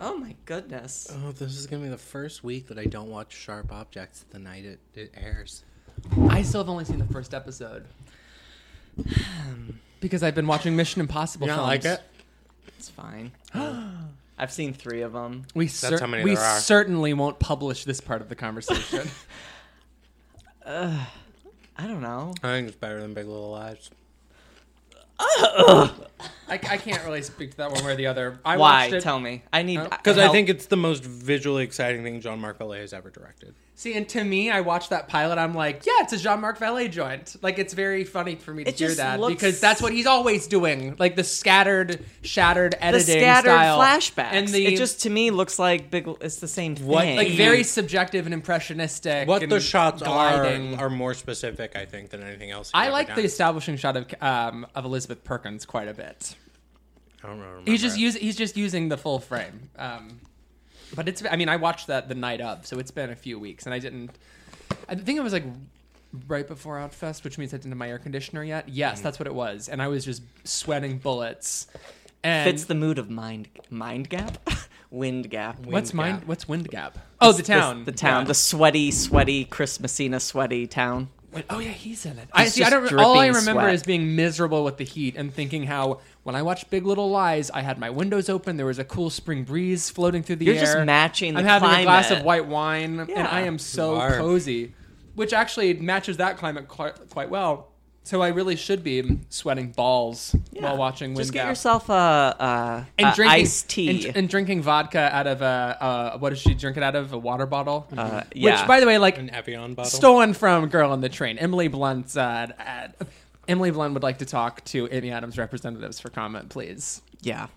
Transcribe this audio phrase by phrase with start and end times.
[0.00, 1.12] Oh my goodness.
[1.24, 4.38] Oh, this is gonna be the first week that I don't watch Sharp Objects the
[4.38, 5.64] night it, it airs.
[6.28, 7.84] I still have only seen the first episode
[10.00, 11.84] because I've been watching Mission Impossible You don't films.
[11.84, 12.02] like it?
[12.78, 13.32] It's fine.
[14.38, 15.46] I've seen three of them.
[15.54, 16.60] We That's how many we there are.
[16.60, 19.08] certainly won't publish this part of the conversation.
[20.64, 21.06] I
[21.76, 22.34] don't know.
[22.42, 23.90] I think it's better than Big Little Lies.
[26.48, 28.38] I, I can't really speak to that one way or the other.
[28.44, 28.82] I Why?
[28.84, 29.02] watched it.
[29.02, 29.42] Tell me.
[29.52, 30.32] I need Because I help.
[30.34, 33.54] think it's the most visually exciting thing Jean-Marc Vallée has ever directed.
[33.74, 35.38] See, and to me, I watched that pilot.
[35.38, 37.36] I'm like, yeah, it's a Jean-Marc Vallée joint.
[37.42, 39.92] Like, it's very funny for me to It hear just that looks- because that's what
[39.92, 40.96] he's always doing.
[40.98, 44.32] Like the scattered, shattered the editing scattered style flashbacks.
[44.32, 46.08] and the it just to me looks like big.
[46.20, 46.86] It's the same thing.
[46.86, 49.28] What- like very subjective and impressionistic.
[49.28, 50.74] What and the shots gliding.
[50.74, 52.68] are are more specific, I think, than anything else.
[52.68, 53.16] he's I ever like done.
[53.16, 56.34] the establishing shot of um, of Elizabeth Perkins quite a bit.
[57.22, 57.70] I don't remember.
[57.70, 59.70] He's just using he's just using the full frame.
[59.76, 60.20] Um,
[60.94, 63.38] but it's I mean I watched that the night of, so it's been a few
[63.38, 64.10] weeks, and I didn't.
[64.88, 65.44] I think it was like
[66.26, 68.66] right before Outfest, which means I didn't have my air conditioner yet.
[68.66, 68.70] Mm.
[68.74, 71.66] Yes, that's what it was, and I was just sweating bullets.
[72.24, 74.38] And fits the mood of mind mind gap,
[74.90, 75.58] wind gap.
[75.66, 76.18] what's Wind mind?
[76.20, 76.28] Gap.
[76.28, 76.98] What's Wind Gap?
[77.20, 77.84] Oh, the This- town.
[77.84, 78.28] the town, Yeah.
[78.28, 81.10] the sweaty, sweaty Chris Messina sweaty town.
[81.30, 82.28] Wait, oh yeah, he's in it.
[82.32, 82.64] I see.
[82.64, 82.92] I don't.
[82.94, 83.74] All I remember sweat.
[83.74, 87.50] is being miserable with the heat and thinking how when I watched Big Little Lies,
[87.50, 88.58] I had my windows open.
[88.58, 90.60] There was a cool spring breeze floating through the You're air.
[90.60, 94.12] just matching the I'm having a glass of white wine, and I am so You
[94.16, 94.74] cozy,
[95.14, 97.68] which actually matches that climate quite, quite well.
[98.04, 101.48] So I really should be sweating balls while watching Wind Just get Gap.
[101.48, 104.06] yourself a, a, and a drinking iced tea.
[104.08, 107.14] and, and drinking vodka out of a uh, what does she drink it out of
[107.14, 107.86] a water bottle?
[107.96, 108.60] Uh, yeah.
[108.60, 109.90] Which, by the way, like an Evian bottle.
[109.90, 111.38] stolen from Girl on the Train.
[111.38, 112.94] Emily Blunt's uh, ad.
[113.48, 117.02] Emily Blunt would like to talk to Amy Adams representatives for comment, please.
[117.22, 117.48] yeah.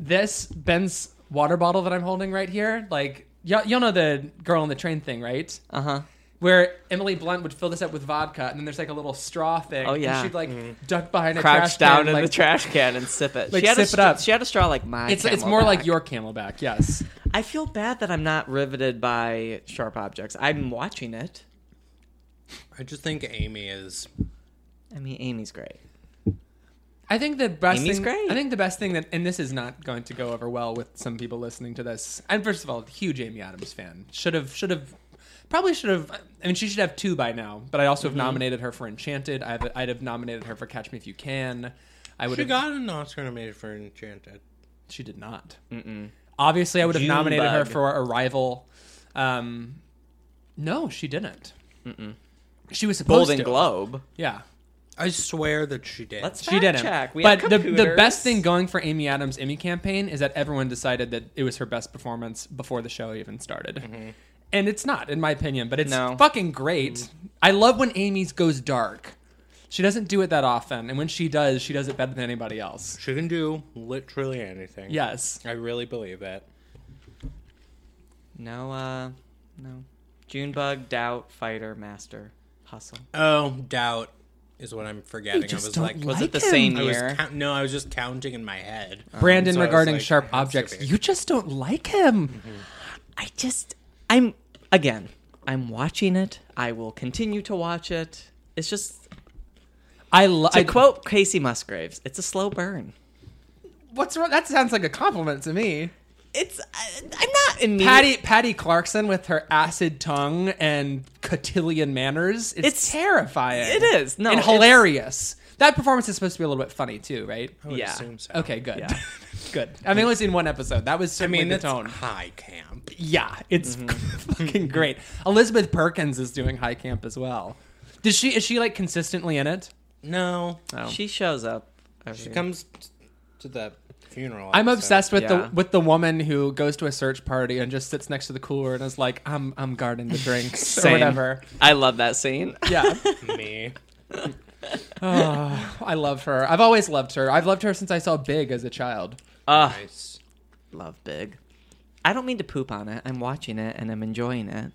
[0.00, 4.62] This Ben's water bottle that I'm holding right here, like y'all, y'all know the Girl
[4.62, 5.58] on the Train thing, right?
[5.70, 6.00] Uh huh.
[6.38, 9.12] Where Emily Blunt would fill this up with vodka, and then there's like a little
[9.12, 9.88] straw thing.
[9.88, 10.22] Oh, and yeah.
[10.22, 10.50] she'd like
[10.86, 13.52] duck behind a Crouch trash down can, in like, the trash can and sip it.
[13.52, 14.20] like, she had a sip it up.
[14.20, 15.10] She had a straw like mine.
[15.10, 17.02] It's it's more like your CamelBak, yes.
[17.34, 20.36] I feel bad that I'm not riveted by sharp objects.
[20.38, 21.44] I'm watching it.
[22.78, 24.06] I just think Amy is.
[24.94, 25.76] I mean, Amy's great.
[27.10, 28.02] I think the best Amy's thing.
[28.04, 28.30] great.
[28.30, 30.74] I think the best thing that, and this is not going to go over well
[30.74, 32.20] with some people listening to this.
[32.28, 34.04] And first of all, huge Amy Adams fan.
[34.12, 34.94] Should have, should have,
[35.48, 36.10] probably should have.
[36.10, 37.62] I mean, she should have two by now.
[37.70, 38.18] But I also have Mm-hmm.
[38.26, 39.42] nominated her for Enchanted.
[39.42, 41.72] I've, I'd have nominated her for Catch Me If You Can.
[42.18, 42.48] I would She have.
[42.48, 44.40] got an Oscar nominated for Enchanted.
[44.90, 45.56] She did not.
[46.38, 48.68] Obviously, I would have June nominated her for Arrival.
[49.14, 49.76] Um,
[50.58, 51.52] no, she didn't.
[52.70, 53.44] She was supposed Golden to.
[53.44, 54.02] Globe.
[54.16, 54.40] Yeah.
[54.98, 56.22] I swear that she did.
[56.22, 56.82] Let's She fact didn't.
[56.82, 57.14] check.
[57.14, 57.96] We but have the, the computers.
[57.96, 61.56] best thing going for Amy Adams' Emmy campaign is that everyone decided that it was
[61.58, 64.14] her best performance before the show even started.
[64.52, 66.16] And it's not, in my opinion, but it's No.
[66.18, 67.08] fucking great.
[67.42, 69.12] I love when Amy's goes dark.
[69.70, 72.24] She doesn't do it that often, and when she does, she does it better than
[72.24, 72.98] anybody else.
[72.98, 74.90] She can do literally anything.
[74.90, 75.40] Yes.
[75.44, 76.44] I really believe that.
[78.38, 79.10] No, uh,
[79.58, 79.84] no.
[80.28, 82.32] Junebug, Doubt, Fighter, Master,
[82.64, 82.98] Hustle.
[83.14, 84.10] Oh, doubt
[84.58, 85.42] is what I'm forgetting.
[85.42, 86.50] just I was don't like, Was it the him.
[86.50, 87.14] same I was year?
[87.16, 89.04] count- no, I was just counting in my head.
[89.14, 90.86] Um, Brandon, so regarding like, sharp it has to objects, be.
[90.86, 92.28] you just don't like him.
[92.28, 92.50] Mm-hmm.
[93.16, 93.74] I just,
[94.10, 94.34] I'm
[94.72, 95.08] again.
[95.46, 96.40] I'm watching it.
[96.56, 98.30] I will continue to watch it.
[98.56, 99.08] It's just
[100.12, 100.52] I love.
[100.52, 102.00] to quote Kacey Musgraves.
[102.04, 102.92] It's a slow burn.
[103.92, 104.28] What's wrong?
[104.30, 105.90] That sounds like a compliment to me.
[106.34, 107.84] It's I, I'm not immediately.
[107.86, 112.52] Patty Patty Clarkson with her acid tongue and cotillion manners.
[112.52, 113.62] It's, It's- terrifying.
[113.66, 114.18] it is.
[114.18, 115.36] No, and hilarious.
[115.58, 117.50] That performance is supposed to be a little bit funny too, right?
[117.64, 117.92] I would Yeah.
[117.92, 118.30] assume so.
[118.36, 119.00] Okay, good, Yeah.
[119.52, 119.70] good.
[119.84, 120.84] I've only seen one episode.
[120.84, 121.86] That was I mean, the tone.
[121.86, 122.90] high camp.
[122.96, 123.88] Yeah, it's Mm-hmm.
[124.44, 124.98] fucking great.
[125.26, 127.56] Elizabeth Perkins is doing high camp as well.
[128.02, 128.36] Does she?
[128.36, 129.70] Is she like consistently in it?
[130.02, 130.88] No, Oh.
[130.88, 131.72] She shows up.
[132.14, 132.88] she comes t-
[133.40, 133.72] to the
[134.10, 134.50] funeral.
[134.52, 134.78] I'm episode.
[134.78, 135.28] obsessed with Yeah.
[135.28, 138.32] the with the woman who goes to a search party and just sits next to
[138.32, 140.92] the cooler and is like, "I'm I'm guarding the drinks or Same.
[140.92, 142.56] whatever." I love that scene.
[142.70, 142.94] Yeah.
[143.36, 143.72] me.
[145.02, 146.50] I love her.
[146.50, 147.30] I've always loved her.
[147.30, 149.20] I've loved her since I saw Big as a child.
[149.46, 150.18] Uh, Nice.
[150.72, 151.36] love Big.
[152.04, 153.02] I don't mean to poop on it.
[153.04, 154.72] I'm watching it and I'm enjoying it.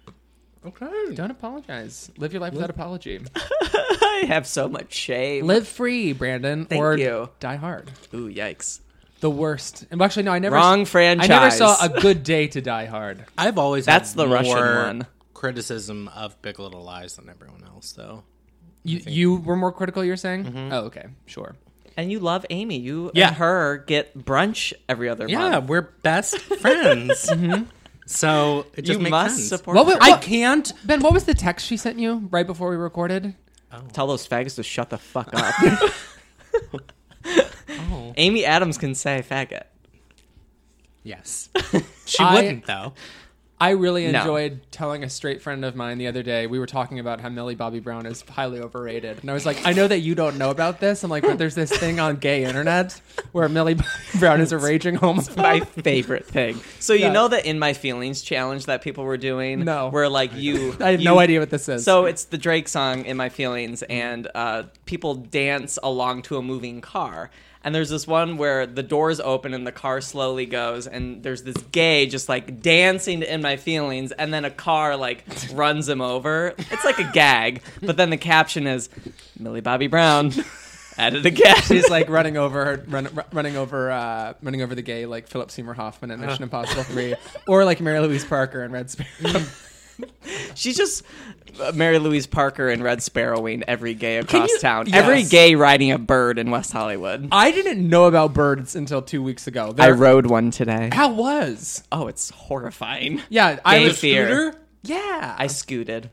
[0.65, 1.13] Okay.
[1.15, 2.09] Don't apologize.
[2.18, 3.19] Live your life without apology.
[3.36, 5.45] I have so much shame.
[5.45, 6.65] Live free, Brandon.
[6.65, 7.29] Thank or you.
[7.41, 7.91] die hard.
[8.13, 8.79] Ooh, yikes.
[9.24, 9.86] The worst.
[9.90, 10.56] And actually, no, I never.
[10.56, 11.30] Wrong franchise.
[11.30, 13.24] I never saw a good day to die hard.
[13.38, 15.08] I've always That's had the Russian one.
[15.34, 18.24] criticism of Big Little Lies than everyone else, though.
[18.84, 20.04] You, you were more critical.
[20.04, 20.44] You're saying?
[20.44, 20.74] Mm-hmm.
[20.74, 21.56] Oh, okay, sure.
[21.96, 22.80] And you love Amy.
[22.80, 23.28] You Yeah.
[23.30, 25.70] and her get brunch every other Yeah, month.
[25.70, 27.31] we're best friends.
[28.06, 29.48] So it just You makes must sense.
[29.48, 29.94] support What her.
[29.98, 30.74] was- I can't.
[30.86, 33.34] Ben, what was the text she sent you right before we recorded?
[33.94, 35.56] Tell those fags to shut the fuck up.
[37.25, 38.14] Oh.
[38.18, 39.64] Amy Adams can say faggot.
[41.04, 41.50] Yes.
[42.06, 42.94] She I- wouldn't though.
[43.63, 44.19] I really No.
[44.19, 46.48] enjoyed telling a straight friend of mine the other day.
[46.48, 49.65] We were talking about how Millie Bobby Brown is highly overrated, and I was like,
[49.65, 51.01] I know that you don't know about this.
[51.04, 53.00] I'm like, but there's this thing on gay internet
[53.31, 53.88] where Millie Bobby
[54.19, 55.38] Brown is a raging homophobe.
[55.38, 56.60] My favorite thing.
[56.81, 59.63] So you know the In My Feelings challenge that people were doing?
[59.63, 59.88] No.
[59.89, 61.86] Where like you I have you- no idea what this is.
[61.86, 66.42] So it's the Drake song "In My Feelings," and uh, people dance along to a
[66.42, 67.31] moving car.
[67.65, 71.44] And there's this one where the doors open and the car slowly goes, and there's
[71.44, 75.24] this gay just like dancing to "In My Feelings," and then a car like
[75.54, 76.54] runs him over.
[76.57, 78.89] It's like a gag, but then the caption is
[79.39, 80.33] Millie Bobby Brown
[80.98, 81.56] at it again.
[81.63, 85.50] She's like running over, run, ru- running over, uh, running over the gay like Philip
[85.50, 87.15] Seymour Hoffman in Mission Impossible Three,
[87.48, 89.42] or like Mary Louise Parker in Red Sparrow.
[90.56, 91.04] She's just
[91.62, 94.88] uh, Mary Louise Parker and Red Sparrowing every gay across you- town.
[94.88, 94.95] Yes.
[94.95, 97.28] Every gay riding a bird in West Hollywood.
[97.31, 99.69] I didn't know about birds until two weeks ago.
[99.69, 100.90] I They're- rode one today.
[100.92, 101.84] How was?
[101.92, 103.22] Oh, it's horrifying.
[103.30, 104.00] Yeah, I Gay was.
[104.00, 104.25] fear.
[104.25, 104.60] Scooter?
[104.84, 106.10] Yeah, I scooted.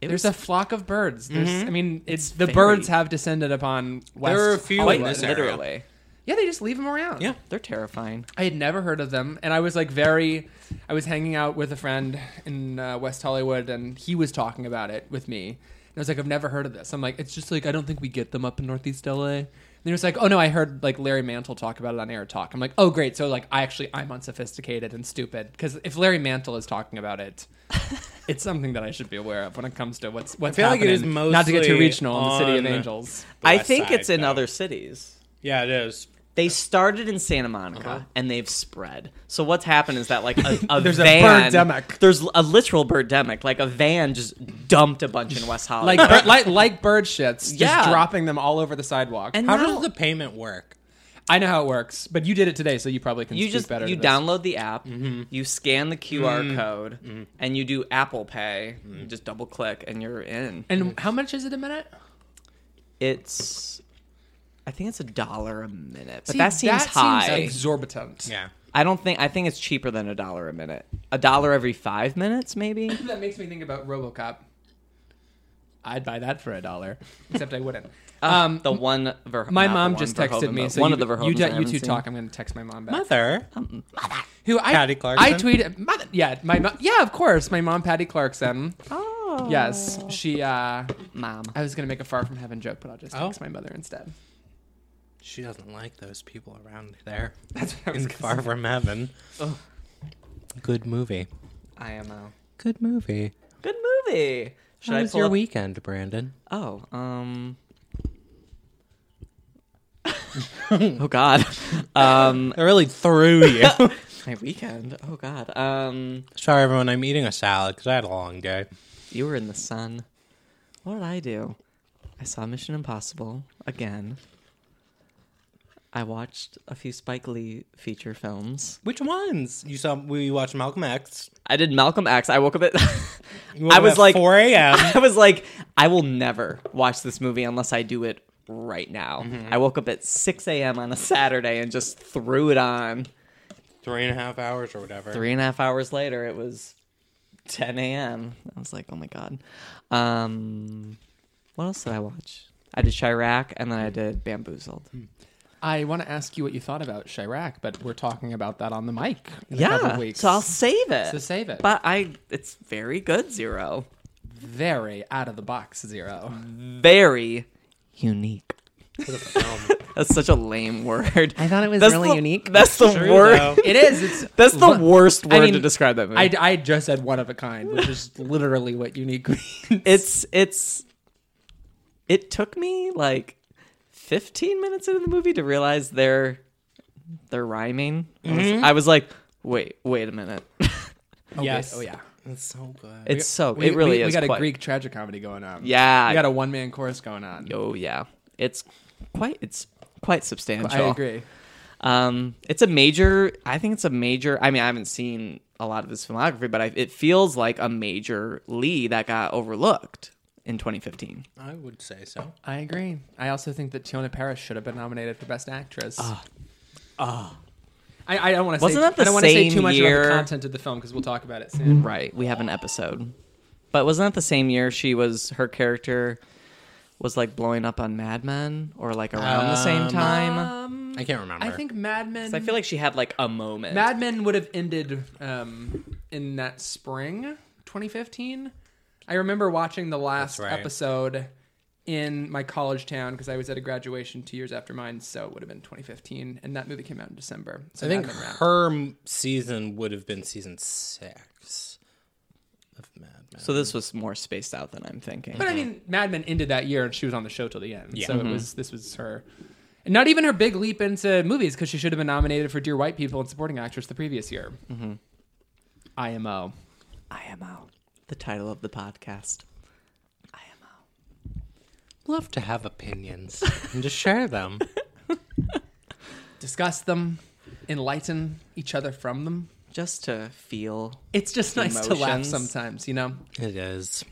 [0.00, 1.28] It There's was a flock of birds.
[1.28, 4.36] There's, I mean, it's, the very- birds have descended upon West.
[4.36, 5.10] There are a few in Hollywood.
[5.10, 5.36] this area.
[5.36, 5.82] literally.
[6.24, 7.20] Yeah, they just leave them around.
[7.20, 7.34] Yeah.
[7.48, 8.26] They're terrifying.
[8.36, 10.48] I had never heard of them, and I was like very.
[10.88, 14.64] I was hanging out with a friend in uh, West Hollywood, and he was talking
[14.64, 15.48] about it with me.
[15.48, 16.92] And I was like, I've never heard of this.
[16.92, 19.44] I'm like, it's just like I don't think we get them up in Northeast LA.
[19.84, 22.08] And he was like, Oh no, I heard like Larry Mantle talk about it on
[22.08, 22.54] Air Talk.
[22.54, 26.20] I'm like, Oh great, so like I actually I'm unsophisticated and stupid because if Larry
[26.20, 27.48] Mantle is talking about it,
[28.28, 30.68] it's something that I should be aware of when it comes to what's what's feel
[30.68, 31.32] like it happening.
[31.32, 33.26] not to get too regional in the city of angels.
[33.42, 34.30] I think side, it's in though.
[34.30, 35.18] other cities.
[35.42, 36.06] Yeah, it is.
[36.34, 39.10] They started in Santa Monica and they've spread.
[39.28, 41.98] So what's happened is that like a, a There's a van, birdemic.
[41.98, 43.44] There's a literal birdemic.
[43.44, 44.34] Like a van just
[44.66, 45.98] dumped a bunch in West Hollywood.
[45.98, 47.86] Like, bir- like like bird shits, just Yeah.
[47.90, 49.32] dropping them all over the sidewalk.
[49.34, 50.76] and How now- does the payment work?
[51.28, 53.44] I know how it works, but you did it today, so you probably can you
[53.44, 53.86] speak just better.
[53.86, 55.22] you download the app, Mm-hmm.
[55.30, 56.56] you scan the QR Mm.
[56.56, 58.76] code, and you do Apple Pay.
[58.90, 60.64] You just double click and you're in.
[60.70, 61.86] And how much is it a minute?
[63.00, 63.81] It's,
[64.66, 67.30] I think it's a dollar a minute, but See, that seems high.
[67.36, 68.28] exorbitant.
[68.30, 68.48] Yeah.
[68.74, 70.86] I don't think I think it's cheaper than a dollar a minute.
[71.10, 72.88] A dollar every five minutes, maybe.
[73.06, 74.36] That makes me think about RoboCop.
[75.84, 76.96] I'd buy that for a dollar,
[77.30, 77.86] except I wouldn't.
[78.24, 79.14] Um, the one.
[79.26, 80.68] Ver- my not the mom one just Verhoeven, texted me.
[80.68, 81.80] So one you, of the you, Verhoevens you two seen.
[81.80, 82.06] talk.
[82.06, 82.92] I'm going to text my mom back.
[82.92, 83.48] Mother.
[83.56, 83.82] Mother
[84.44, 85.76] who I Patty I tweeted.
[85.76, 88.76] Mother, yeah, my mo- yeah, of course, my mom, Patty Clarkson.
[88.92, 89.48] Oh.
[89.50, 90.40] Yes, she.
[90.40, 90.84] uh
[91.14, 91.42] Mom.
[91.56, 93.32] I was going to make a far from heaven joke, but I'll just Oh.
[93.40, 94.12] my mother instead.
[95.22, 97.32] She doesn't like those people around there.
[97.54, 98.42] That's what I was In Far say.
[98.42, 99.10] From Heaven.
[100.62, 101.28] Good movie.
[101.78, 102.32] IMO.
[102.58, 103.32] Good movie.
[103.62, 104.54] Good movie.
[104.80, 106.32] Should How I was pull your up- weekend, Brandon?
[106.50, 107.56] Oh, um.
[110.70, 111.44] oh God.
[111.94, 113.68] Um, I really threw you.
[114.26, 114.96] my weekend.
[115.08, 115.56] Oh God.
[115.56, 116.88] Um, Sorry, everyone.
[116.88, 118.64] I'm eating a salad because I had a long day.
[119.10, 120.04] you were in the sun.
[120.82, 121.54] What did I do?
[122.20, 124.16] I saw Mission Impossible again.
[125.94, 128.80] I watched a few Spike Lee feature films.
[128.82, 129.62] Which ones?
[129.66, 129.94] You saw?
[129.94, 131.28] We watched Malcolm X.
[131.46, 132.30] I did Malcolm X.
[132.30, 132.72] I woke up at.
[133.70, 134.76] I was at like 4 a.m.
[134.94, 135.44] I was like,
[135.76, 139.24] I will never watch this movie unless I do it right now.
[139.50, 140.78] I woke up at 6 a.m.
[140.78, 143.06] on a Saturday and just threw it on.
[143.82, 145.12] Three and a half hours or whatever.
[145.12, 146.74] Three and a half hours later, it was
[147.48, 148.34] 10 a.m.
[148.56, 149.38] I was like, oh my God.
[149.90, 150.96] Um,
[151.56, 152.46] what else did I watch?
[152.74, 154.88] I did Chi-Raq and then I did Bamboozled.
[155.62, 158.72] I want to ask you what you thought about Chi-Raq, but we're talking about that
[158.72, 159.98] on the mic in a couple Yeah.
[159.98, 160.20] weeks.
[160.20, 161.12] So I'll save it.
[161.12, 161.60] So save it.
[161.62, 163.84] But I, it's very good, Zero.
[164.34, 166.32] very out of the box zero.
[166.36, 167.46] Very
[167.94, 168.52] unique.
[169.04, 169.78] For the film.
[169.96, 171.34] That's such a lame word.
[171.38, 172.50] I thought it was That's really the- unique.
[172.52, 173.58] That's the True, word.
[173.64, 174.02] It is.
[174.02, 176.18] It's That's the worst word I mean, to describe that movie.
[176.36, 179.42] I, I just said one of a kind, which is literally what unique means.
[179.84, 180.84] it's it's
[182.08, 183.36] it took me like
[184.12, 186.38] 15 minutes into the movie to realize they're
[187.30, 188.06] they're rhyming.
[188.22, 189.08] I was, I was like,
[189.42, 190.42] Wait, wait a minute.
[191.34, 191.72] Okay, Yes.
[191.74, 191.96] Oh yeah.
[192.26, 193.04] It's so good.
[193.06, 194.08] It's so We, it really we, is.
[194.08, 195.64] We got quite- a Greek tragic comedy going on.
[195.64, 196.08] Yeah.
[196.10, 197.48] We got a one man chorus going on.
[197.54, 198.04] Oh yeah,
[198.36, 198.64] it's
[199.14, 199.66] quite it's
[200.02, 200.70] quite substantial.
[200.88, 201.22] I agree.
[201.80, 203.32] Um, it's a major.
[203.46, 204.38] I think it's a major.
[204.42, 207.58] I mean, I haven't seen a lot of his filmography, but I, it feels like
[207.58, 210.10] a major Lee that got overlooked
[210.44, 211.24] in 2015.
[211.38, 212.32] I would say so.
[212.44, 212.98] I agree.
[213.18, 215.98] I also think that Teyonah Parris should have been nominated for Best Actress.
[216.98, 217.36] Ah.
[218.08, 218.64] I, I don't want to say.
[218.64, 220.44] Wasn't that the I don't want to say same too much about year- the content
[220.44, 221.82] of the film because we'll talk about it soon.
[221.82, 222.12] Right.
[222.14, 223.12] We have an episode,
[223.70, 226.18] but wasn't that the same year she was her character
[226.98, 230.38] was like blowing up on Mad Men or like around the same time?
[230.38, 231.44] Um, I can't remember.
[231.46, 232.26] I think Mad Men.
[232.26, 233.74] 'Cause I feel like she had like a moment.
[233.74, 237.22] Mad Men would have ended um, in that spring,
[237.66, 238.50] 2015.
[239.08, 240.52] I remember watching the last right.
[240.52, 241.26] episode
[241.86, 245.24] in my college town because I was at a graduation two years after mine, so
[245.24, 247.62] it would have been 2015, and that movie came out in December.
[247.74, 248.38] So I think Mad Men wrapped.
[248.38, 251.78] her m- season would have been season six
[252.78, 253.40] of Mad Men.
[253.40, 255.34] so this was more spaced out than I'm thinking.
[255.36, 257.60] But I mean, Mad Men ended that year, and she was on the show till
[257.60, 257.90] the end.
[257.94, 258.06] Yeah.
[258.06, 259.24] So it was this was her,
[259.84, 262.60] and not even her big leap into movies because she should have been nominated for
[262.60, 264.52] Dear White People and Supporting Actress the previous year.
[264.70, 264.92] Mm-hmm.
[265.98, 266.52] IMO.
[267.10, 267.66] IMO,
[268.12, 269.38] the title of the podcast.
[270.34, 271.40] IMO.
[272.06, 273.42] love to have opinions
[273.72, 274.58] and to share them.
[276.38, 277.20] Discuss them,
[277.70, 279.48] enlighten each other from them.
[279.72, 281.00] Just to feel.
[281.14, 282.28] It's just nice to laugh Emotions.
[282.28, 283.14] sometimes, you know.
[283.40, 284.04] It is.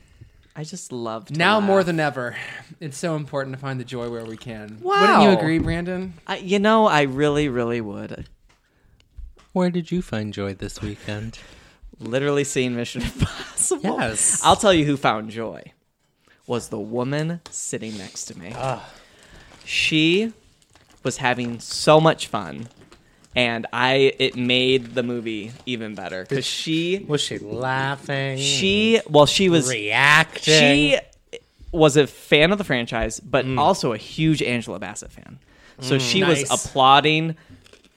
[0.55, 2.35] I just love to now more than ever,
[2.79, 4.79] it's so important to find the joy where we can.
[4.81, 4.99] Wow.
[4.99, 6.15] Wouldn't you agree, Brandon?
[6.25, 8.27] I, you know, I really, really would.
[9.53, 11.37] Where did you find joy this weekend?
[12.01, 13.97] Literally seeing Mission Impossible.
[13.99, 14.41] Yes.
[14.43, 15.71] I'll tell you who found joy.
[16.47, 18.53] Was the woman sitting next to me.
[19.65, 20.33] She
[21.03, 22.67] was having so much fun,
[23.35, 28.37] and I it made the movie even better because she Was she laughing?
[28.37, 30.53] she well she was reacting.
[30.53, 30.99] she
[31.71, 33.57] was a fan of the franchise, but Mm.
[33.59, 35.39] also a huge Angela Bassett fan.
[35.79, 36.49] So she Nice.
[36.51, 37.37] was applauding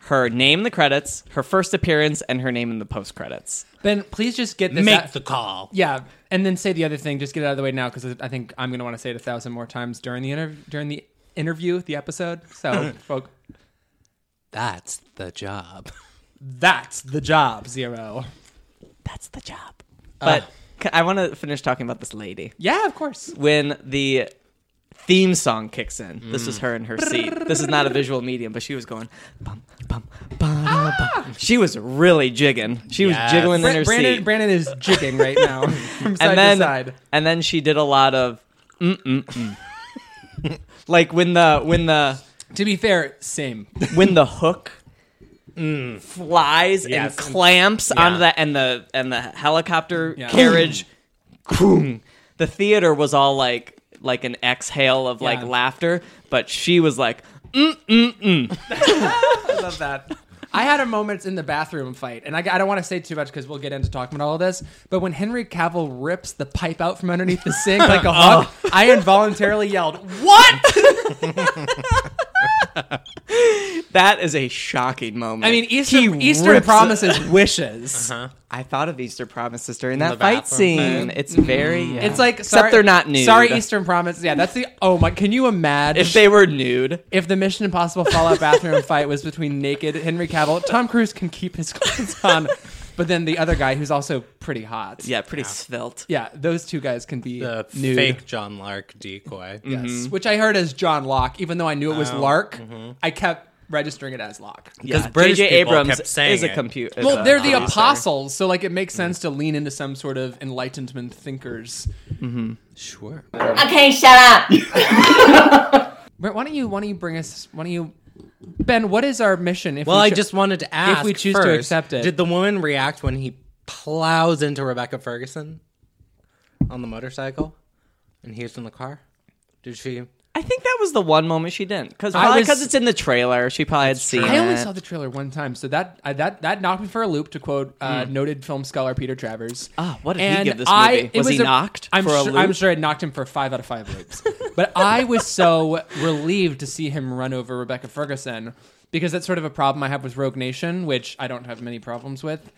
[0.06, 3.64] her name in the credits, her first appearance, and her name in the post credits.
[3.82, 5.70] Ben, please just get this make out- the call.
[5.72, 7.18] Yeah, and then say the other thing.
[7.18, 8.94] Just get it out of the way now because I think I'm going to want
[8.94, 10.56] to say it a thousand more times during the interview.
[10.68, 11.04] During the
[11.36, 12.40] interview, the episode.
[12.52, 13.30] So, folk,
[14.50, 15.90] That's the job.
[16.40, 17.66] that's the job.
[17.68, 18.24] Zero.
[19.04, 19.74] That's the job.
[20.18, 20.44] But
[20.92, 22.52] I want to finish talking about this lady.
[22.58, 23.32] Yeah, of course.
[23.36, 24.28] When the
[24.94, 26.48] theme song kicks in, this Mm.
[26.48, 27.46] is her in her seat.
[27.46, 29.08] This is not a visual medium, but she was going
[29.40, 30.02] bum bum
[30.38, 31.34] ba bum.
[31.36, 32.80] She was really jigging.
[32.90, 33.30] She was Yes.
[33.32, 34.24] jiggling in her Brandon, seat.
[34.24, 35.66] Brandon is jigging right now
[36.00, 36.94] from side and then to side.
[37.12, 38.40] and then she did a lot of
[38.80, 40.58] mm mm mm.
[40.88, 42.18] like when the when the
[42.54, 43.66] To be fair, same.
[43.94, 44.70] when the hook
[46.00, 47.16] flies Yes.
[47.16, 48.18] and clamps onto Yeah.
[48.18, 50.28] that and the and the helicopter Yeah.
[50.30, 50.86] carriage
[51.58, 52.00] boom.
[52.38, 53.73] the theater was all like
[54.04, 55.46] like an exhale of like Yeah.
[55.46, 58.58] laughter but she was like mm, mm, mm.
[58.70, 60.16] I love that.
[60.52, 63.00] I had a moment in the bathroom fight, and I, I don't want to say
[63.00, 64.62] too much because we'll get into talking about all of this.
[64.88, 68.52] But when Henry Cavill rips the pipe out from underneath the sink like a hawk,
[68.62, 68.70] oh.
[68.72, 70.54] I involuntarily yelled, "What?"
[73.92, 78.10] that is a shocking moment I mean, Easter, He Eastern rips- promises wishes.
[78.10, 78.28] Uh-huh.
[78.50, 81.08] I thought of Easter promises during that the fight bathroom scene.
[81.08, 81.18] fight.
[81.18, 81.94] It's very mm.
[81.96, 82.02] yeah.
[82.02, 83.24] It's like except sorry, they're not nude.
[83.24, 84.22] Sorry, Eastern Promise.
[84.22, 84.66] Yeah, that's the.
[84.80, 85.10] Oh my!
[85.10, 89.24] Can you imagine If they were nude, if the Mission Impossible Fallout bathroom fight was
[89.24, 90.64] between naked Henry Cavill?
[90.64, 92.46] Tom Cruise can keep his clothes on,
[92.96, 95.04] but then the other guy who's also pretty hot.
[95.06, 96.06] yeah, pretty svelte.
[96.08, 97.96] Yeah, those two guys can be The nude.
[97.96, 99.60] fake John Lark decoy.
[99.64, 102.56] Yes, which I heard as John Locke, even though I knew it was Oh, Lark.
[102.56, 102.92] Mm-hmm.
[103.02, 104.70] I kept registering it as Locke.
[104.82, 105.58] Yeah, British J.J.
[105.60, 106.54] people Abrams kept saying is a it.
[106.54, 107.00] computer.
[107.02, 110.36] Well, they're the apostles, so like it makes sense to lean into some sort of
[110.42, 111.88] enlightenment thinkers.
[112.12, 112.52] Mm-hmm.
[112.74, 113.24] Sure.
[113.34, 114.50] Okay, shut up.
[116.18, 116.68] Brent, Why don't you?
[116.68, 117.48] Why don't you bring us?
[117.52, 117.92] Why don't you,
[118.40, 118.88] Ben?
[118.90, 119.78] What is our mission?
[119.78, 122.02] If Well, we I just wanted to ask if we choose to accept it.
[122.02, 125.60] Did the woman react when he plows into Rebecca Ferguson
[126.70, 127.54] on the motorcycle,
[128.22, 129.00] and he's in the car?
[129.62, 130.02] Did she?
[130.36, 132.74] I think that was the one moment she didn't, because I probably was- because it's
[132.74, 133.50] in the trailer.
[133.50, 134.58] She probably had seen I only it.
[134.58, 137.30] saw the trailer one time, so that I, that that knocked me for a loop.
[137.30, 139.70] To quote uh, noted film scholar Peter Travers.
[139.78, 141.10] Ah, what did he give this movie?
[141.12, 142.34] it Was he a- knocked I'm for a sure, loop?
[142.36, 144.22] I'm sure it knocked him for five out of five loops.
[144.56, 148.54] but I was so relieved to see him run over Rebecca Ferguson
[148.90, 151.62] because that's sort of a problem I have with Rogue Nation, which I don't have
[151.62, 152.50] many problems with.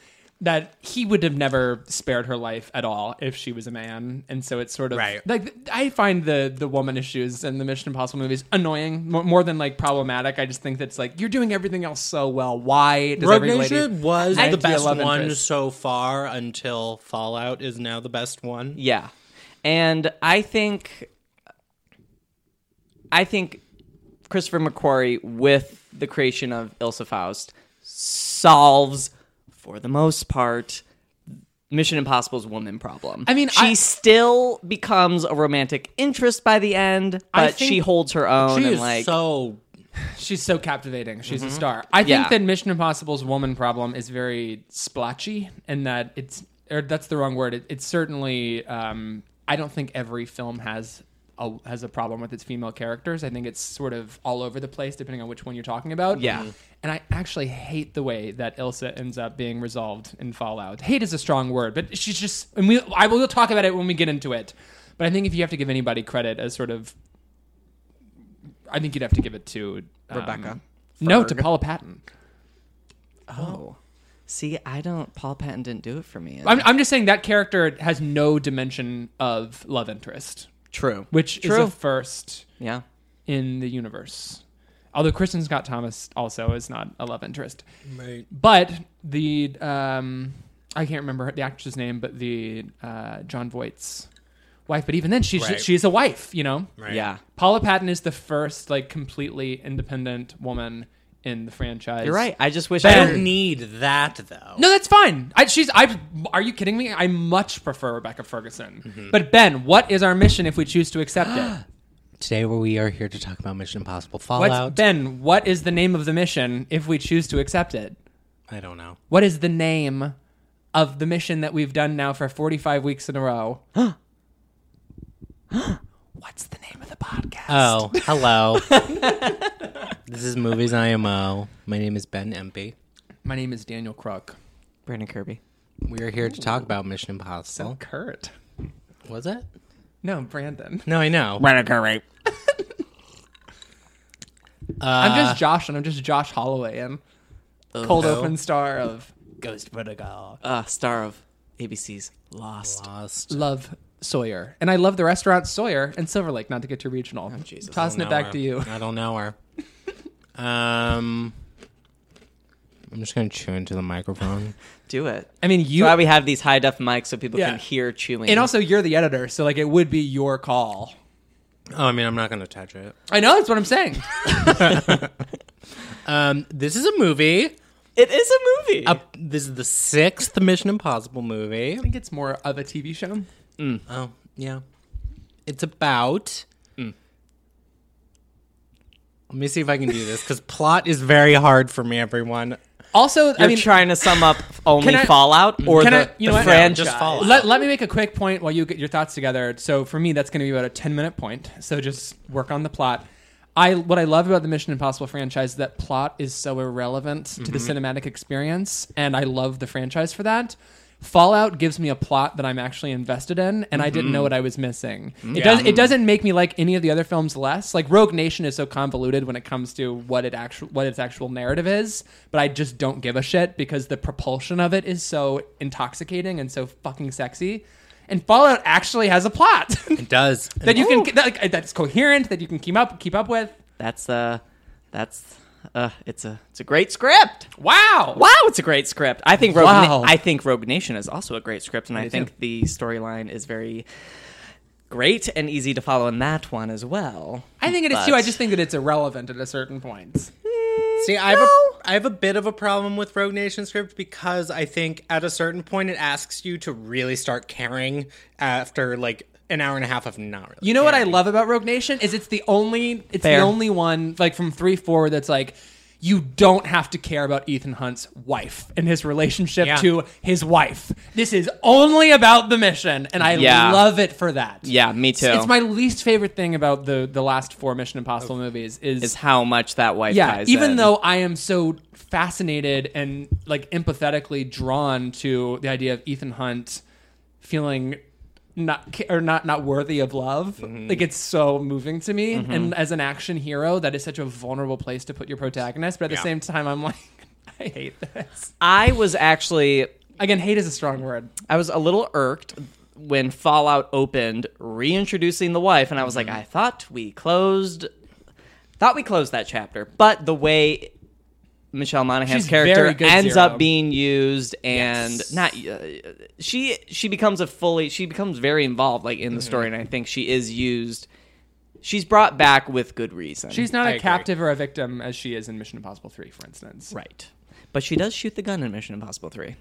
[0.43, 4.23] That he would have never spared her life at all if she was a man,
[4.28, 5.26] and so it's sort of Right.
[5.26, 9.43] like I find the the woman issues in the Mission Impossible movies annoying more, more
[9.43, 10.38] than like problematic.
[10.38, 12.59] I just think that's like you're doing everything else so well.
[12.61, 15.45] Why does Rogue every Nation was the to be a best one interest?
[15.47, 18.75] so far until Fallout is now the best one.
[18.76, 19.09] Yeah.
[19.64, 21.09] And I think
[23.11, 23.62] I think
[24.28, 29.11] Christopher McQuarrie with the creation of Ilsa Faust solves
[29.66, 30.82] for the most part
[31.70, 33.25] Mission Impossible's woman problem.
[33.26, 38.12] I mean, she I- still becomes a romantic interest by the end, but she holds
[38.12, 39.58] her own She and is like so
[40.18, 41.23] She's so captivating.
[41.23, 41.82] She's a star.
[41.92, 42.28] I think Yeah.
[42.28, 47.35] that Mission Impossible's woman problem is very splotchy, and that it's or that's the wrong
[47.35, 47.54] word.
[47.54, 48.64] It, it's certainly.
[48.66, 51.02] Um, I don't think every film has
[51.38, 53.23] a, has a problem with its female characters.
[53.25, 55.93] I think it's sort of all over the place depending on which one you're talking
[55.93, 56.21] about.
[56.21, 56.45] Yeah.
[56.45, 56.55] Mhm.
[56.83, 60.81] And I actually hate the way that Ilsa ends up being resolved in Fallout.
[60.81, 62.49] Hate is a strong word, but she's just.
[62.57, 64.55] And we, I will talk about it when we get into it.
[64.99, 66.95] But I think if you have to give anybody credit as sort of
[68.71, 70.61] I think you'd have to give it to um, Rebecca
[71.00, 72.02] No, to Paula Patton.
[73.28, 73.76] oh.
[74.28, 76.43] See, I don't Paul Patton didn't do it for me.
[76.45, 81.06] I'm, I'm just saying that character has no dimension of love interest, True.
[81.11, 81.62] which True.
[81.62, 82.83] is a first yeah.
[83.26, 84.42] in the universe.
[84.95, 87.64] Although Kristin Scott Thomas also is not a love interest,
[87.97, 88.25] right.
[88.30, 88.73] but
[89.04, 90.33] the um,
[90.75, 94.09] I can't remember the actress's name, but the uh, Jon Voight's
[94.68, 94.87] wife.
[94.87, 95.61] But even then, she's Right.
[95.61, 96.66] she's a wife, you know.
[96.76, 96.95] Right.
[96.95, 97.18] Yeah.
[97.37, 100.87] Paula Patton is the first like completely independent woman
[101.26, 102.06] in the franchise.
[102.06, 102.37] You're right.
[102.38, 104.54] I just wish I I don't didn't need that though.
[104.59, 105.33] No, that's fine.
[105.35, 105.68] I, she's.
[105.75, 105.99] I.
[106.33, 106.92] Are you kidding me?
[106.92, 108.83] I much prefer Rebecca Ferguson.
[108.87, 109.11] Mm-hmm.
[109.11, 111.64] But Ben, what is our mission if we choose to accept it?
[112.21, 114.75] Today we are here to talk about Mission Impossible What's, Fallout.
[114.75, 117.95] ben, what is the name of the mission if we choose to accept it?
[118.50, 118.97] I don't know.
[119.11, 120.14] What is the name
[120.73, 123.61] of the mission that we've done now for 45 weeks in a row?
[126.14, 127.45] What's the name of the podcast?
[127.50, 128.61] Oh, hello.
[130.06, 131.48] this is Movies IMO.
[131.66, 132.75] My name is Ben Empey.
[133.25, 134.30] My name is Daniel Kruk.
[134.84, 135.40] Brandon Kirby.
[135.88, 137.71] We are here to talk about Mission Impossible.
[137.73, 138.30] So Kurt.
[139.08, 139.45] Was it?
[140.02, 140.82] No, Brandon.
[140.86, 141.38] No, I know.
[141.40, 142.02] Brandon Kirby.
[144.80, 146.99] I'm just Josh, and I'm just Josh Holloway, and
[147.73, 148.16] cold Oh.
[148.21, 150.38] open star of Ghost Protocol.
[150.42, 151.21] Uh, star of
[151.58, 152.86] ABC's Lost.
[152.86, 153.30] Lost.
[153.32, 156.50] love Sawyer, and I love the restaurant Sawyer and Silver Lake.
[156.50, 157.30] Not to get too regional.
[157.42, 157.75] Jesus.
[157.75, 158.32] Tossing it back her.
[158.32, 158.62] to you.
[158.69, 159.34] I don't know her.
[160.36, 161.32] Um,
[162.92, 164.54] I'm just gonna chew into the microphone.
[164.88, 165.28] Do it.
[165.42, 165.84] I mean, You, you.
[165.84, 167.50] why we have these high def mics so people Yeah.
[167.50, 168.30] can hear chewing.
[168.30, 170.94] and also, you're the editor, so like it would be your call.
[171.76, 172.94] Oh, I mean, I'm not gonna touch it.
[173.10, 173.96] I know that's what I'm saying.
[176.06, 177.40] Um, this is a movie.
[177.96, 178.38] it is a
[178.72, 178.86] movie.
[178.86, 181.72] Uh, this is the sixth Mission Impossible movie.
[181.76, 183.22] I think it's more of a TV show.
[183.90, 184.60] Oh, yeah.
[185.49, 186.44] It's about.
[189.28, 191.99] Let me see if I can do this because plot is very hard for me,
[191.99, 192.58] everyone.
[192.95, 194.36] Also, You're I mean, trying to sum up
[194.67, 195.69] only I- Fallout mm-hmm.
[195.69, 196.45] or the, I- you know the what?
[196.45, 196.86] franchise.
[196.86, 197.26] just Fallout.
[197.26, 199.54] let, let me make a quick point while you get your thoughts together.
[199.58, 201.50] So for me, that's going to be about a 10 minute point.
[201.60, 203.04] So just work on the plot.
[203.56, 207.26] I what I love about the Mission Impossible franchise is that plot is so irrelevant
[207.26, 207.78] to the mm-hmm.
[207.78, 210.56] cinematic experience, and I love the franchise for that.
[211.00, 214.32] Fallout gives me a plot that I'm actually invested in, and I didn't know what
[214.32, 215.15] I was missing.
[215.23, 215.61] It does.
[215.65, 217.75] It doesn't make me like any of the other films less.
[217.75, 220.99] Like Rogue Nation is so convoluted when it comes to what it actual what its
[220.99, 224.85] actual narrative is, but I just don't give a shit because the propulsion of it
[224.85, 227.65] is so intoxicating and so fucking sexy.
[228.09, 230.49] And Fallout actually has a plot It does.
[230.59, 233.52] that you can that, like, that's coherent that you can keep up keep up with.
[233.78, 234.39] That's uh
[234.93, 235.37] that's
[235.75, 237.49] uh it's a it's a great script.
[237.59, 238.15] Wow.
[238.17, 239.23] Wow, it's a great script.
[239.26, 240.00] I think Rogue Wow.
[240.02, 242.63] Na- I think Rogue Nation is also a great script and I, do think the
[242.63, 243.85] storyline is very
[244.89, 247.45] great and easy to follow in that one as well.
[247.61, 248.15] I think it is But- too.
[248.15, 250.31] I just think that it's irrelevant at a certain point.
[251.05, 251.49] See, I have, a,
[251.85, 255.23] I have a bit of a problem with Rogue Nation script because I think at
[255.25, 258.07] a certain point it asks you to really start caring
[258.39, 260.59] after like an hour and a half of not really.
[260.63, 261.13] You know what I caring.
[261.13, 263.39] love about Rogue Nation is it's the only it's Fair.
[263.41, 265.54] the only one like from three four that's like
[265.99, 269.76] you don't have to care about Ethan Hunt's wife and his relationship Yeah.
[269.76, 270.93] to his wife.
[271.15, 273.73] This is only about the mission, and I Yeah.
[273.73, 274.61] love it for that.
[274.63, 275.26] Yeah, me too.
[275.28, 279.15] It's my least favorite thing about the the last four Mission Impossible movies is is
[279.15, 280.76] how much that wife yeah ties even in.
[280.76, 286.82] though i am so fascinated and like empathetically drawn to the idea of ethan hunt
[287.41, 287.97] feeling
[288.56, 290.58] not or not not worthy of love.
[290.58, 290.88] Mm-hmm.
[290.88, 292.34] like it's so moving to me.
[292.34, 295.99] And as an action hero that is such a vulnerable place to put your protagonist.
[295.99, 296.97] But at the same time i'm like
[297.60, 298.54] i hate this.
[298.60, 299.86] I was actually
[300.19, 301.28] Again, hate is a strong word.
[301.50, 302.54] I was a little irked
[302.95, 306.36] when Fallout opened, reintroducing the wife, and I was like, Mm-hmm.
[306.38, 307.86] I thought we closed,
[308.78, 310.92] thought we closed that chapter, but the way
[311.76, 313.47] Michelle Monaghan's She's character very good, ends Zero.
[313.47, 315.32] up being used, and Yes.
[315.32, 315.78] not uh,
[316.39, 319.26] she she becomes a fully she becomes very involved like Mm-hmm.
[319.28, 321.06] in the story, and I think she is used.
[321.82, 323.50] She's brought back with good reason.
[323.50, 324.00] She's not I a agree.
[324.00, 326.93] captive or a victim as she is in Mission Impossible 3, for instance.
[326.93, 327.28] right,
[327.73, 329.54] but she does shoot the gun in Mission Impossible Three,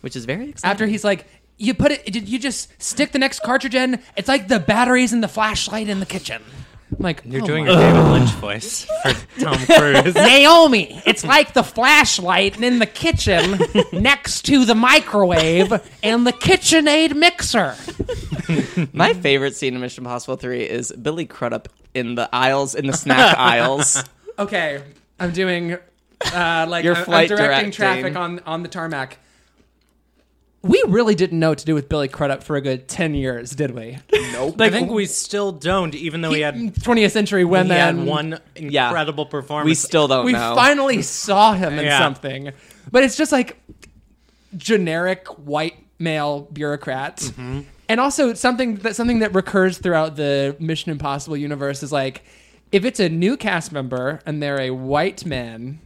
[0.00, 0.70] which is very exciting.
[0.72, 1.26] After he's like,
[1.56, 4.00] you put it, did you just stick the next cartridge in.
[4.16, 6.42] It's like the batteries in the flashlight in the kitchen.
[6.90, 10.14] I'm like, You're oh doing my- a David Lynch voice for Tom Cruise.
[10.14, 13.60] Naomi, it's like the flashlight in the kitchen
[13.92, 15.70] next to the microwave
[16.02, 17.74] and the KitchenAid mixer.
[18.94, 22.94] My favorite scene in Mission Impossible 3 is Billy Crudup in the aisles, in the
[22.94, 24.02] snack aisles.
[24.38, 24.82] Okay,
[25.20, 27.72] I'm doing uh, like Your I'm- I'm flight directing directing.
[27.72, 29.18] traffic on on the tarmac.
[30.62, 33.50] We really didn't know what to do with Billy Crudup for a good ten years,
[33.50, 33.98] did we?
[34.32, 34.60] Nope.
[34.60, 38.06] I think we still don't, even though he had, 20th century had women.
[38.06, 38.88] one Yeah.
[38.88, 39.66] incredible performance.
[39.66, 40.54] We still don't we know.
[40.56, 41.98] finally saw him in Yeah.
[41.98, 42.50] something,
[42.90, 43.56] but it's just like
[44.56, 47.18] generic white male bureaucrat.
[47.18, 47.60] Mm-hmm.
[47.88, 52.22] And also something that something that recurs throughout the Mission Impossible universe is like
[52.72, 55.78] if it's a new cast member and they're a white man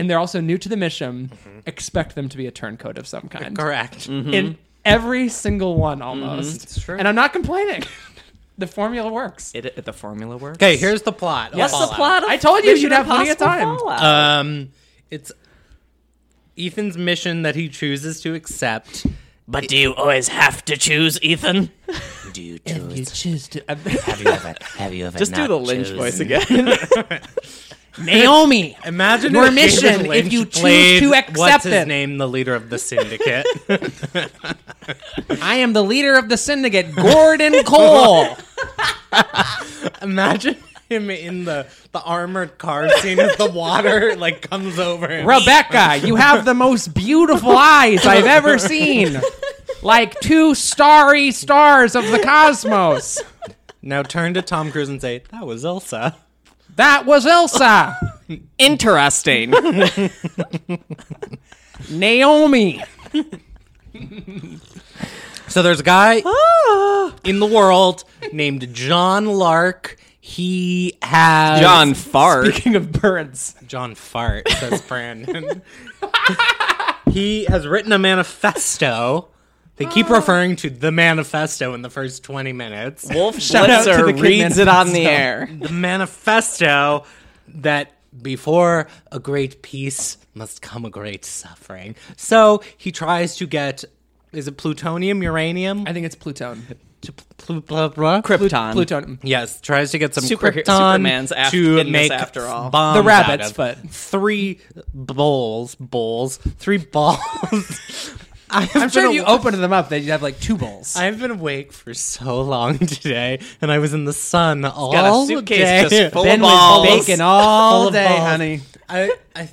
[0.00, 1.58] and they're also new to the mission, mm-hmm.
[1.66, 3.54] expect them to be a turncoat of some kind.
[3.54, 4.08] Correct.
[4.08, 4.32] Mm-hmm.
[4.32, 6.08] In every single one mm-hmm.
[6.08, 6.62] almost.
[6.62, 6.96] It's true.
[6.96, 7.82] And I'm not complaining.
[8.58, 9.52] the formula works.
[9.54, 10.56] It, it- the formula works.
[10.56, 11.52] Okay, here's the plot.
[11.52, 11.96] of What's the Fallout.
[11.96, 13.78] plot of I told you Mission you'd have plenty of Impossible time.
[13.78, 14.02] Fallout?
[14.02, 14.68] Um,
[15.10, 15.32] it's
[16.56, 19.04] Ethan's mission that he chooses to accept.
[19.46, 21.70] but do you always have to choose Ethan?
[22.32, 23.10] Do you choose?
[23.10, 23.84] choose to Have
[24.20, 24.54] you ever?
[24.78, 25.18] Have you ever?
[25.18, 25.96] Just do the Lynch chosen?
[25.96, 26.78] voice again.
[28.04, 28.76] Naomi.
[28.84, 31.88] Imagine Your mission, if you choose to accept what's his it.
[31.88, 33.46] name, the leader of the syndicate.
[35.40, 38.36] I am the leader of the syndicate, Gordon Cole.
[40.02, 40.56] Imagine
[40.88, 45.26] him in the the armored car scene as the water like comes over him.
[45.26, 49.20] Rebecca, you have the most beautiful eyes I've ever seen.
[49.82, 53.20] Like two starry stars of the cosmos.
[53.82, 56.14] Now turn to Tom Cruise and say, "That was Ilsa."
[56.80, 57.94] That was Ilsa.
[58.58, 59.50] Interesting.
[61.90, 62.82] Naomi.
[65.46, 67.14] So there's a guy ah.
[67.22, 69.98] in the world named John Lark.
[70.22, 72.46] He has John Fart.
[72.46, 73.56] Speaking of birds.
[73.66, 75.60] John Fart, says Brandon.
[77.10, 79.28] he has written a manifesto.
[79.80, 80.16] They keep oh.
[80.16, 83.08] referring to the manifesto in the first 20 minutes.
[83.12, 85.10] Wolf Shout out to the Blitzer Kid reads it on the Manifesto.
[85.10, 85.48] air.
[85.58, 87.04] The manifesto
[87.48, 91.96] that before a great peace must come a great suffering.
[92.18, 93.84] So he tries to get,
[94.32, 95.84] is it plutonium, uranium?
[95.86, 96.66] I think it's Pluton.
[97.00, 98.20] To pl- blah, blah.
[98.20, 98.74] Krypton.
[98.74, 99.18] Pluton.
[99.22, 102.68] Yes, tries to get some Super- krypton Superman's after- to make after all.
[102.68, 103.56] bombs The rabbits, out of.
[103.56, 104.60] but- three
[104.92, 108.10] bowls, bowls, three balls.
[108.52, 110.96] I'm sure if you opened them up, they'd have like two bowls.
[110.96, 114.98] I've been awake for so long today, and I was in the sun all day.
[114.98, 115.58] got a suitcase
[115.90, 116.00] day.
[116.02, 116.86] just full ben of balls.
[116.88, 118.20] was bacon all day, balls.
[118.20, 118.60] honey.
[118.88, 119.48] I, I,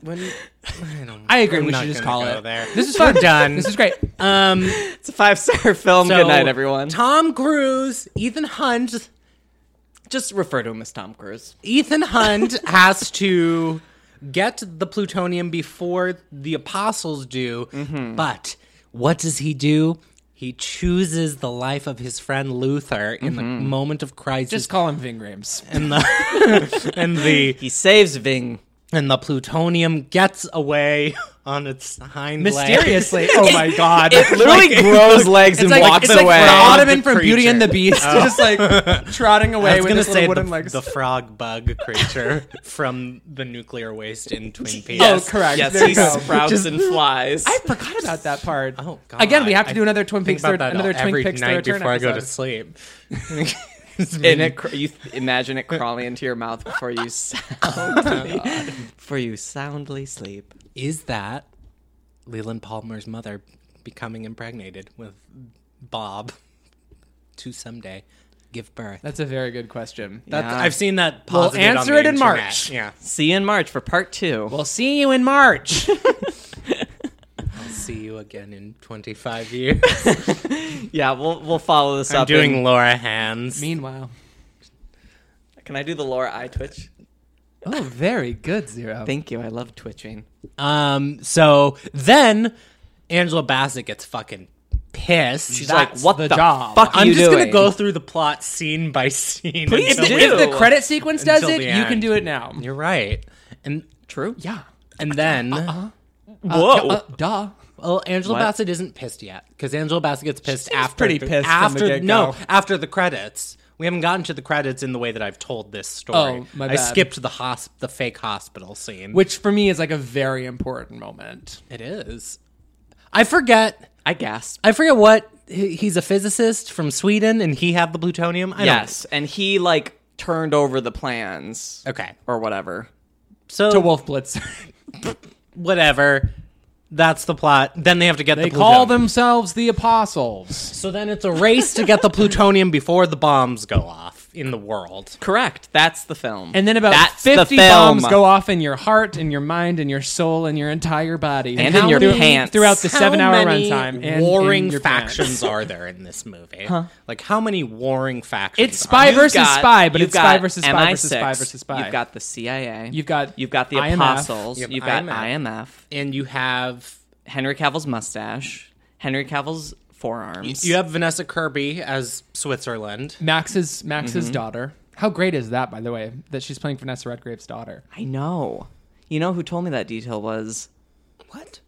[0.00, 1.24] when, I don't.
[1.28, 1.58] I agree.
[1.58, 2.42] I'm we should just call it.
[2.42, 2.66] There.
[2.74, 3.22] This is We're fun.
[3.22, 3.56] done.
[3.56, 3.94] This is great.
[4.18, 4.62] um.
[5.02, 6.06] It's a five star film.
[6.06, 6.88] so Good night, everyone.
[6.88, 9.08] Tom Cruise, Ethan Hunt,
[10.08, 11.56] Just refer to him as Tom Cruise.
[11.64, 13.80] Ethan Hunt has to
[14.30, 17.66] get the plutonium before the apostles do.
[17.72, 18.14] Mm-hmm.
[18.14, 18.56] But
[18.92, 19.98] what does he do?
[20.34, 23.66] He chooses the life of his friend Luther in the Mm-hmm.
[23.68, 24.50] moment of crisis.
[24.50, 25.62] Just call him Ving Rhames.
[25.70, 28.58] and the and the He saves Ving.
[28.92, 31.14] And the plutonium gets away
[31.46, 32.56] on its hind legs.
[32.56, 33.28] Mysteriously.
[33.34, 34.12] oh my god.
[34.14, 36.40] It literally grows legs and like, walks it's like away.
[36.40, 37.90] the Frog Ottoman from Beauty and the creature.
[37.96, 38.20] Beast, oh.
[38.20, 40.72] just like trotting away with gonna his say little the, wooden legs.
[40.72, 44.88] the frog bug creature from the nuclear waste in Twin Peaks.
[44.88, 45.26] Yes.
[45.26, 45.58] Oh, correct.
[45.58, 46.18] Yes, There he you go.
[46.18, 47.44] sprouts and flies.
[47.46, 48.74] I forgot about that part.
[48.78, 49.22] Oh, God.
[49.22, 51.40] Again, we have to I do another Twin Peaks about third, another Twin every Peaks
[51.40, 52.78] night third return before I go to sleep.
[53.98, 58.64] And it, cr- you th- imagine it crawling into your mouth before you soundly, oh
[58.96, 60.54] before you soundly sleep.
[60.74, 61.46] Is that
[62.26, 63.42] Leland Palmer's mother
[63.84, 65.14] becoming impregnated with
[65.80, 66.32] Bob
[67.36, 68.04] to someday
[68.52, 69.00] give birth?
[69.02, 70.22] That's a very good question.
[70.26, 70.58] That's, Yeah.
[70.60, 71.24] I've seen that.
[71.30, 72.36] We'll posited on answer the it in internet.
[72.44, 72.70] March.
[72.70, 74.48] Yeah, See you in March for part two.
[74.50, 75.88] We'll see you in March.
[77.82, 79.80] See you again in 25 years.
[80.92, 82.28] yeah, we'll we'll follow this I'm up.
[82.28, 83.60] doing in- Laura Hands.
[83.60, 84.08] Meanwhile.
[85.64, 86.90] can I do the Laura eye twitch?
[87.66, 89.04] Oh, very good, Zero.
[89.06, 89.40] Thank you.
[89.40, 90.24] I love twitching.
[90.58, 92.54] Um, so then
[93.10, 94.46] Angela Bassett gets fucking
[94.92, 95.52] pissed.
[95.54, 96.74] She's That's like, "What the job.
[96.76, 99.68] fuck are I'm you just doing?" gonna go through the plot scene by scene.
[99.68, 100.24] Please until do.
[100.24, 102.02] If the credit sequence does Until it, the you can end.
[102.02, 102.52] do it now.
[102.60, 103.24] You're right.
[103.64, 104.34] And True.
[104.38, 104.60] Yeah.
[105.00, 105.52] and then
[106.42, 106.88] Whoa.
[106.88, 107.50] Uh, duh.
[107.82, 108.40] Well, Angela What?
[108.40, 111.88] Bassett isn't pissed yet because Angela Bassett gets pissed after pretty the- pissed from after
[111.88, 113.56] the no after the credits.
[113.78, 116.18] We haven't gotten to the credits in the way that I've told this story.
[116.18, 116.78] Oh, my bad.
[116.78, 119.12] I skipped the hosp- the fake hospital scene.
[119.12, 121.62] Which for me is like a very important moment.
[121.68, 122.38] it is.
[123.12, 123.90] I forget.
[124.06, 124.58] I guess.
[124.62, 128.52] I forget what he's a physicist from Sweden, and he had the plutonium.
[128.52, 132.12] I Yes, and he like turned over the plans okay.
[132.26, 132.88] or whatever.
[133.48, 134.42] So To Wolf Blitzer.
[135.54, 136.30] whatever.
[136.94, 137.72] That's the plot.
[137.74, 138.88] Then they have to get they the call plutonium.
[139.00, 140.54] themselves the Apostles.
[140.54, 144.50] So then it's a race to get the plutonium before the bombs go off in
[144.50, 145.16] the world.
[145.20, 145.68] Correct.
[145.72, 146.52] That's the film.
[146.54, 147.68] And then about That's the 50 film.
[147.68, 151.18] bombs go off in your heart, in your mind, in your soul, and your entire
[151.18, 151.58] body.
[151.58, 152.52] And in your through- pants.
[152.52, 154.02] Throughout the How seven hour many runtime.
[154.04, 155.16] And warring in your pants.
[155.16, 156.66] factions are there in this movie?
[157.06, 158.68] Like how many warring factions?
[158.68, 159.20] It's are spy there?
[159.20, 161.78] Versus got- spy, but you've it's spy got versus spy MI6, versus spy versus spy.
[161.82, 162.90] You've got the CIA.
[162.92, 163.94] You've got you've got the IMF.
[163.94, 164.58] apostles.
[164.58, 165.12] You have You've got IMF.
[165.42, 165.68] IMF.
[165.92, 168.72] and you have Henry Cavill's mustache.
[168.98, 170.66] Henry Cavill's forearms.
[170.66, 173.16] you have Vanessa Kirby as Switzerland.
[173.20, 174.32] Max's Max's Mm-hmm.
[174.32, 174.74] daughter.
[174.96, 177.82] How great is that, by the way, that she's playing Vanessa Redgrave's daughter?
[177.96, 178.66] I know.
[179.08, 180.68] You know who told me that detail was?
[181.30, 181.60] What?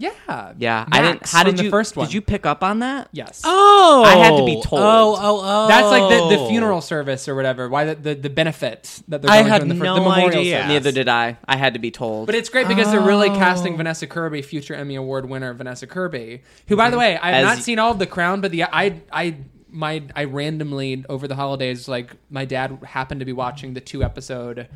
[0.00, 1.20] Yeah, Yeah, I didn't.
[1.20, 2.06] Max How from did the you first one?
[2.06, 3.08] Did you pick up on that?
[3.12, 3.42] Yes.
[3.44, 4.80] Oh, I had to be told.
[4.80, 5.68] Oh, oh, oh.
[5.68, 6.48] That's like the, the oh.
[6.48, 7.68] funeral service or whatever.
[7.68, 9.94] Why the the, the benefit that they're I going had to in the, fir- no
[9.96, 10.56] the memorial idea.
[10.56, 10.68] service.
[10.68, 11.36] Neither did I.
[11.46, 12.26] I had to be told.
[12.26, 13.36] But it's great because they're really Oh.
[13.36, 17.00] casting Vanessa Kirby, future Emmy Award winner Vanessa Kirby, who, by the mm-hmm.
[17.00, 19.36] way, I have As- not seen all of The Crown, but the I I
[19.72, 24.02] my I randomly over the holidays, like my dad happened to be watching the two
[24.02, 24.68] episode,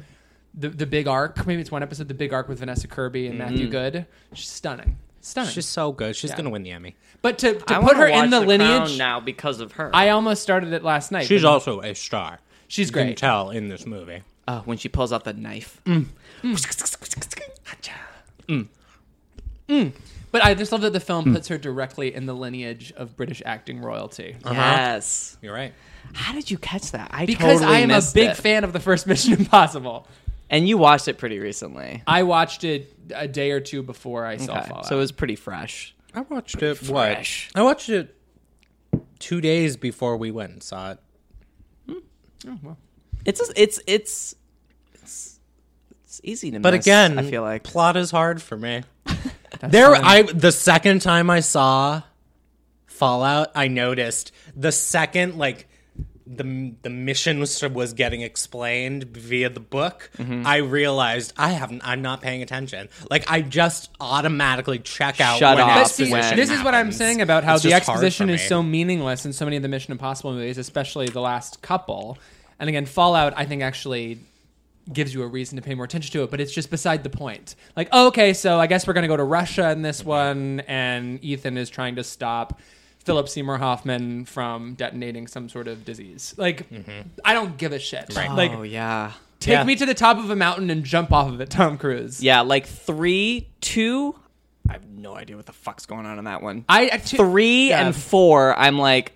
[0.55, 1.47] the the big arc.
[1.47, 3.71] Maybe it's one episode, the big arc with Vanessa Kirby and Matthew mm-hmm.
[3.71, 4.07] Good.
[4.35, 5.51] She's stunning, stunning.
[5.53, 6.15] She's so good.
[6.17, 6.37] She's Yeah.
[6.37, 6.97] gonna win the Emmy.
[7.23, 9.73] but to, to I put wanna her watch in the, Crown lineage, now because of
[9.73, 9.91] her.
[9.95, 11.27] I almost started it last night.
[11.27, 12.41] She's but also a star.
[12.69, 13.17] she's You can great.
[13.17, 14.23] tell in this movie.
[14.47, 15.81] uh, when she pulls out the knife.
[15.87, 16.07] Mm.
[18.49, 18.69] Mm.
[19.69, 19.93] Mm.
[20.31, 23.41] But I just love that the film puts her directly in the lineage of British
[23.47, 24.37] acting royalty.
[24.45, 24.53] Uh-huh.
[24.55, 25.39] Yes.
[25.41, 25.73] You're right.
[26.13, 27.09] How did you catch that?
[27.13, 28.37] I Because totally I am a missed big it.
[28.37, 30.07] fan of the first Mission Impossible.
[30.55, 32.05] And you watched it pretty recently.
[32.07, 34.87] I watched it a day or two before I saw Okay, Fallout.
[34.87, 35.97] So it was pretty fresh.
[36.15, 36.77] I watched it.
[36.77, 37.51] Fresh.
[37.53, 37.61] What?
[37.61, 38.17] I watched it
[39.19, 40.99] two days before we went and saw it.
[41.89, 41.99] Hmm.
[42.47, 42.79] Oh well.
[43.25, 44.37] It's it's it's
[44.93, 45.41] it's,
[46.05, 48.85] it's easy to But miss, again, I feel like plot is hard for me.
[49.61, 52.03] there, I the second time I saw
[52.87, 55.67] Fallout, I noticed the second like
[56.27, 60.11] the the mission was, was getting explained via the book.
[60.17, 60.47] Mm-hmm.
[60.47, 61.83] I realized I haven't.
[61.85, 62.89] I'm not paying attention.
[63.11, 65.39] Like I just automatically check out.
[65.39, 68.31] Shut when off see, exposition this is what I'm saying about how It's the exposition
[68.31, 72.19] is so meaningless in so many of the Mission Impossible movies, especially the last couple.
[72.59, 74.19] And again, Fallout, I think actually
[74.93, 77.11] gives you a reason to pay more attention to it, but it's just beside the
[77.11, 77.55] point.
[77.75, 80.61] Like, oh, okay, so I guess we're going to go to Russia in this one,
[80.61, 82.61] and Ethan is trying to stop
[83.05, 86.35] Philip Seymour Hoffman from detonating some sort of disease.
[86.37, 87.09] Like, mm-hmm.
[87.25, 88.15] I don't give a shit.
[88.15, 89.65] Like, oh yeah, take Yeah.
[89.65, 92.23] me to the top of a mountain and jump off of it, Tom Cruise.
[92.23, 92.41] yeah.
[92.41, 94.15] Like three, two.
[94.69, 96.65] I have no idea what the fuck's going on in that one.
[96.69, 97.85] I actually, three yeah.
[97.87, 99.13] and four, I'm like,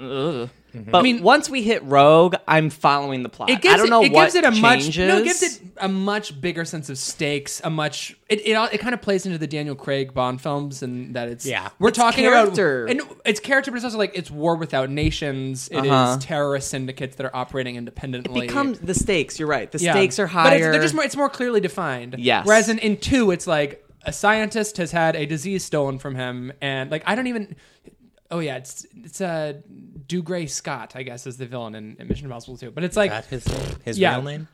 [0.00, 0.50] ugh.
[0.74, 3.50] But I mean- once we hit Rogue, I'm following the plot.
[3.50, 4.96] It gives I don't know it, it what gives it a much changes.
[5.08, 7.60] no, it gives it a much bigger sense of stakes.
[7.62, 11.14] A much it it, it kind of plays into the Daniel Craig Bond films and
[11.14, 11.68] that it's Yeah.
[11.78, 12.84] we're It's talking character.
[12.86, 15.68] about and it's character, but it's also like it's war without nations.
[15.70, 16.16] It is Uh-huh.
[16.20, 18.40] terrorist syndicates that are operating independently.
[18.42, 19.38] becomes the stakes.
[19.38, 19.70] You're right.
[19.70, 19.92] The Yeah.
[19.92, 20.56] stakes are But higher.
[20.56, 22.16] it's, they're just more, it's more clearly defined.
[22.18, 22.46] Yes.
[22.46, 26.52] Whereas in, in two, it's like a scientist has had a disease stolen from him,
[26.60, 27.54] and like I don't even.
[28.32, 29.54] Oh yeah, it's it's uh,
[30.08, 32.70] Dougray Scott, I guess, is the villain in, in Mission Impossible 2.
[32.72, 33.44] But it's like That his
[33.84, 34.14] his Yeah.
[34.14, 34.48] real name.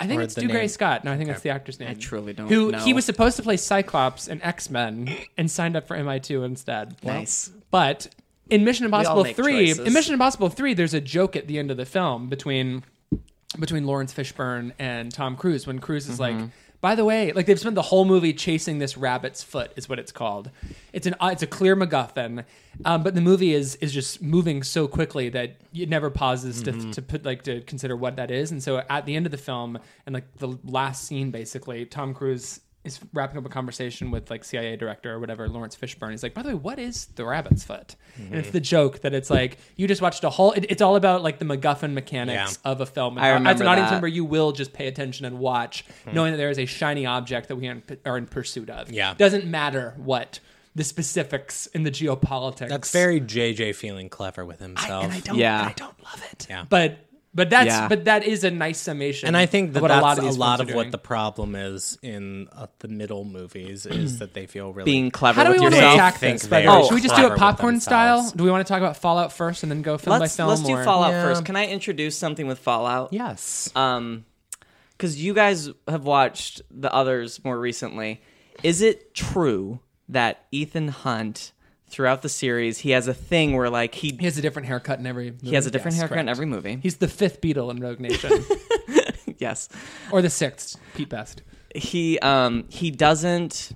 [0.00, 0.68] I think Or it's the Dougray name?
[0.68, 1.04] Scott.
[1.04, 1.90] No, I think that's the actor's name.
[1.90, 2.78] I truly don't Who know.
[2.78, 6.96] he was supposed to play Cyclops in X Men and signed up for MI2 instead.
[7.04, 7.50] Nice.
[7.70, 8.08] But
[8.48, 9.86] in Mission Impossible 3, choices.
[9.86, 12.82] in Mission Impossible 3, there's a joke at the end of the film between
[13.58, 16.40] between Laurence Fishburne and Tom Cruise when Cruise is Mm-hmm.
[16.42, 19.88] like, by the way, like they've spent the whole movie chasing this rabbit's foot, is
[19.88, 20.50] what it's called.
[20.92, 22.44] It's an uh, it's a clear MacGuffin,
[22.84, 26.90] um, but the movie is is just moving so quickly that it never pauses Mm-hmm.
[26.90, 28.50] to to put like to consider what that is.
[28.52, 32.14] And so at the end of the film and like the last scene, basically, Tom
[32.14, 36.12] Cruise is wrapping up a conversation with like CIA director or whatever, Laurence Fishburne.
[36.12, 37.96] He's like, by the way, what is the rabbit's foot?
[38.16, 38.52] And it's mm-hmm.
[38.52, 40.52] the joke that it's like you just watched a whole.
[40.52, 42.70] It, it's all about like the MacGuffin mechanics Yeah.
[42.70, 43.18] of a film.
[43.18, 43.94] And I how- as remember an audience that.
[43.96, 46.14] member, you will just pay attention and watch, mm-hmm.
[46.14, 47.68] knowing that there is a shiny object that we
[48.04, 48.90] are in pursuit of.
[48.90, 49.14] Yeah.
[49.14, 50.40] doesn't matter what
[50.74, 52.68] the specifics in the geopolitics.
[52.68, 55.04] That's very JJ feeling clever with himself.
[55.04, 55.62] and I don't, Yeah.
[55.62, 56.46] I don't love it.
[56.48, 56.64] Yeah.
[56.68, 56.98] But
[57.38, 57.88] but that's Yeah.
[57.88, 59.28] but that is a nice summation.
[59.28, 61.96] and I think that that's a lot of, a lot of what the problem is
[62.02, 65.54] in uh, the middle movies is that they feel really Being clever How do we
[65.54, 65.92] with want to yourself.
[65.94, 66.48] They attack think this?
[66.48, 68.30] By the way, should we just do clever it popcorn style?
[68.36, 70.48] Do we want to talk about Fallout first and then go film Let's by film?
[70.50, 71.22] let's do or- Fallout Yeah.
[71.22, 71.44] first.
[71.44, 73.12] Can I introduce something with Fallout?
[73.12, 73.70] yes.
[73.74, 74.24] Um,
[74.92, 78.20] because you guys have watched the others more recently.
[78.64, 81.52] Is it true that Ethan Hunt,
[81.88, 84.98] throughout the series, he has a thing where like he He has a different haircut
[84.98, 85.30] in every.
[85.32, 85.48] Movie.
[85.48, 86.36] he has a different Yes, haircut in correct.
[86.36, 86.78] every movie?
[86.82, 88.44] He's the fifth Beatle in Rogue Nation,
[89.38, 89.68] yes.
[90.12, 91.42] or the sixth, Pete Best.
[91.74, 93.72] he um he doesn't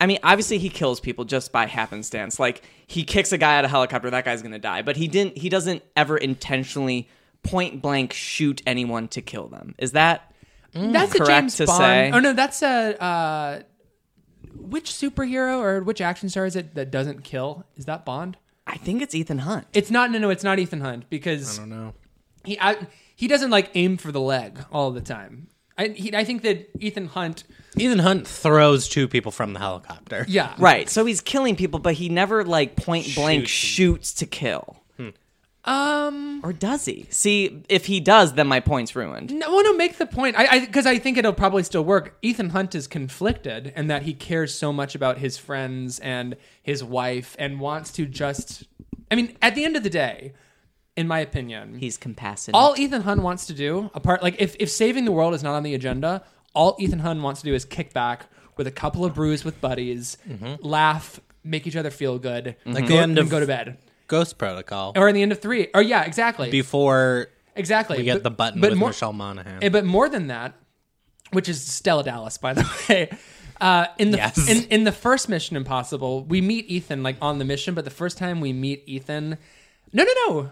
[0.00, 2.40] I mean, obviously he kills people just by happenstance.
[2.40, 4.82] Like he kicks a guy out of a helicopter, that guy's gonna die.
[4.82, 7.08] But he didn't he doesn't ever intentionally
[7.44, 9.74] point blank shoot anyone to kill them.
[9.78, 10.32] Is that
[10.74, 11.78] That's a James to Bond.
[11.78, 12.10] say.
[12.12, 13.00] Oh no, that's a.
[13.02, 13.62] Uh,
[14.56, 17.64] which superhero or which action star is it that doesn't kill?
[17.76, 18.36] Is that Bond?
[18.66, 19.66] I think it's Ethan Hunt.
[19.72, 20.10] It's not.
[20.10, 21.94] No, no, it's not Ethan Hunt because I don't know.
[22.44, 22.86] he I,
[23.16, 25.48] he doesn't like aim for the leg all the time.
[25.76, 27.44] I he, I think that Ethan Hunt.
[27.76, 30.26] Ethan Hunt throws two people from the helicopter.
[30.28, 30.88] Yeah, Right.
[30.90, 34.81] So he's killing people, but he never like point blank shoots to kill.
[35.64, 36.40] Um.
[36.42, 37.06] Or does he?
[37.10, 39.32] See, if he does, then my point's ruined.
[39.32, 40.34] No, well, no, make the point.
[40.36, 42.18] I because I, think it'll probably still work.
[42.20, 46.82] Ethan Hunt is conflicted and that he cares so much about his friends and his
[46.82, 48.64] wife and wants to just.
[49.10, 50.32] I mean, at the end of the day,
[50.96, 52.56] in my opinion, He's compassionate.
[52.56, 55.54] all Ethan Hunt wants to do, apart like if if saving the world is not
[55.54, 59.04] on the agenda, all Ethan Hunt wants to do is kick back with a couple
[59.04, 60.18] of brews with buddies,
[60.60, 63.78] laugh, make each other feel good, Like go, the end and of go to bed,
[64.08, 64.92] Ghost Protocol.
[64.96, 67.98] or in the end of three, or yeah, exactly, Before exactly.
[67.98, 69.62] we get But- the button but with more, Michelle Monaghan.
[69.62, 70.54] Eh, But more than that,
[71.32, 73.10] which is Stella Dallas, by the way.
[73.60, 74.48] Uh, in the Yes.
[74.48, 77.90] in, in the first Mission Impossible, we meet Ethan like on the mission, but the
[77.90, 79.38] first time we meet Ethan,
[79.92, 80.50] no, no, no,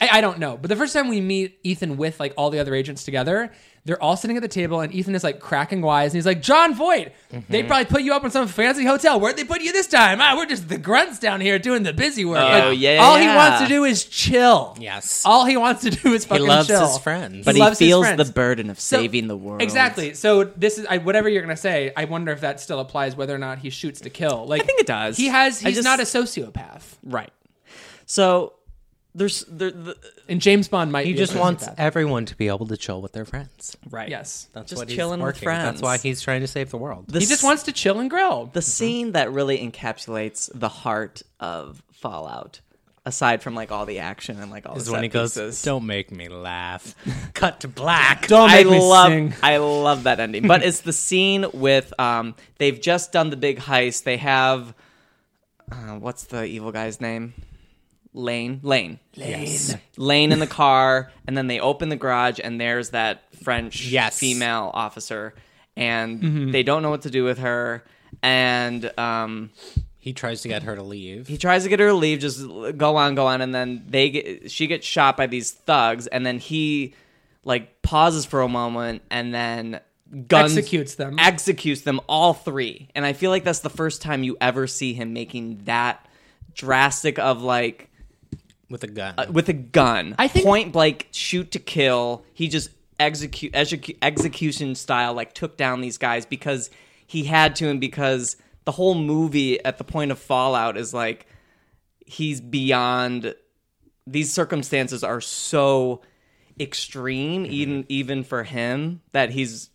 [0.00, 0.56] I, I don't know.
[0.56, 3.50] But the first time we meet Ethan with like all the other agents together,
[3.84, 6.42] they're all sitting at the table, and Ethan is like cracking wise, and he's like,
[6.42, 7.66] "Jon Voight, they Mm-hmm.
[7.68, 9.18] probably put you up in some fancy hotel.
[9.18, 10.18] Where'd they put you this time?
[10.20, 12.38] Ah, we're just the grunts down here doing the busy work.
[12.38, 14.76] Oh, Like, yeah, all he wants to do is chill.
[14.78, 15.22] Yes.
[15.24, 16.86] all he wants to do is fucking he loves chill.
[16.86, 17.44] his friends.
[17.44, 19.62] but he, his feels the burden of So- saving the world.
[19.62, 20.14] Exactly.
[20.14, 21.92] So this is I, whatever you're gonna say.
[21.96, 24.46] I wonder if that still applies, whether or not he shoots to kill.
[24.46, 25.16] Like I think it does.
[25.16, 25.58] He has.
[25.60, 27.32] He's just- not a sociopath, Right.
[28.06, 28.52] So
[29.18, 29.96] there's there, the,
[30.28, 31.06] and James Bond might.
[31.06, 31.74] he be just wants sociopath.
[31.78, 33.76] everyone to be able to chill with their friends.
[33.90, 34.08] right.
[34.08, 34.48] Yes.
[34.52, 35.42] That's Just what he's chilling with working.
[35.46, 35.64] friends.
[35.64, 37.06] That's why he's trying to save the world.
[37.08, 38.50] The He just wants to chill and grill.
[38.52, 42.60] the scene that really encapsulates the heart of Fallout.
[43.06, 45.62] Aside from like all the action and like all is the when he goes, pieces.
[45.62, 46.94] "Don't make me laugh."
[47.32, 48.26] Cut to black.
[48.28, 49.32] Don't I me love sing.
[49.42, 50.46] I love that ending.
[50.46, 54.02] But it's the scene with um they've just done the big heist.
[54.02, 54.74] They have
[55.72, 57.32] uh, what's the evil guy's name?
[58.14, 58.60] Lane.
[58.62, 58.98] Lane.
[59.14, 59.76] Yes.
[59.96, 64.18] Lane in the car, and then they open the garage, and there's that French Yes.
[64.18, 65.34] female officer,
[65.76, 66.50] and Mm-hmm.
[66.52, 67.84] they don't know what to do with her.
[68.22, 69.50] And um,
[69.98, 71.28] He tries to get her to leave.
[71.28, 72.40] he tries to get her to leave, just
[72.76, 76.24] go on, go on, and then they get she gets shot by these thugs, and
[76.24, 76.94] then he
[77.44, 79.80] like pauses for a moment, and then
[80.26, 81.18] guns Executes them.
[81.18, 82.88] executes them all three.
[82.94, 86.04] And I feel like that's the first time you ever see him making that
[86.54, 87.87] drastic of like
[88.70, 89.14] with a gun.
[89.18, 90.14] uh, with a gun.
[90.18, 92.24] I think- point blank shoot to kill.
[92.34, 96.70] He just execute execu- execution style like took down these guys because
[97.06, 101.26] he had to and because the whole movie at the point of fallout is like
[102.04, 103.34] he's beyond
[104.06, 106.02] these circumstances are so
[106.58, 109.70] extreme even even for him that he's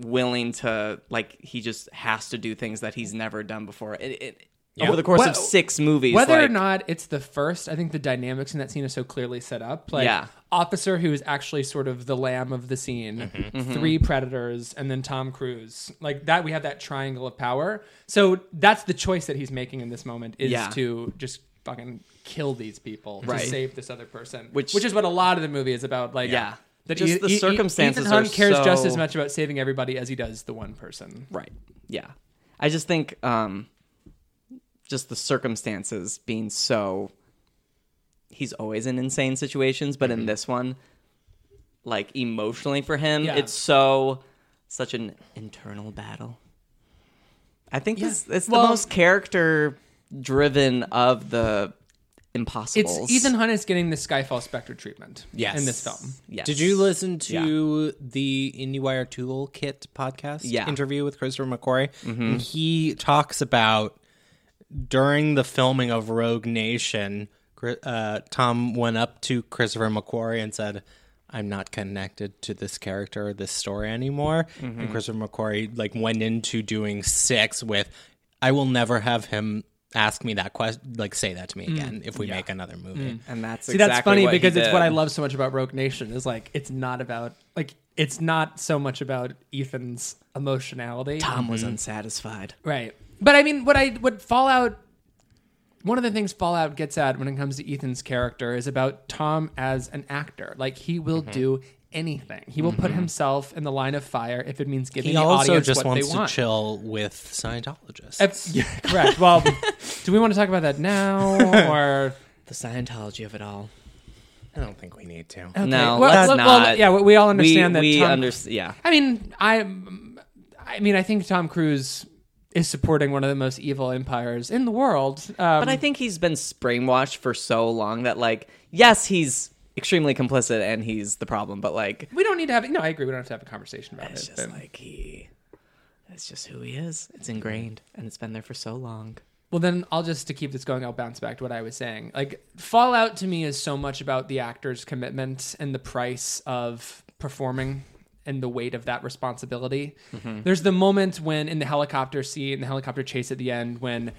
[0.00, 4.22] willing to like he just has to do things that he's never done before it,
[4.22, 4.42] it,
[4.80, 7.92] over the course Wh- of six movies Whether or not it's the first, I think
[7.92, 9.92] the dynamics in that scene are so clearly set up.
[9.92, 10.26] Like Yeah.
[10.50, 13.72] officer who is actually sort of the lamb of the scene, Mm-hmm.
[13.72, 15.92] three predators, and then Tom Cruise.
[16.00, 17.84] Like that, we have that triangle of power.
[18.08, 20.68] So that's the choice that he's making in this moment is Yeah.
[20.70, 23.40] to just fucking kill these people Right.
[23.40, 25.84] to save this other person, Which- which is what a lot of the movie is
[25.84, 26.14] about.
[26.14, 26.54] Like Yeah.
[26.86, 29.58] That Just E- the E- circumstances Ethan Hunt are cares just as much about saving
[29.58, 31.26] everybody as he does the one person.
[31.30, 31.50] Right.
[31.88, 32.08] Yeah.
[32.60, 33.68] I just think um
[34.94, 37.10] just the circumstances being so
[38.28, 40.26] he's always in insane situations, but in mm-hmm.
[40.26, 40.76] this one
[41.84, 43.34] like emotionally for him, Yeah.
[43.34, 44.20] it's so
[44.68, 46.38] such an internal battle.
[47.72, 49.76] I think this it's Well- the most character
[50.20, 51.72] driven of the
[52.34, 52.98] impossibles.
[52.98, 55.58] It's Ethan Hunt is getting the Skyfall Spectre treatment Yes.
[55.58, 56.14] in this film.
[56.28, 56.46] Yes.
[56.46, 60.68] Did you listen to the IndieWire Toolkit podcast Yeah.
[60.68, 61.90] interview with Christopher McQuarrie?
[62.06, 63.98] And he talks about
[64.88, 67.28] during the filming of Rogue Nation,
[67.82, 70.82] uh, Tom went up to Christopher McQuarrie and said,
[71.30, 74.92] "I'm not connected to this character or this story anymore." And mm-hmm.
[74.92, 77.88] Christopher McQuarrie like went into doing six with,
[78.42, 79.64] "I will never have him."
[79.96, 81.76] Ask me that question, like say that to me mm.
[81.76, 83.12] again if we make another movie.
[83.12, 83.20] Mm.
[83.28, 85.52] and that's See, exactly that's funny what because it's what I love so much about
[85.52, 91.18] Rogue Nation is like it's not about like it's not so much about Ethan's emotionality.
[91.18, 91.70] Tom was mm-hmm.
[91.70, 92.54] unsatisfied.
[92.64, 92.94] Right.
[93.24, 94.78] But I mean, what I what Fallout,
[95.82, 99.08] one of the things Fallout gets at when it comes to Ethan's character is about
[99.08, 100.54] Tom as an actor.
[100.58, 101.30] Like he will Mm-hmm.
[101.30, 101.60] do
[101.92, 102.42] anything.
[102.48, 105.22] He will put himself in the line of fire if it means giving He the
[105.22, 108.20] also audience just what wants they to chill with Scientologists.
[108.20, 109.18] If- yeah, correct.
[109.20, 109.42] Well,
[110.04, 111.36] do we want to talk about that now
[111.72, 112.14] or?
[112.46, 113.70] The Scientology of it all.
[114.56, 115.48] I don't think we need to.
[115.66, 116.46] No, Well, let's well, not.
[116.46, 118.54] well, yeah, we- we all understand we, that We understand.
[118.54, 118.74] Yeah.
[118.84, 119.60] I mean, I,
[120.66, 122.04] I mean, I think Tom Cruise
[122.54, 125.24] is supporting one of the most evil empires in the world.
[125.38, 130.14] Um, But I think he's been brainwashed for so long that, like, yes, he's extremely
[130.14, 132.68] complicit and he's the problem, but like, we don't need to have.
[132.70, 133.06] No, I agree.
[133.06, 134.36] We don't have to have a conversation about it's it.
[134.36, 135.28] just but- like he.
[136.12, 137.08] It's just who he is.
[137.14, 139.18] It's ingrained, and it's been there for so long.
[139.50, 140.84] Well, then I'll just to keep this going.
[140.84, 142.12] I'll bounce back to what I was saying.
[142.14, 147.02] Like Fallout to me is so much about the actor's commitment and the price of
[147.18, 147.82] performing
[148.26, 149.96] and the weight of that responsibility.
[150.12, 150.42] Mm-hmm.
[150.42, 153.80] There's the moment when in the helicopter scene, in the helicopter chase at the end,
[153.80, 154.12] when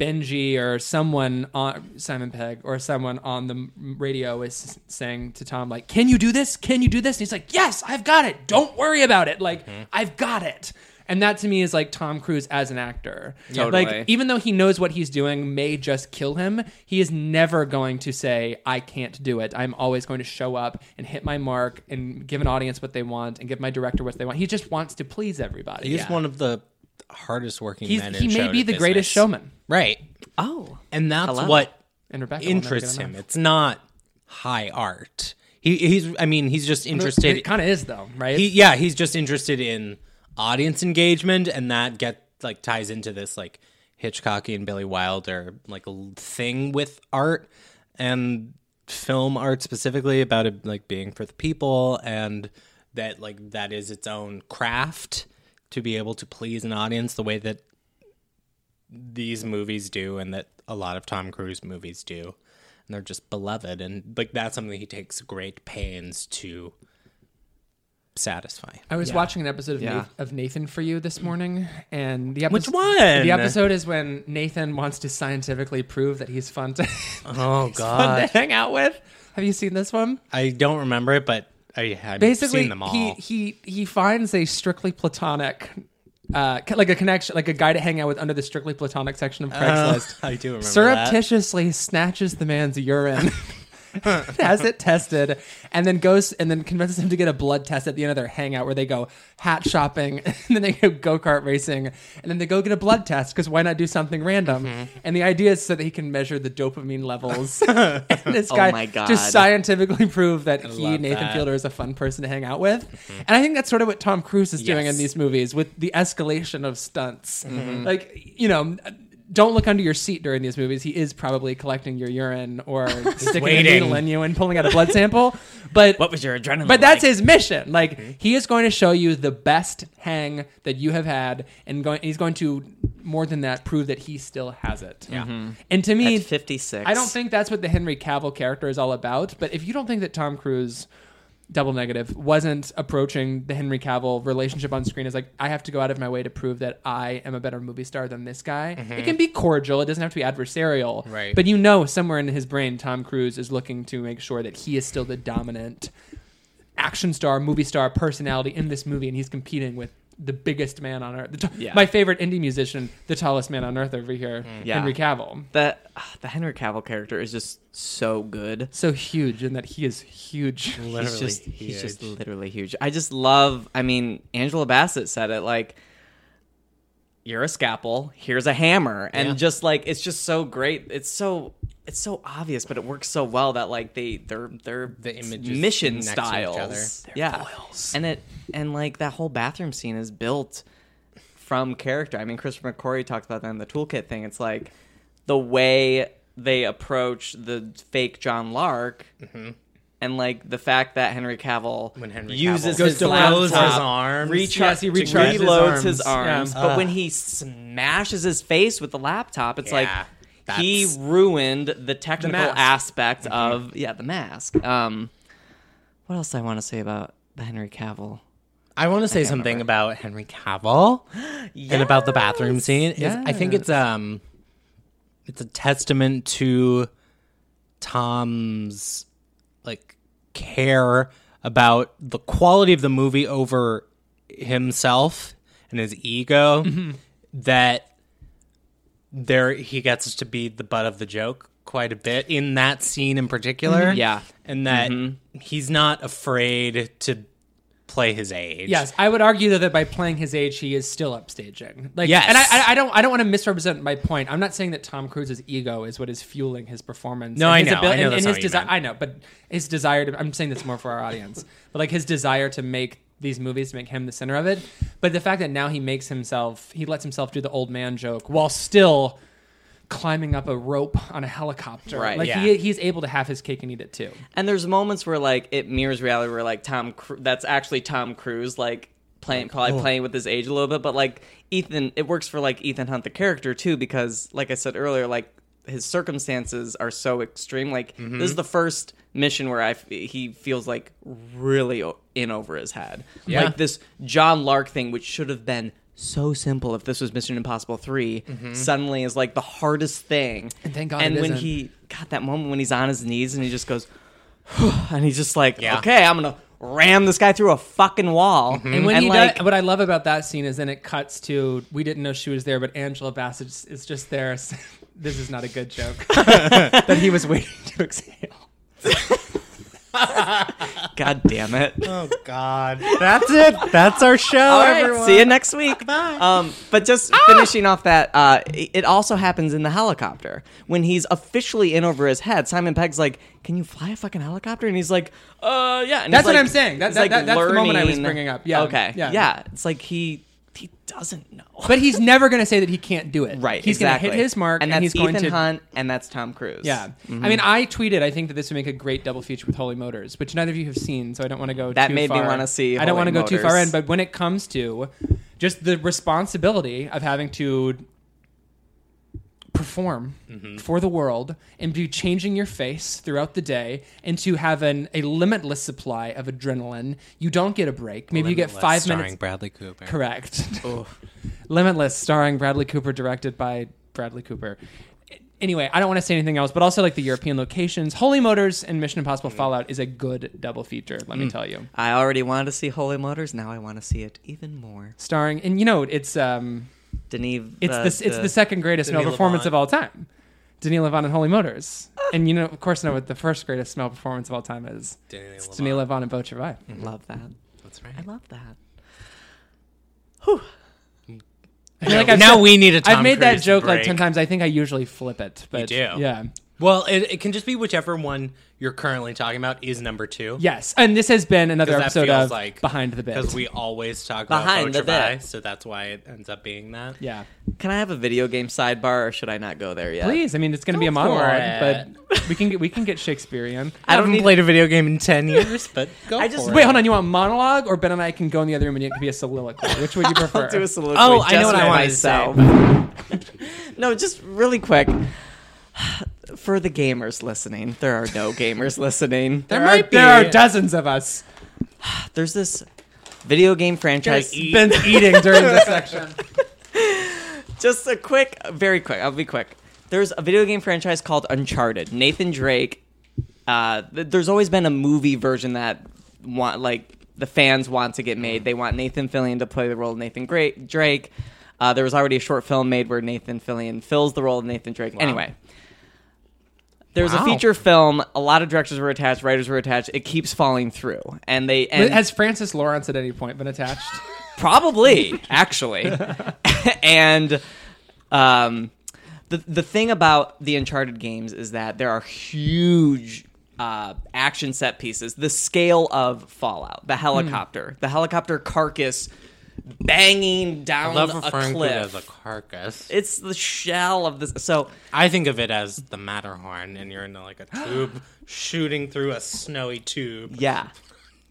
[0.00, 5.68] Benji or someone on Simon Pegg or someone on the radio is saying to Tom
[5.68, 6.56] like, "Can you do this?
[6.56, 8.46] Can you do this?" And he's like, "Yes, I've got it.
[8.46, 9.40] Don't worry about it.
[9.40, 9.82] Like, mm-hmm.
[9.92, 10.72] I've got it."
[11.08, 13.34] And that to me is like Tom Cruise as an actor.
[13.52, 13.84] Totally.
[13.84, 17.64] Like even though he knows what he's doing may just kill him, he is never
[17.64, 19.52] going to say, I can't do it.
[19.56, 22.92] I'm always going to show up and hit my mark and give an audience what
[22.92, 24.38] they want and give my director what they want.
[24.38, 25.88] He just wants to please everybody.
[25.88, 26.62] He's one of the
[27.10, 28.14] hardest working He's, men.
[28.14, 28.78] he in may show be the business.
[28.78, 29.50] greatest showman.
[29.68, 29.98] right?
[30.38, 31.78] Oh, And that's love what
[32.10, 33.14] And Rebecca interests him.
[33.16, 33.80] It's not
[34.26, 35.34] high art.
[35.60, 36.14] He, he's.
[36.18, 37.36] I mean, he's just interested.
[37.36, 38.36] It kind of is though, right?
[38.38, 39.96] he, yeah, he's just interested in
[40.36, 43.60] audience engagement, and that get like ties into this like
[44.02, 45.84] Hitchcocky and Billy Wilder like
[46.16, 47.48] thing with art
[47.96, 48.54] and
[48.86, 52.50] film art specifically about it like being for the people and
[52.94, 55.26] that like that is its own craft
[55.70, 57.62] to be able to please an audience the way that
[58.90, 62.34] these movies do and that a lot of Tom Cruise movies do.
[62.86, 66.72] And they're just beloved and like that's something he takes great pains to
[68.16, 68.72] satisfy.
[68.90, 69.90] I was watching an episode of, Yeah.
[69.94, 73.22] Nathan, of Nathan for You this morning, and the episode Which one?
[73.22, 76.82] The episode is when Nathan wants to scientifically prove that he's fun to,
[77.26, 78.30] Oh fun to god.
[78.30, 78.98] hang out with.
[79.34, 80.20] Have you seen this one?
[80.32, 82.90] I don't remember it, but I have basically seen them all.
[82.90, 85.70] he he he finds a strictly platonic
[86.34, 88.74] uh co- like a connection like a guy to hang out with under the strictly
[88.74, 90.70] platonic section of Craigslist I do remember that.
[90.70, 93.30] surreptitiously snatches the man's urine
[94.04, 95.38] has it tested
[95.70, 98.10] and then goes and then convinces him to get a blood test at the end
[98.10, 102.24] of their hangout where they go hat shopping and then they go go-kart racing and
[102.24, 104.64] then they go get a blood test because why not do something random?
[104.64, 104.98] Mm-hmm.
[105.04, 107.62] and the idea is so that he can measure the dopamine levels.
[107.72, 109.08] And this Oh guy my God.
[109.08, 111.34] just scientifically prove that he Nathan that.
[111.34, 112.86] Fielder is a fun person to hang out with.
[113.26, 115.74] And I think that's sort of what Tom Cruise is doing in these movies with
[115.78, 117.44] the escalation of stunts.
[117.44, 118.76] Like you know
[119.32, 120.82] don't look under your seat during these movies.
[120.82, 124.66] He is probably collecting your urine or sticking a needle in you and pulling out
[124.66, 125.34] a blood sample.
[125.72, 126.68] But what was your adrenaline?
[126.68, 127.72] but that's his mission.
[127.72, 128.12] Like mm-hmm.
[128.18, 132.00] he is going to show you the best hang that you have had, and going.
[132.02, 132.64] He's going to
[133.02, 135.08] more than that prove that he still has it.
[135.10, 135.22] Yeah.
[135.22, 135.50] Mm-hmm.
[135.70, 136.84] And to me, 56.
[136.86, 139.34] I don't think that's what the Henry Cavill character is all about.
[139.38, 140.86] But if you don't think that Tom Cruise,
[141.52, 145.70] double negative, wasn't approaching the Henry Cavill relationship on screen as like I have to
[145.70, 148.24] go out of my way to prove that I am a better movie star than
[148.24, 148.76] this guy.
[148.78, 148.92] Mm-hmm.
[148.92, 149.80] It can be cordial.
[149.80, 151.10] It doesn't have to be adversarial.
[151.10, 151.34] Right.
[151.34, 154.56] But you know, somewhere in his brain, Tom Cruise is looking to make sure that
[154.56, 155.90] he is still the dominant
[156.76, 159.92] action star, movie star, personality in this movie, and he's competing with
[160.24, 161.32] the biggest man on earth.
[161.32, 161.74] The t- Yeah.
[161.74, 164.74] My favorite indie musician, the tallest man on earth over here, Yeah.
[164.76, 165.44] Henry Cavill.
[165.52, 168.68] that ah, the Henry Cavill character is just so good.
[168.70, 170.78] So huge, and that he is huge.
[170.78, 172.74] Literally he's just he's just literally huge.
[172.80, 173.68] I just love.
[173.74, 175.74] I mean, Angela Bassett said it like,
[177.24, 178.12] "You're a scalpel.
[178.14, 179.34] Here's a hammer," and Yeah.
[179.34, 180.88] just like it's just so great.
[180.90, 181.54] It's so
[181.86, 185.58] it's so obvious, but it works so well that like they they're they're The images
[185.58, 187.06] mission next to each styles.
[187.14, 187.44] yeah,
[187.94, 188.22] and it
[188.54, 190.62] and like that whole bathroom scene is built
[191.36, 192.18] from character.
[192.18, 194.24] I mean, Christopher McQuarrie talked about that in the toolkit thing.
[194.24, 194.70] It's like
[195.26, 199.50] the way they approach the fake John Lark mm-hmm.
[200.02, 203.28] And like the fact that Henry Cavill When Henry uses Cavill his goes to laptop,
[203.32, 204.30] close his arms.
[204.30, 206.28] recharge- Yes, he recharges reloads his arms.
[206.28, 206.54] arms.
[206.54, 206.62] Yeah.
[206.62, 209.88] But when he smashes his face with the laptop, it's like
[210.58, 212.58] he ruined the technical mask.
[212.58, 214.62] aspect of yeah the mask.
[214.64, 215.08] Um,
[216.06, 218.20] what else do I want to say about the Henry Cavill?
[218.76, 221.02] I want to say something about Henry Cavill
[221.54, 222.92] and about the bathroom scene.
[222.92, 224.20] Is I think it's um,
[225.26, 226.88] it's a testament to
[227.80, 229.11] Tom's like
[230.34, 231.10] care
[231.44, 233.86] about the quality of the movie over
[234.28, 235.34] himself
[235.70, 236.92] and his ego mm-hmm.
[237.32, 237.96] that
[239.12, 242.82] there he gets to be the butt of the joke quite a bit in that
[242.82, 243.86] scene in particular.
[243.86, 243.98] Mm-hmm.
[243.98, 244.20] Yeah.
[244.44, 245.38] And that mm-hmm.
[245.38, 247.24] he's not afraid to
[247.92, 248.68] play his age.
[248.68, 251.90] Yes, I would argue that, that by playing his age, he is still upstaging.
[251.94, 252.24] Like, Yes.
[252.28, 254.32] and I, I, don't, I don't want to misrepresent my point.
[254.32, 257.38] I'm not saying that Tom Cruise's ego is what is fueling his performance.
[257.38, 257.72] No, I know.
[257.74, 258.60] I know and, and his not what you desire.
[258.62, 258.72] meant.
[258.72, 259.16] I know, but
[259.50, 260.18] his desire to.
[260.18, 263.70] I'm saying this more for our audience, but like his desire to make these movies
[263.70, 264.58] to make him the center of it.
[265.00, 267.96] But the fact that now he makes himself, he lets himself do the old man
[267.96, 269.18] joke while still
[269.92, 272.00] climbing up a rope on a helicopter.
[272.00, 272.16] Right.
[272.16, 272.40] Like Yeah.
[272.40, 274.10] he, he's able to have his cake and eat it too.
[274.32, 278.14] And there's moments where like it mirrors reality, where like Tom, Cru- that's actually Tom
[278.14, 278.88] Cruise, like
[279.20, 279.80] playing probably oh.
[279.80, 280.80] playing with his age a little bit.
[280.80, 281.20] But like
[281.50, 285.06] Ethan, it works for like Ethan Hunt the character too, because like I said earlier,
[285.06, 285.30] like
[285.66, 287.70] his circumstances are so extreme.
[287.70, 288.18] Like mm-hmm.
[288.18, 290.90] this is the first mission where I f- he feels like
[291.36, 291.84] really
[292.14, 293.04] in over his head.
[293.26, 293.44] Yeah.
[293.44, 297.36] Like this John Lark thing, which should have been so simple if this was Mission
[297.36, 298.54] Impossible 3 mm-hmm.
[298.54, 300.50] suddenly is like the hardest thing.
[300.64, 301.44] And thank God And it when isn't.
[301.44, 303.86] he got that moment when he's on his knees and he just goes,
[304.90, 305.78] and he's just like, Yeah.
[305.78, 308.56] okay, I'm gonna ram this guy through a fucking wall.
[308.56, 308.74] Mm-hmm.
[308.74, 311.20] And when he like, does, what I love about that scene is then it cuts
[311.22, 314.32] to we didn't know she was there, but Angela Bassett is- is just there.
[314.96, 315.96] this is not a good joke.
[316.14, 318.48] that he was waiting to exhale.
[320.96, 321.74] God damn it.
[321.86, 322.78] Oh God.
[322.98, 323.54] That's it.
[323.72, 324.38] That's our show.
[324.38, 325.06] All right, everyone.
[325.06, 325.84] see you next week.
[325.86, 326.16] Bye.
[326.20, 330.82] Um, but just finishing off that, uh, it it also happens in the helicopter when
[330.82, 332.48] he's officially in over his head.
[332.48, 335.12] Simon Pegg's like, "Can you fly a fucking helicopter?" And he's like,
[335.42, 336.78] "Uh, yeah." And That's what like- I'm saying.
[336.78, 338.42] That- he's that- that- that's the moment I was bringing up.
[338.44, 338.94] Yeah, Okay.
[338.96, 339.10] yeah.
[339.12, 339.42] Yeah.
[339.52, 340.24] It's like he
[340.54, 341.44] he doesn't know.
[341.66, 343.40] But he's never going to say that he can't do it.
[343.40, 343.64] Right.
[343.64, 344.08] He's exactly.
[344.08, 345.30] going to hit his mark, and and, that's he's going Ethan to.
[345.30, 346.64] Hunt, and that's Tom Cruise.
[346.64, 346.88] Yeah.
[347.08, 347.24] Mm-hmm.
[347.24, 348.02] I mean, I tweeted.
[348.02, 350.50] I think that this would make a great double feature with Holy Motors, which neither
[350.50, 351.72] of you have seen, so I don't want to go.
[351.72, 353.86] That too made me wanna see I don't want to go too far in, but
[353.86, 354.88] when it comes to
[355.38, 357.76] just the responsibility of having to
[359.52, 360.56] perform Mm-hmm.
[360.58, 364.88] for the world and be changing your face throughout the day and to have an,
[364.94, 368.98] a limitless supply of adrenaline you don't get a break maybe you get five starring
[369.02, 369.84] minutes Bradley Cooper.
[369.84, 370.48] correct
[371.48, 374.56] limitless starring bradley cooper directed by bradley cooper
[375.40, 378.20] anyway i don't want to say anything else but also like the european locations holy
[378.20, 379.34] motors and mission impossible Mm.
[379.34, 382.68] fallout is a good double feature let me tell you I already wanted to see
[382.68, 383.34] Holy Motors.
[383.34, 384.94] Now I want to see it even more.
[384.96, 386.68] starring and you know it's um
[387.18, 387.42] Denis.
[387.60, 390.06] It's uh, the, it's the second greatest male Denis performance of all time.
[390.60, 391.88] Denis Lavant and Holy Motors.
[392.12, 394.66] and you know, of course, know what the first greatest male performance of all time
[394.66, 394.96] is.
[395.08, 396.56] Denis It's Denis Lavant and Beau Travail.
[396.78, 397.18] Love that.
[397.62, 397.94] That's right.
[397.98, 398.56] I love that.
[401.80, 403.64] I feel like I've now said- we need a Tom I've made that Cruise joke
[403.64, 404.16] like ten times.
[404.16, 405.74] I think I usually flip it, but do.
[405.74, 406.24] yeah.
[406.60, 408.32] Well, it, it can just be whichever one
[408.62, 410.36] you're currently talking about is number two.
[410.38, 413.16] Yes, and this has been another episode of like- Behind the Bit.
[413.16, 415.22] Because we always talk Behind about the Beau bit.
[415.24, 416.94] so that's why it ends up being that.
[417.00, 417.24] yeah,
[417.58, 420.04] Can I have a video game sidebar, or should I not go there yet?
[420.04, 420.36] please.
[420.36, 421.60] I mean, it's going to be a monologue,
[422.08, 423.72] but we can get we can get Shakespearean.
[423.88, 426.48] I I haven't need- played a video game in ten years, but go I just-
[426.48, 426.64] for Wait, it.
[426.66, 426.84] hold on.
[426.84, 428.90] You want monologue, or Ben and I can go in the other room and it
[428.92, 429.66] can be a soliloquy?
[429.80, 430.44] Which would you prefer?
[430.44, 431.00] I'll do a soliloquy.
[431.02, 433.72] Oh, I know what I want to say.
[433.76, 434.88] no, just really quick.
[436.36, 439.44] For the gamers listening, there are no gamers listening.
[439.48, 441.24] there, There might are- there are dozens of us.
[442.14, 442.62] There's this
[443.24, 444.32] video game franchise.
[444.34, 444.52] eat.
[444.52, 446.08] Ben's eating during this section.
[447.60, 449.00] Just a quick, very quick.
[449.00, 449.56] I'll be quick.
[449.90, 451.92] There's a video game franchise called Uncharted.
[451.92, 452.82] Nathan Drake.
[453.46, 455.84] Uh, th- there's always been a movie version that
[456.24, 458.44] want like the fans want to get made.
[458.44, 461.12] They want Nathan Fillion to play the role of Nathan Drake.
[461.60, 464.44] Uh, there was already a short film made where Nathan Fillion fills the role of
[464.44, 464.94] Nathan Drake.
[464.98, 465.34] Anyway,
[466.94, 467.24] there's a Wow.
[467.24, 468.02] feature film.
[468.14, 469.90] A lot of directors were attached, writers were attached.
[469.94, 473.86] It keeps falling through, and they and Has Francis Lawrence at any point been attached?
[474.38, 475.90] Probably, actually.
[476.82, 477.40] and
[478.10, 478.70] um,
[479.28, 483.24] the the thing about the Uncharted games is that there are huge
[483.58, 485.14] uh, action set pieces.
[485.14, 489.08] The scale of Fallout, the helicopter, the helicopter carcass
[489.80, 491.52] banging I down love a cliff.
[491.52, 492.88] to it as a carcass.
[492.90, 494.32] It's the shell of this.
[494.38, 498.88] So I think of it as the Matterhorn, and you're in like a tube shooting
[498.90, 500.36] through a snowy tube.
[500.38, 500.68] yeah,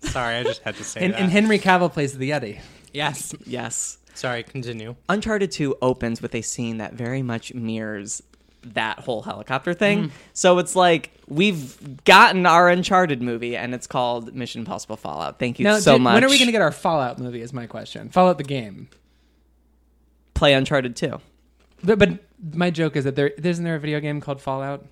[0.03, 1.22] Sorry, I just had to say And, that.
[1.22, 2.59] and Henry Cavill plays the Yeti.
[2.93, 3.34] yes.
[3.45, 3.97] yes.
[4.13, 4.95] Sorry, continue.
[5.07, 8.22] Uncharted 2 opens with a scene that very much mirrors
[8.64, 10.12] that whole helicopter thing.
[10.34, 15.39] So it's like we've gotten our Uncharted movie and it's called Mission Impossible Fallout.
[15.39, 16.14] Thank you Now, so did- much.
[16.14, 17.41] when are we going to get our Fallout movie?
[17.41, 18.09] Is my question.
[18.09, 18.89] Fallout the game.
[20.34, 21.20] play Uncharted 2?
[21.84, 22.09] But, but
[22.53, 24.86] my joke is that there isn't there a video game called Fallout.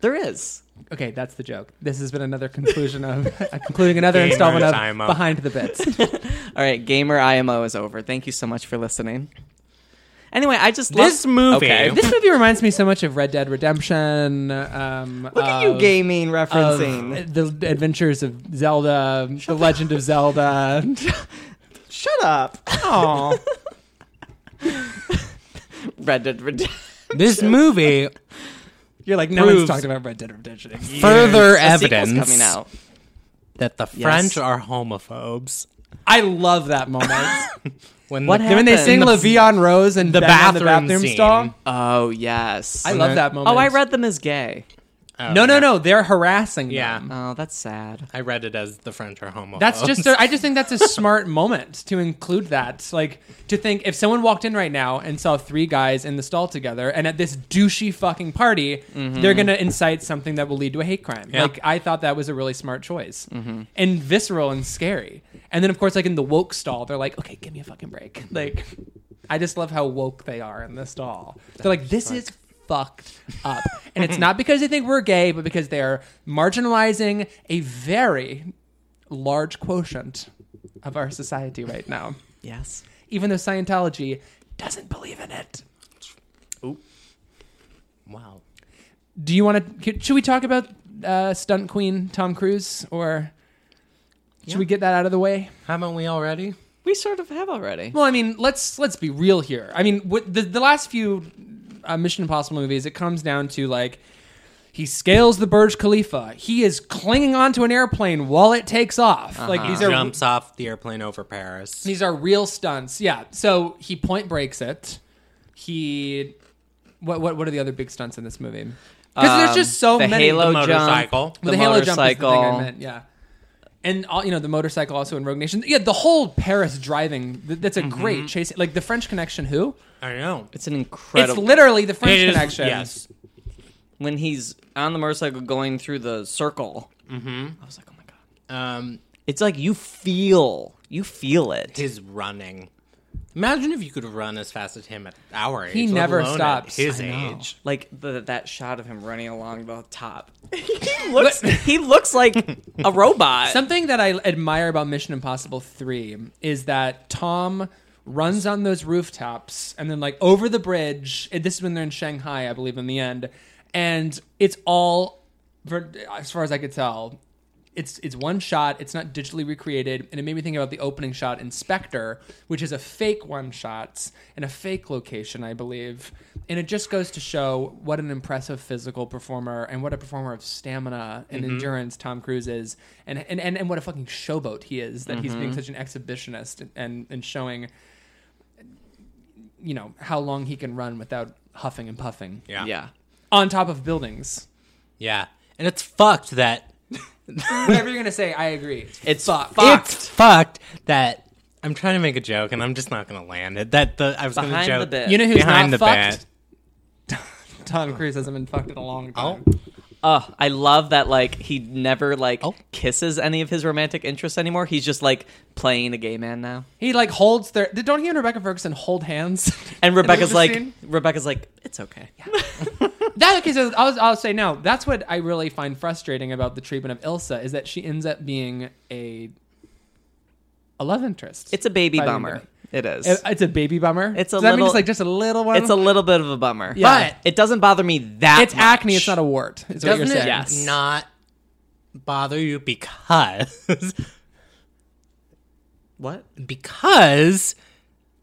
[0.00, 0.62] There is.
[0.92, 1.72] Okay, that's the joke.
[1.80, 5.06] This has been another conclusion of uh, concluding another Gamers installment of IMO.
[5.06, 6.00] Behind the Bits.
[6.00, 6.08] All
[6.56, 8.02] right, Gamer IMO is over.
[8.02, 9.28] Thank you so much for listening.
[10.32, 11.90] Anyway, I just This love- movie- Okay.
[11.94, 14.50] this movie reminds me so much of Red Dead Redemption.
[14.50, 17.32] Um, Look at you of- gaming of referencing.
[17.34, 20.82] the Adventures of Zelda, The Legend of Zelda.
[21.90, 22.58] Shut up.
[22.68, 23.38] Oh,
[25.98, 26.78] Red Dead Redemption.
[27.14, 28.08] This movie
[29.04, 30.72] you're like no one's Proves- talking about Red Dead Redemption.
[30.72, 31.00] anymore.
[31.00, 32.68] further A sequel's evidence coming out.
[33.56, 34.02] that the Yes.
[34.02, 35.66] French are homophobes.
[36.06, 37.18] I love that moment
[38.12, 38.56] When What the, happened?
[38.58, 41.14] when they sing "La Vie en Rose" and the bathroom, the bathroom scene.
[41.14, 41.54] stall.
[41.64, 42.84] Oh yes.
[42.84, 43.14] I love mm-hmm.
[43.14, 43.56] that moment.
[43.56, 44.66] Oh, I read them as gay.
[45.18, 45.60] Oh, No, no, yeah.
[45.60, 45.78] no.
[45.78, 46.98] They're harassing Yeah.
[46.98, 47.10] them.
[47.10, 48.08] Oh, that's sad.
[48.12, 49.58] I read it as the French are homo.
[49.58, 50.06] That's just.
[50.06, 52.86] A, I just think that's a smart moment to include that.
[52.92, 56.22] Like to think if someone walked in right now and saw three guys in the
[56.22, 59.22] stall together, and at this douchey fucking party, mm-hmm.
[59.22, 61.30] they're gonna incite something that will lead to a hate crime.
[61.32, 63.62] Like I thought that was a really smart choice mm-hmm.
[63.74, 65.22] and visceral and scary.
[65.52, 67.64] And then of course, like in the woke stall, they're like, "Okay, give me a
[67.64, 68.66] fucking break." Like,
[69.30, 71.38] I just love how woke they are in the stall.
[71.58, 72.30] They're like, "This is."
[72.68, 73.62] Fucked up,
[73.94, 78.54] and it's not because they think we're gay, but because they are marginalizing a very
[79.10, 80.28] large quotient
[80.82, 82.82] of our society right now, Yes.
[83.10, 84.22] even though Scientology
[84.56, 85.62] doesn't believe in it.
[86.64, 86.78] Ooh.
[88.08, 88.40] Wow.
[89.22, 90.00] Do you want to?
[90.00, 90.68] Should we talk about
[91.04, 93.30] uh, stunt queen Tom Cruise, or
[94.46, 95.50] should we get that out of the way?
[95.66, 96.54] Haven't we already?
[96.84, 97.90] We sort of have already.
[97.94, 99.70] Well, I mean, let's let's be real here.
[99.74, 101.24] I mean, what, the the last few
[101.84, 104.00] uh, Mission Impossible movies, it comes down to like
[104.72, 106.32] he scales the Burj Khalifa.
[106.36, 109.38] He is clinging onto an airplane while it takes off.
[109.38, 111.82] Like these are Jumps off the airplane over Paris.
[111.84, 113.00] These are real stunts.
[113.00, 113.24] Yeah.
[113.30, 114.98] So he point breaks it.
[115.54, 116.34] He
[117.00, 118.66] what what what are the other big stunts in this movie?
[119.14, 120.24] Because there's just so Um, the many.
[120.26, 120.68] Halo The jump.
[120.68, 121.36] motorcycle.
[121.42, 122.58] the, the Halo jump is the thing I motorcycle.
[122.60, 122.80] meant.
[122.80, 123.02] Yeah.
[123.84, 125.64] And all, you know the motorcycle also in Rogue Nation.
[125.66, 127.42] Yeah, the whole Paris driving.
[127.46, 128.52] th- That's a great chase.
[128.56, 129.44] Like the French Connection.
[129.44, 129.74] Who?
[130.00, 130.48] I know.
[130.52, 131.34] It's an incredible.
[131.42, 132.66] It's literally the French It is- Connection.
[132.68, 133.08] Yes.
[133.98, 136.90] when he's on the motorcycle going through the circle.
[137.10, 137.48] Mm-hmm.
[137.62, 138.76] I was like, oh my god.
[138.78, 141.76] Um, It's like you feel, you feel it.
[141.76, 142.68] his running.
[143.34, 145.72] Imagine if you could run as fast as him at our age.
[145.72, 146.76] He let never alone at stops.
[146.76, 147.56] His age.
[147.64, 150.30] Like the that shot of him running along the top.
[150.54, 152.36] he looks, he looks like
[152.84, 153.48] a robot.
[153.48, 157.68] Something that I admire about Mission Impossible 3 is that Tom
[158.04, 161.28] runs on those rooftops and then like over the bridge.
[161.32, 163.30] and This is when they're in Shanghai, I believe, in the end,
[163.72, 165.22] and it's all,
[165.66, 167.18] for, as far as I could tell,
[167.74, 168.80] it's it's one shot.
[168.80, 172.20] It's not digitally recreated, and it made me think about the opening shot in Spectre,
[172.46, 176.12] which is a fake one shot in a fake location, I believe.
[176.48, 180.34] And it just goes to show what an impressive physical performer and what a performer
[180.34, 181.52] of stamina and mm-hmm.
[181.52, 185.20] endurance Tom Cruise is, and and, and, and what a fucking showboat he is that
[185.20, 185.58] he's being mm-hmm.
[185.58, 187.70] such an exhibitionist and and showing,
[189.62, 192.66] you know, how long he can run without huffing and puffing Yeah.
[192.66, 192.88] yeah.
[193.30, 194.48] on top of buildings.
[194.98, 195.26] Yeah.
[195.58, 196.71] And it's fucked that
[197.66, 198.86] Whatever you're gonna say, I agree.
[199.04, 199.54] It's fucked.
[199.58, 201.26] it's fucked that
[201.62, 203.70] I'm trying to make a joke and I'm just not gonna land it.
[203.70, 205.10] That the I was gonna Behind joke the bit.
[205.10, 206.26] You know who's behind not the fucked?
[207.08, 207.18] bit.
[207.64, 209.60] Tom Cruise hasn't been fucked in a long Oh, time.
[210.04, 211.08] Oh, I love that.
[211.08, 212.56] Like he never like Oh.
[212.72, 214.66] kisses any of his romantic interests anymore.
[214.66, 216.64] He's just like playing a gay man now.
[216.78, 217.70] He like holds their.
[217.72, 219.56] Don't he and Rebecca Ferguson hold hands?
[219.80, 220.72] And Rebecca's like, scene?
[220.82, 222.08] Rebecca's like, it's okay.
[223.16, 223.52] That okay.
[223.52, 224.56] So I'll, I'll say no.
[224.62, 228.06] That's what I really find frustrating about the treatment of Ilsa is that she ends
[228.06, 229.30] up being a
[230.80, 231.52] a love interest.
[231.52, 232.34] It's a baby By the bummer.
[232.36, 232.46] end.
[232.72, 233.06] It is.
[233.06, 234.14] It- it's a baby bummer.
[234.16, 235.56] It's a Does that mean little- it's like just a little one.
[235.56, 236.72] it's a little bit of a bummer.
[236.76, 237.10] Yeah.
[237.10, 238.96] But it doesn't bother me that It's acne.
[238.96, 239.64] It's not a wart.
[239.68, 240.26] Is what doesn't you're it saying.
[240.26, 240.64] Yes.
[240.64, 241.06] not
[241.94, 243.62] bother you because
[245.98, 246.24] What?
[246.46, 247.54] because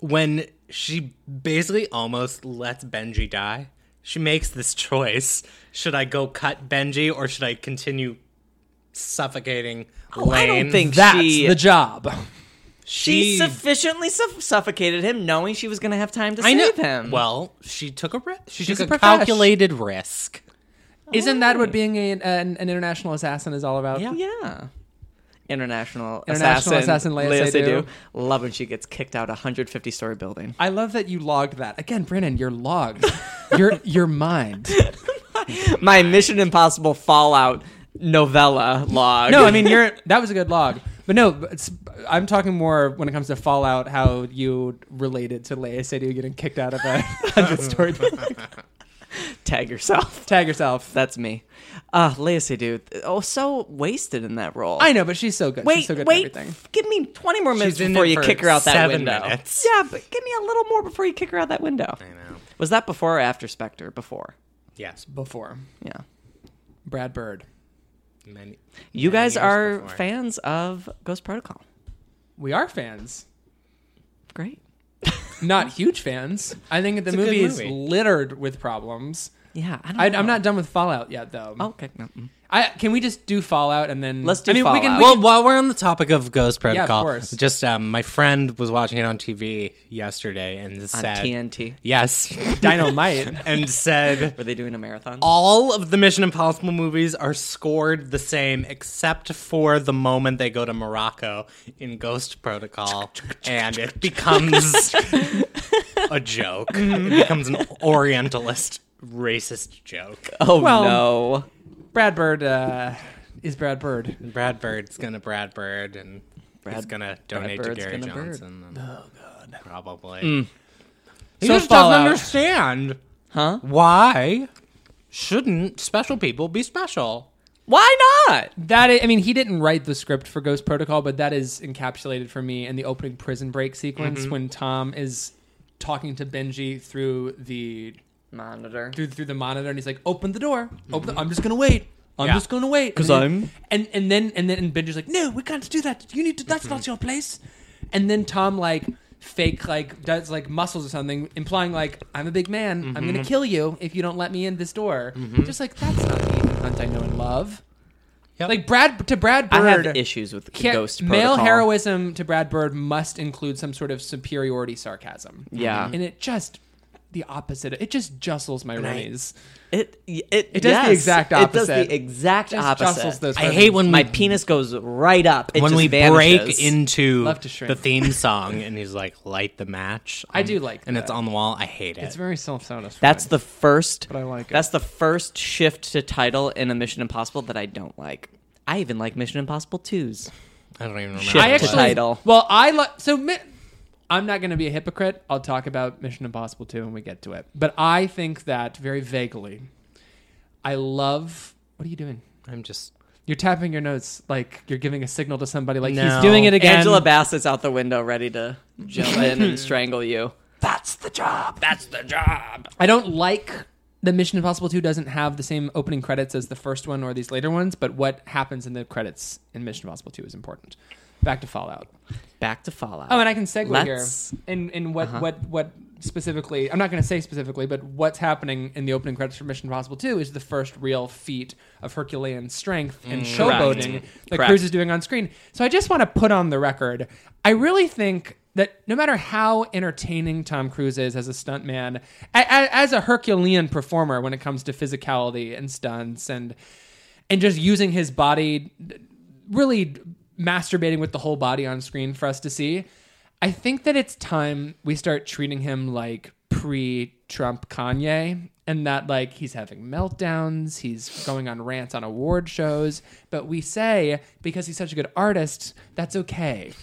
[0.02, 1.14] when she
[1.44, 3.70] basically almost lets Benji die,
[4.10, 5.44] she makes this choice.
[5.72, 8.16] Should I go cut Benji or should I continue
[8.92, 9.86] suffocating
[10.18, 11.46] Oh, I don't think That's she.
[11.46, 12.12] the job.
[12.84, 16.66] She, sufficiently suff- suffocated him, knowing she was going to have time to I know.
[16.66, 17.12] save him.
[17.12, 18.42] Well, she took a risk.
[18.48, 20.42] She She's took a a, calculated risk.
[21.14, 22.22] Isn't that what being a, an,
[22.58, 24.02] an international assassin is all about?
[24.02, 24.14] Yeah.
[24.14, 24.68] yeah.
[25.50, 27.86] International, International assassin Lea Seydoux.
[28.14, 30.56] Love when she gets kicked out a 150 story building.
[30.60, 31.80] I love that you logged that.
[31.80, 33.10] Again, Brandon, your logs.
[33.58, 34.70] your your mind.
[35.82, 37.64] My Mission Impossible Fallout
[38.00, 39.32] novella log.
[39.32, 40.80] No, I mean you're that was a good log.
[41.10, 41.72] But no, it's,
[42.08, 46.36] I'm talking more when it comes to Fallout, how you related to Lea Seydoux getting
[46.36, 47.02] kicked out of a
[47.34, 48.36] hundred story building.
[49.50, 50.26] Tag yourself.
[50.26, 50.94] Tag yourself.
[50.94, 51.44] That's me.
[51.92, 52.80] Uh, Lea Seydoux.
[53.04, 54.78] Oh, so wasted in that role.
[54.80, 55.66] I know, but she's so good.
[55.66, 56.26] Wait, she's so good wait.
[56.28, 56.56] at everything.
[56.72, 58.74] Give me 20 more minutes She's in before it you for kick her out that
[58.74, 59.20] seven window.
[59.22, 59.66] minutes.
[59.68, 61.98] Yeah, but give me a little more before you kick her out that window.
[62.00, 62.36] I know.
[62.58, 63.90] Was that before or after Spectre?
[63.92, 64.36] Before.
[64.76, 65.04] Yes.
[65.06, 66.02] Before Yeah.
[66.86, 67.44] Brad Bird,
[68.26, 68.58] Many,
[68.92, 69.96] You many guys years are before.
[69.98, 71.62] fans of Ghost Protocol.
[72.38, 73.26] we are fans.
[74.34, 74.62] Great.
[75.42, 76.56] Not huge fans.
[76.70, 77.70] I think the a good movie is movie.
[77.72, 79.32] littered with problems.
[79.54, 80.20] Yeah, I don't I, know.
[80.20, 81.56] I'm not done with Fallout yet, though.
[81.60, 81.90] Oh, okay.
[81.98, 82.06] No.
[82.18, 82.30] mm.
[82.52, 84.98] I can we just do Fallout and then Let's do I mean, We can, Fallout.
[84.98, 87.30] we Well, can- while we're on the topic of Ghost Yeah, of Protocol, course.
[87.32, 91.76] just um, my friend was watching it on TV yesterday and On said, TNT.
[91.84, 93.36] "Yes," Dynamite.
[93.46, 95.20] and said Were they doing a marathon?
[95.22, 100.50] all of the Mission Impossible movies are scored the same except for the moment they
[100.50, 101.46] go to Morocco
[101.78, 103.12] in Ghost Protocol,
[103.46, 104.96] and it becomes
[106.10, 106.70] a joke.
[106.74, 110.30] It becomes an Orientalist racist joke.
[110.40, 111.46] Oh, Well- no.
[111.94, 112.94] Brad Bird uh,
[113.42, 114.16] is Brad Bird.
[114.20, 116.22] Brad Bird's gonna Brad Bird, and
[116.70, 118.26] he's gonna donate to Gary gonna Bird.
[118.40, 118.64] Johnson.
[118.68, 120.48] and- oh God, probably.
[121.42, 121.92] He So just Fallout.
[121.92, 122.96] doesn't understand
[123.30, 123.60] Huh?
[123.62, 124.48] why
[125.10, 127.32] shouldn't special people be special.
[127.66, 127.96] Why
[128.28, 128.50] not?
[128.58, 131.60] That is, I mean, he didn't write the script for Ghost Protocol, but that is
[131.62, 134.32] encapsulated for me in the opening prison break sequence Mm-hmm.
[134.32, 135.32] when Tom is
[135.80, 137.94] talking to Benji through the
[138.32, 138.92] Monitor.
[138.96, 140.70] through through the monitor, and he's like, "Open the door.
[140.94, 141.14] Open.
[141.16, 141.88] The, I'm just gonna wait.
[142.18, 142.28] I'm Mm-hmm.
[142.28, 142.34] Yeah.
[142.34, 145.08] just gonna wait." 'Cause And then- I'm- and and then and then and Benji's like,
[145.08, 146.06] "No, we can't do that.
[146.16, 146.44] You need to.
[146.46, 146.74] That's Mm-hmm.
[146.76, 147.40] not your place."
[147.92, 148.86] And then Tom like
[149.20, 152.84] fake like does like muscles or something, implying like, "I'm a big man.
[152.84, 153.06] I'm Mm-hmm.
[153.08, 155.14] gonna kill you if you don't let me in this door."
[155.44, 157.64] Just like that's not the Ethan Hunt I know and love.
[158.40, 158.48] Yep.
[158.50, 159.86] Like Brad to Brad Bird.
[159.86, 163.92] I have issues with Can't- Ghost male heroism to Brad Bird must include some sort
[163.92, 165.46] of superiority sarcasm.
[165.52, 165.90] Yeah.
[165.92, 166.60] and it just
[167.12, 167.74] the opposite.
[167.74, 169.34] It just jostles my runnies.
[169.72, 171.90] It it It does the yes, exact It does opposite.
[171.90, 172.96] the exact Just opposite.
[172.96, 173.38] jostles those.
[173.38, 173.52] I runnies.
[173.54, 175.52] hate when My we penis goes right up.
[175.56, 176.16] It when just we vanishes.
[176.58, 177.70] break into Love to shrink.
[177.70, 180.24] the theme song and he's like light the match.
[180.32, 180.88] I do like that.
[180.90, 181.56] and it's on the wall.
[181.60, 182.04] I hate it.
[182.04, 183.00] It's very self-satisfying.
[183.02, 184.08] That's the first.
[184.10, 184.54] But I like it.
[184.54, 188.30] That's the first shift to title in a Mission Impossible that I don't like.
[188.68, 190.30] I even like Mission Impossible 2s.
[190.80, 191.24] I don't even remember.
[191.24, 192.20] Shift I to actually title.
[192.24, 193.18] Well, I like so.
[193.18, 193.38] Mi-
[194.10, 195.24] I'm not going to be a hypocrite.
[195.30, 197.46] I'll talk about Mission Impossible 2 when we get to it.
[197.54, 199.62] But I think that very vaguely,
[200.66, 201.54] I love.
[201.78, 202.22] What are you doing?
[202.48, 202.94] I'm just
[203.28, 205.80] You're tapping your notes like you're giving a signal to somebody.
[205.80, 206.04] Like No.
[206.10, 206.78] he's doing it again.
[206.78, 208.58] Angela Bassett's out the window ready to
[208.88, 210.32] jump in and strangle you.
[210.60, 211.60] that's the job.
[211.60, 212.68] That's the job.
[212.80, 213.52] I don't like
[214.02, 217.14] the Mission Impossible 2 doesn't have the same opening credits as the first one or
[217.14, 220.76] these later ones, but what happens in the credits in Mission Impossible 2 is important.
[221.24, 221.88] Back to Fallout.
[222.40, 223.08] Back to Fallout.
[223.12, 225.20] Oh, and I can segue Let's- here in in what uh-huh.
[225.20, 226.72] what what specifically.
[226.72, 229.68] I'm not going to say specifically, but what's happening in the opening credits for Mission
[229.68, 234.50] Impossible 2 is the first real feat of Herculean strength and mm, showboating that Correct.
[234.50, 235.30] Cruise is doing on screen.
[235.52, 237.08] So I just want to put on the record.
[237.44, 241.98] I really think that no matter how entertaining Tom Cruise is as a stuntman,
[242.34, 246.56] a- a- as a Herculean performer when it comes to physicality and stunts and
[247.30, 248.72] and just using his body
[249.52, 249.96] really
[250.40, 252.86] masturbating with the whole body on screen for us to see.
[253.42, 259.08] I think that it's time we start treating him like pre Trump Kanye and that
[259.08, 264.68] like he's having meltdowns, he's going on rants on award shows, but we say because
[264.68, 266.74] he's such a good artist, that's okay.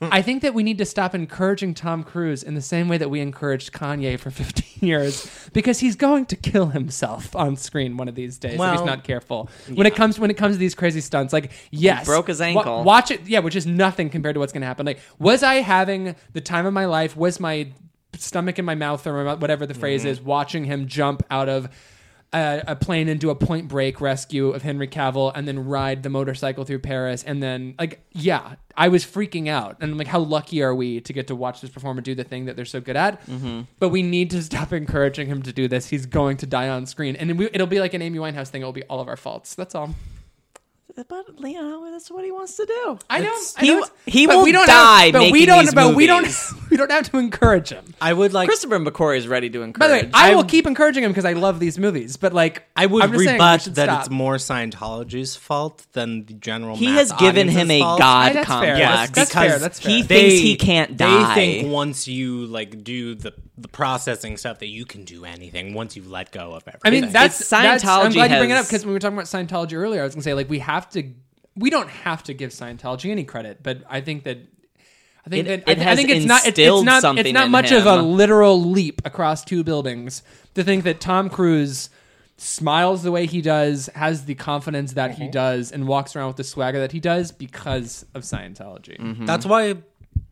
[0.10, 3.10] I think that we need to stop encouraging Tom Cruise in the same way that
[3.10, 8.08] we encouraged Kanye for 15 years because he's going to kill himself on screen one
[8.08, 9.50] of these days if he's not careful.
[9.72, 12.82] When it comes when it comes to these crazy stunts, like yes, broke his ankle.
[12.82, 14.86] watch it, yeah, which is nothing compared to what's going to happen.
[14.86, 17.16] Like, was I having the time of my life?
[17.16, 17.68] Was my
[18.16, 20.10] stomach in my mouth or whatever the phrase mm-hmm.
[20.10, 20.20] is?
[20.20, 21.68] Watching him jump out of.
[22.32, 26.04] A, a plane and do a point break rescue of Henry Cavill and then ride
[26.04, 29.78] the motorcycle through Paris and then like yeah I was freaking out.
[29.80, 32.24] And I'm like how lucky are we to get to watch this performer do the
[32.24, 33.20] thing that they're so good at?
[33.26, 33.62] Mm-hmm.
[33.78, 35.88] But we need to stop encouraging him to do this.
[35.88, 37.16] He's going to die on screen.
[37.16, 38.62] And we, it'll be like an Amy Winehouse thing.
[38.62, 39.54] It'll be all of our faults.
[39.54, 39.94] That's all
[40.96, 42.98] but you know that's what he wants to do.
[43.08, 43.26] I know.
[43.26, 45.46] It's- I know He- it's- he but will we don't die Have, but we making
[45.46, 45.64] don't.
[45.64, 46.26] these but we don't.
[46.70, 47.84] We don't have to encourage him.
[48.00, 49.80] I would like Christopher McQuarrie is ready to encourage.
[49.80, 52.16] By the way, I, will keep encouraging him because I love these movies.
[52.16, 54.00] But like, I would I'm just saying we rebut should that stop.
[54.02, 56.76] it's more Scientology's fault than the general.
[56.76, 57.98] he mass has given him audience's a fault.
[57.98, 58.56] god I- that's fair.
[58.58, 58.78] complex.
[58.78, 59.92] Yes, That's because fair, that's fair.
[59.92, 61.34] he They- thinks he can't die.
[61.34, 65.74] They think once you like do the the processing stuff that you can do anything
[65.74, 66.80] once you let go of everything.
[66.82, 68.90] I mean, that's, It's- that's I'm Scientology glad you bring it up has- because when
[68.90, 71.12] we were talking about Scientology earlier, I was gonna say like we have to,
[71.56, 74.38] we don't have to give Scientology any credit, but I think that.
[75.26, 77.32] I think It- that it I, I has think it's not it's, it's not it's
[77.32, 80.22] not in much of a literal leap across two buildings
[80.54, 81.90] to think that Tom Cruise
[82.38, 85.22] smiles the way he does, has the confidence that Mm-hmm.
[85.24, 88.98] he does, and walks around with the swagger that he does because of Scientology.
[88.98, 89.26] Mm-hmm.
[89.26, 89.74] that's why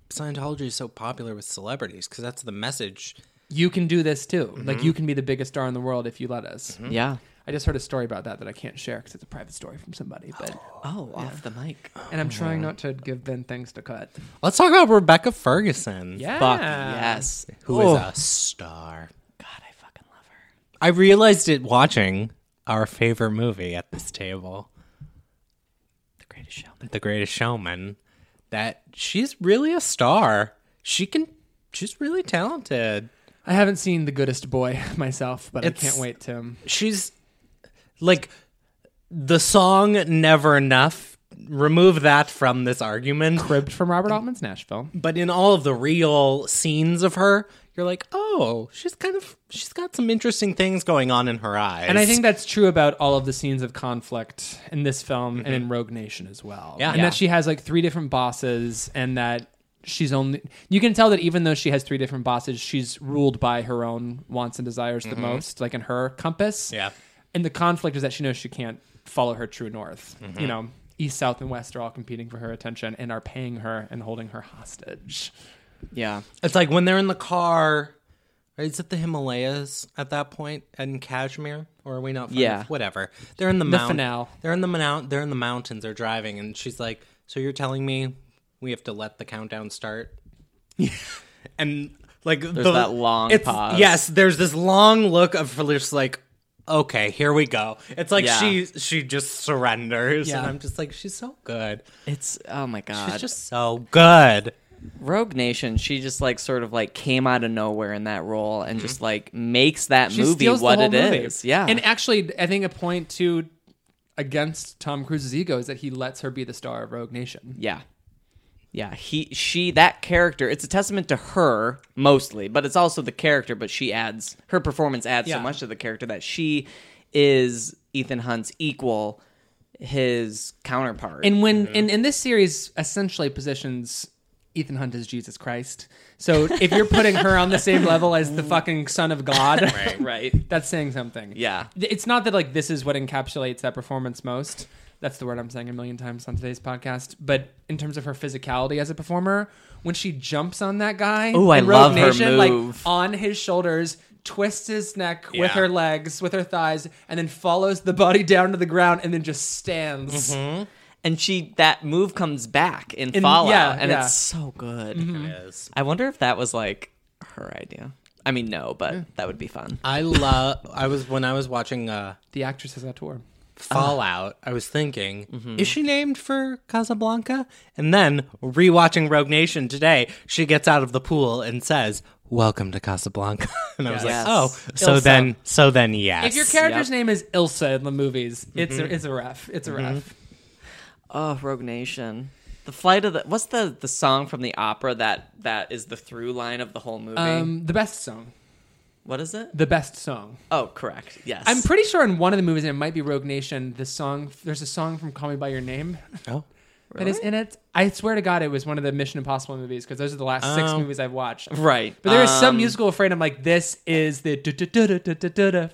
[0.08, 3.14] Scientology is so popular with celebrities because that's the message.
[3.50, 4.46] You can do this too.
[4.46, 4.66] Mm-hmm.
[4.68, 6.78] Like you can be the biggest star in the world if you let us.
[6.88, 7.18] yeah.
[7.48, 9.54] I just heard a story about that that I can't share because it's a private
[9.54, 10.32] story from somebody.
[10.38, 10.50] But
[10.84, 11.90] Oh, off the mic.
[12.12, 12.92] and I'm trying not to oh.
[12.92, 14.10] give Ben things to cut.
[14.42, 16.18] Let's talk about Rebecca Ferguson.
[16.20, 16.38] Yeah.
[16.38, 17.46] Fuck yes.
[17.64, 17.96] who is Oh.
[17.96, 19.08] a star.
[19.38, 20.38] God, I fucking love her.
[20.82, 22.30] I realized it watching
[22.66, 24.70] our favorite movie at this table,
[26.18, 26.88] The greatest showman.
[26.92, 27.96] The Greatest Showman,
[28.50, 30.52] that she's really a star.
[30.82, 31.28] She can.
[31.72, 33.08] She's really talented.
[33.46, 36.52] I haven't seen The Goodest Boy myself, but It's- I can't wait to.
[36.66, 37.12] she's
[38.00, 38.28] like
[39.10, 41.16] the song never enough
[41.48, 44.88] remove that from this argument Cribbed from Robert Altman's Nashville.
[44.92, 49.36] but in all of the real scenes of her you're like oh she's kind of
[49.48, 52.66] she's got some interesting things going on in her eyes And I think that's true
[52.66, 55.72] about all of the scenes of conflict in this film and in mm-hmm.
[55.72, 56.76] Rogue Nation as well.
[56.80, 56.88] Yeah.
[56.88, 57.04] And Yeah.
[57.04, 59.46] that she has like three different bosses and that
[59.84, 63.40] she's only you can tell that even though she has three different bosses, she's ruled
[63.40, 65.22] by her own wants and desires the mm-hmm.
[65.22, 66.72] most, like in her compass.
[66.72, 66.90] Yeah.
[67.38, 70.16] And the conflict is that she knows she can't follow her true north.
[70.20, 70.40] Mm-hmm.
[70.40, 70.68] You know,
[70.98, 74.02] east, south, and west are all competing for her attention and are paying her and
[74.02, 75.32] holding her hostage.
[75.92, 76.22] Yeah.
[76.42, 77.94] it's like when they're in the car
[78.56, 82.36] right, is it the himalayas at that point in kashmir or are we not far-
[82.40, 82.64] Yeah.
[82.64, 84.26] whatever they're in the, The mount- finale.
[84.40, 87.52] they're in the mount they're in the mountains they're driving and she's like so you're
[87.52, 88.16] telling me
[88.60, 90.12] we have to let the countdown start
[90.76, 90.90] Yeah.
[91.58, 93.78] and like there's that long pause.
[93.78, 96.18] yes there's this long look of just like
[96.68, 98.38] okay here we go it's like Yeah.
[98.40, 100.38] she she just surrenders Yeah.
[100.38, 103.10] and i'm just like she's so good It's oh my god.
[103.12, 104.52] she's just so good
[105.00, 108.62] Rogue Nation, she just like sort of like came out of nowhere in that role
[108.62, 108.86] and mm-hmm.
[108.86, 111.16] just like makes that She movie steals what whole it movie.
[111.18, 111.44] is.
[111.44, 111.66] Yeah.
[111.68, 113.46] And actually, I think a point to
[114.16, 117.54] against Tom Cruise's ego is that he lets her be the star of Rogue Nation.
[117.58, 117.80] yeah.
[118.70, 123.12] Yeah, he she that character, it's a testament to her mostly, but it's also the
[123.12, 125.36] character, but she adds her performance adds Yeah.
[125.36, 126.66] so much to the character that she
[127.12, 129.20] is Ethan Hunt's equal,
[129.80, 131.24] his counterpart.
[131.24, 134.06] And when in, in this series essentially positions
[134.54, 135.86] Ethan Hunt as Jesus Christ.
[136.18, 139.72] So if you're putting her on the same level as the fucking son of God,
[140.00, 140.32] right.
[140.48, 141.32] that's saying something.
[141.36, 141.66] Yeah.
[141.76, 144.66] It's not that like this is what encapsulates that performance most.
[145.00, 147.16] That's the word I'm saying a million times on today's podcast.
[147.20, 149.48] But in terms of her physicality as a performer,
[149.82, 152.38] when she jumps on that guy, Ooh, I in Rogue love her move.
[152.38, 157.28] like on his shoulders, twists his neck with her legs, with her thighs, and then
[157.28, 160.34] follows the body down to the ground and then just stands.
[161.04, 164.04] And she that move comes back in, In- Fallout yeah, and yeah.
[164.04, 164.98] it's so good.
[164.98, 165.08] It
[165.46, 165.70] is.
[165.74, 166.90] I wonder if that was like
[167.36, 167.92] her idea.
[168.26, 169.78] I mean, no, but that would be fun.
[169.84, 170.66] I love.
[170.74, 173.20] I was when I was watching uh, The actress is on tour.
[173.58, 174.36] Fallout.
[174.44, 175.58] I was thinking, Mm-hmm.
[175.58, 177.46] is she named for Casablanca?
[177.76, 182.72] And then rewatching Rogue Nation today, she gets out of the pool and says, "Welcome
[182.72, 183.48] to Casablanca."
[183.78, 184.26] And I was Yes.
[184.26, 185.02] like, "Oh, so Ilsa.
[185.02, 186.96] then, so then, yes." If your character's Yep.
[186.98, 189.48] name is Ilsa in the movies, it's a, it's a ref.
[189.52, 190.14] It's a ref.
[191.10, 192.30] Oh, Rogue Nation.
[192.64, 195.96] The flight of the what's the the song from the opera that that is the
[195.96, 197.16] through line of the whole movie?
[197.16, 198.32] Um, the best song.
[199.08, 199.48] What is it?
[199.56, 200.36] The best song.
[200.50, 201.18] Oh, correct.
[201.24, 201.44] Yes.
[201.46, 203.72] I'm pretty sure in one of the movies, and it might be Rogue Nation.
[203.76, 205.96] The song, there's a song from Call Me by Your Name
[206.28, 206.44] oh,
[206.94, 207.56] that is in it.
[207.74, 210.16] I swear to God, it was one of the Mission Impossible movies because those are
[210.18, 210.78] the last six Oh.
[210.80, 211.48] movies I've watched.
[211.52, 211.96] right.
[212.02, 213.10] But there is some Um, musical afraid.
[213.12, 214.36] I'm like, this is the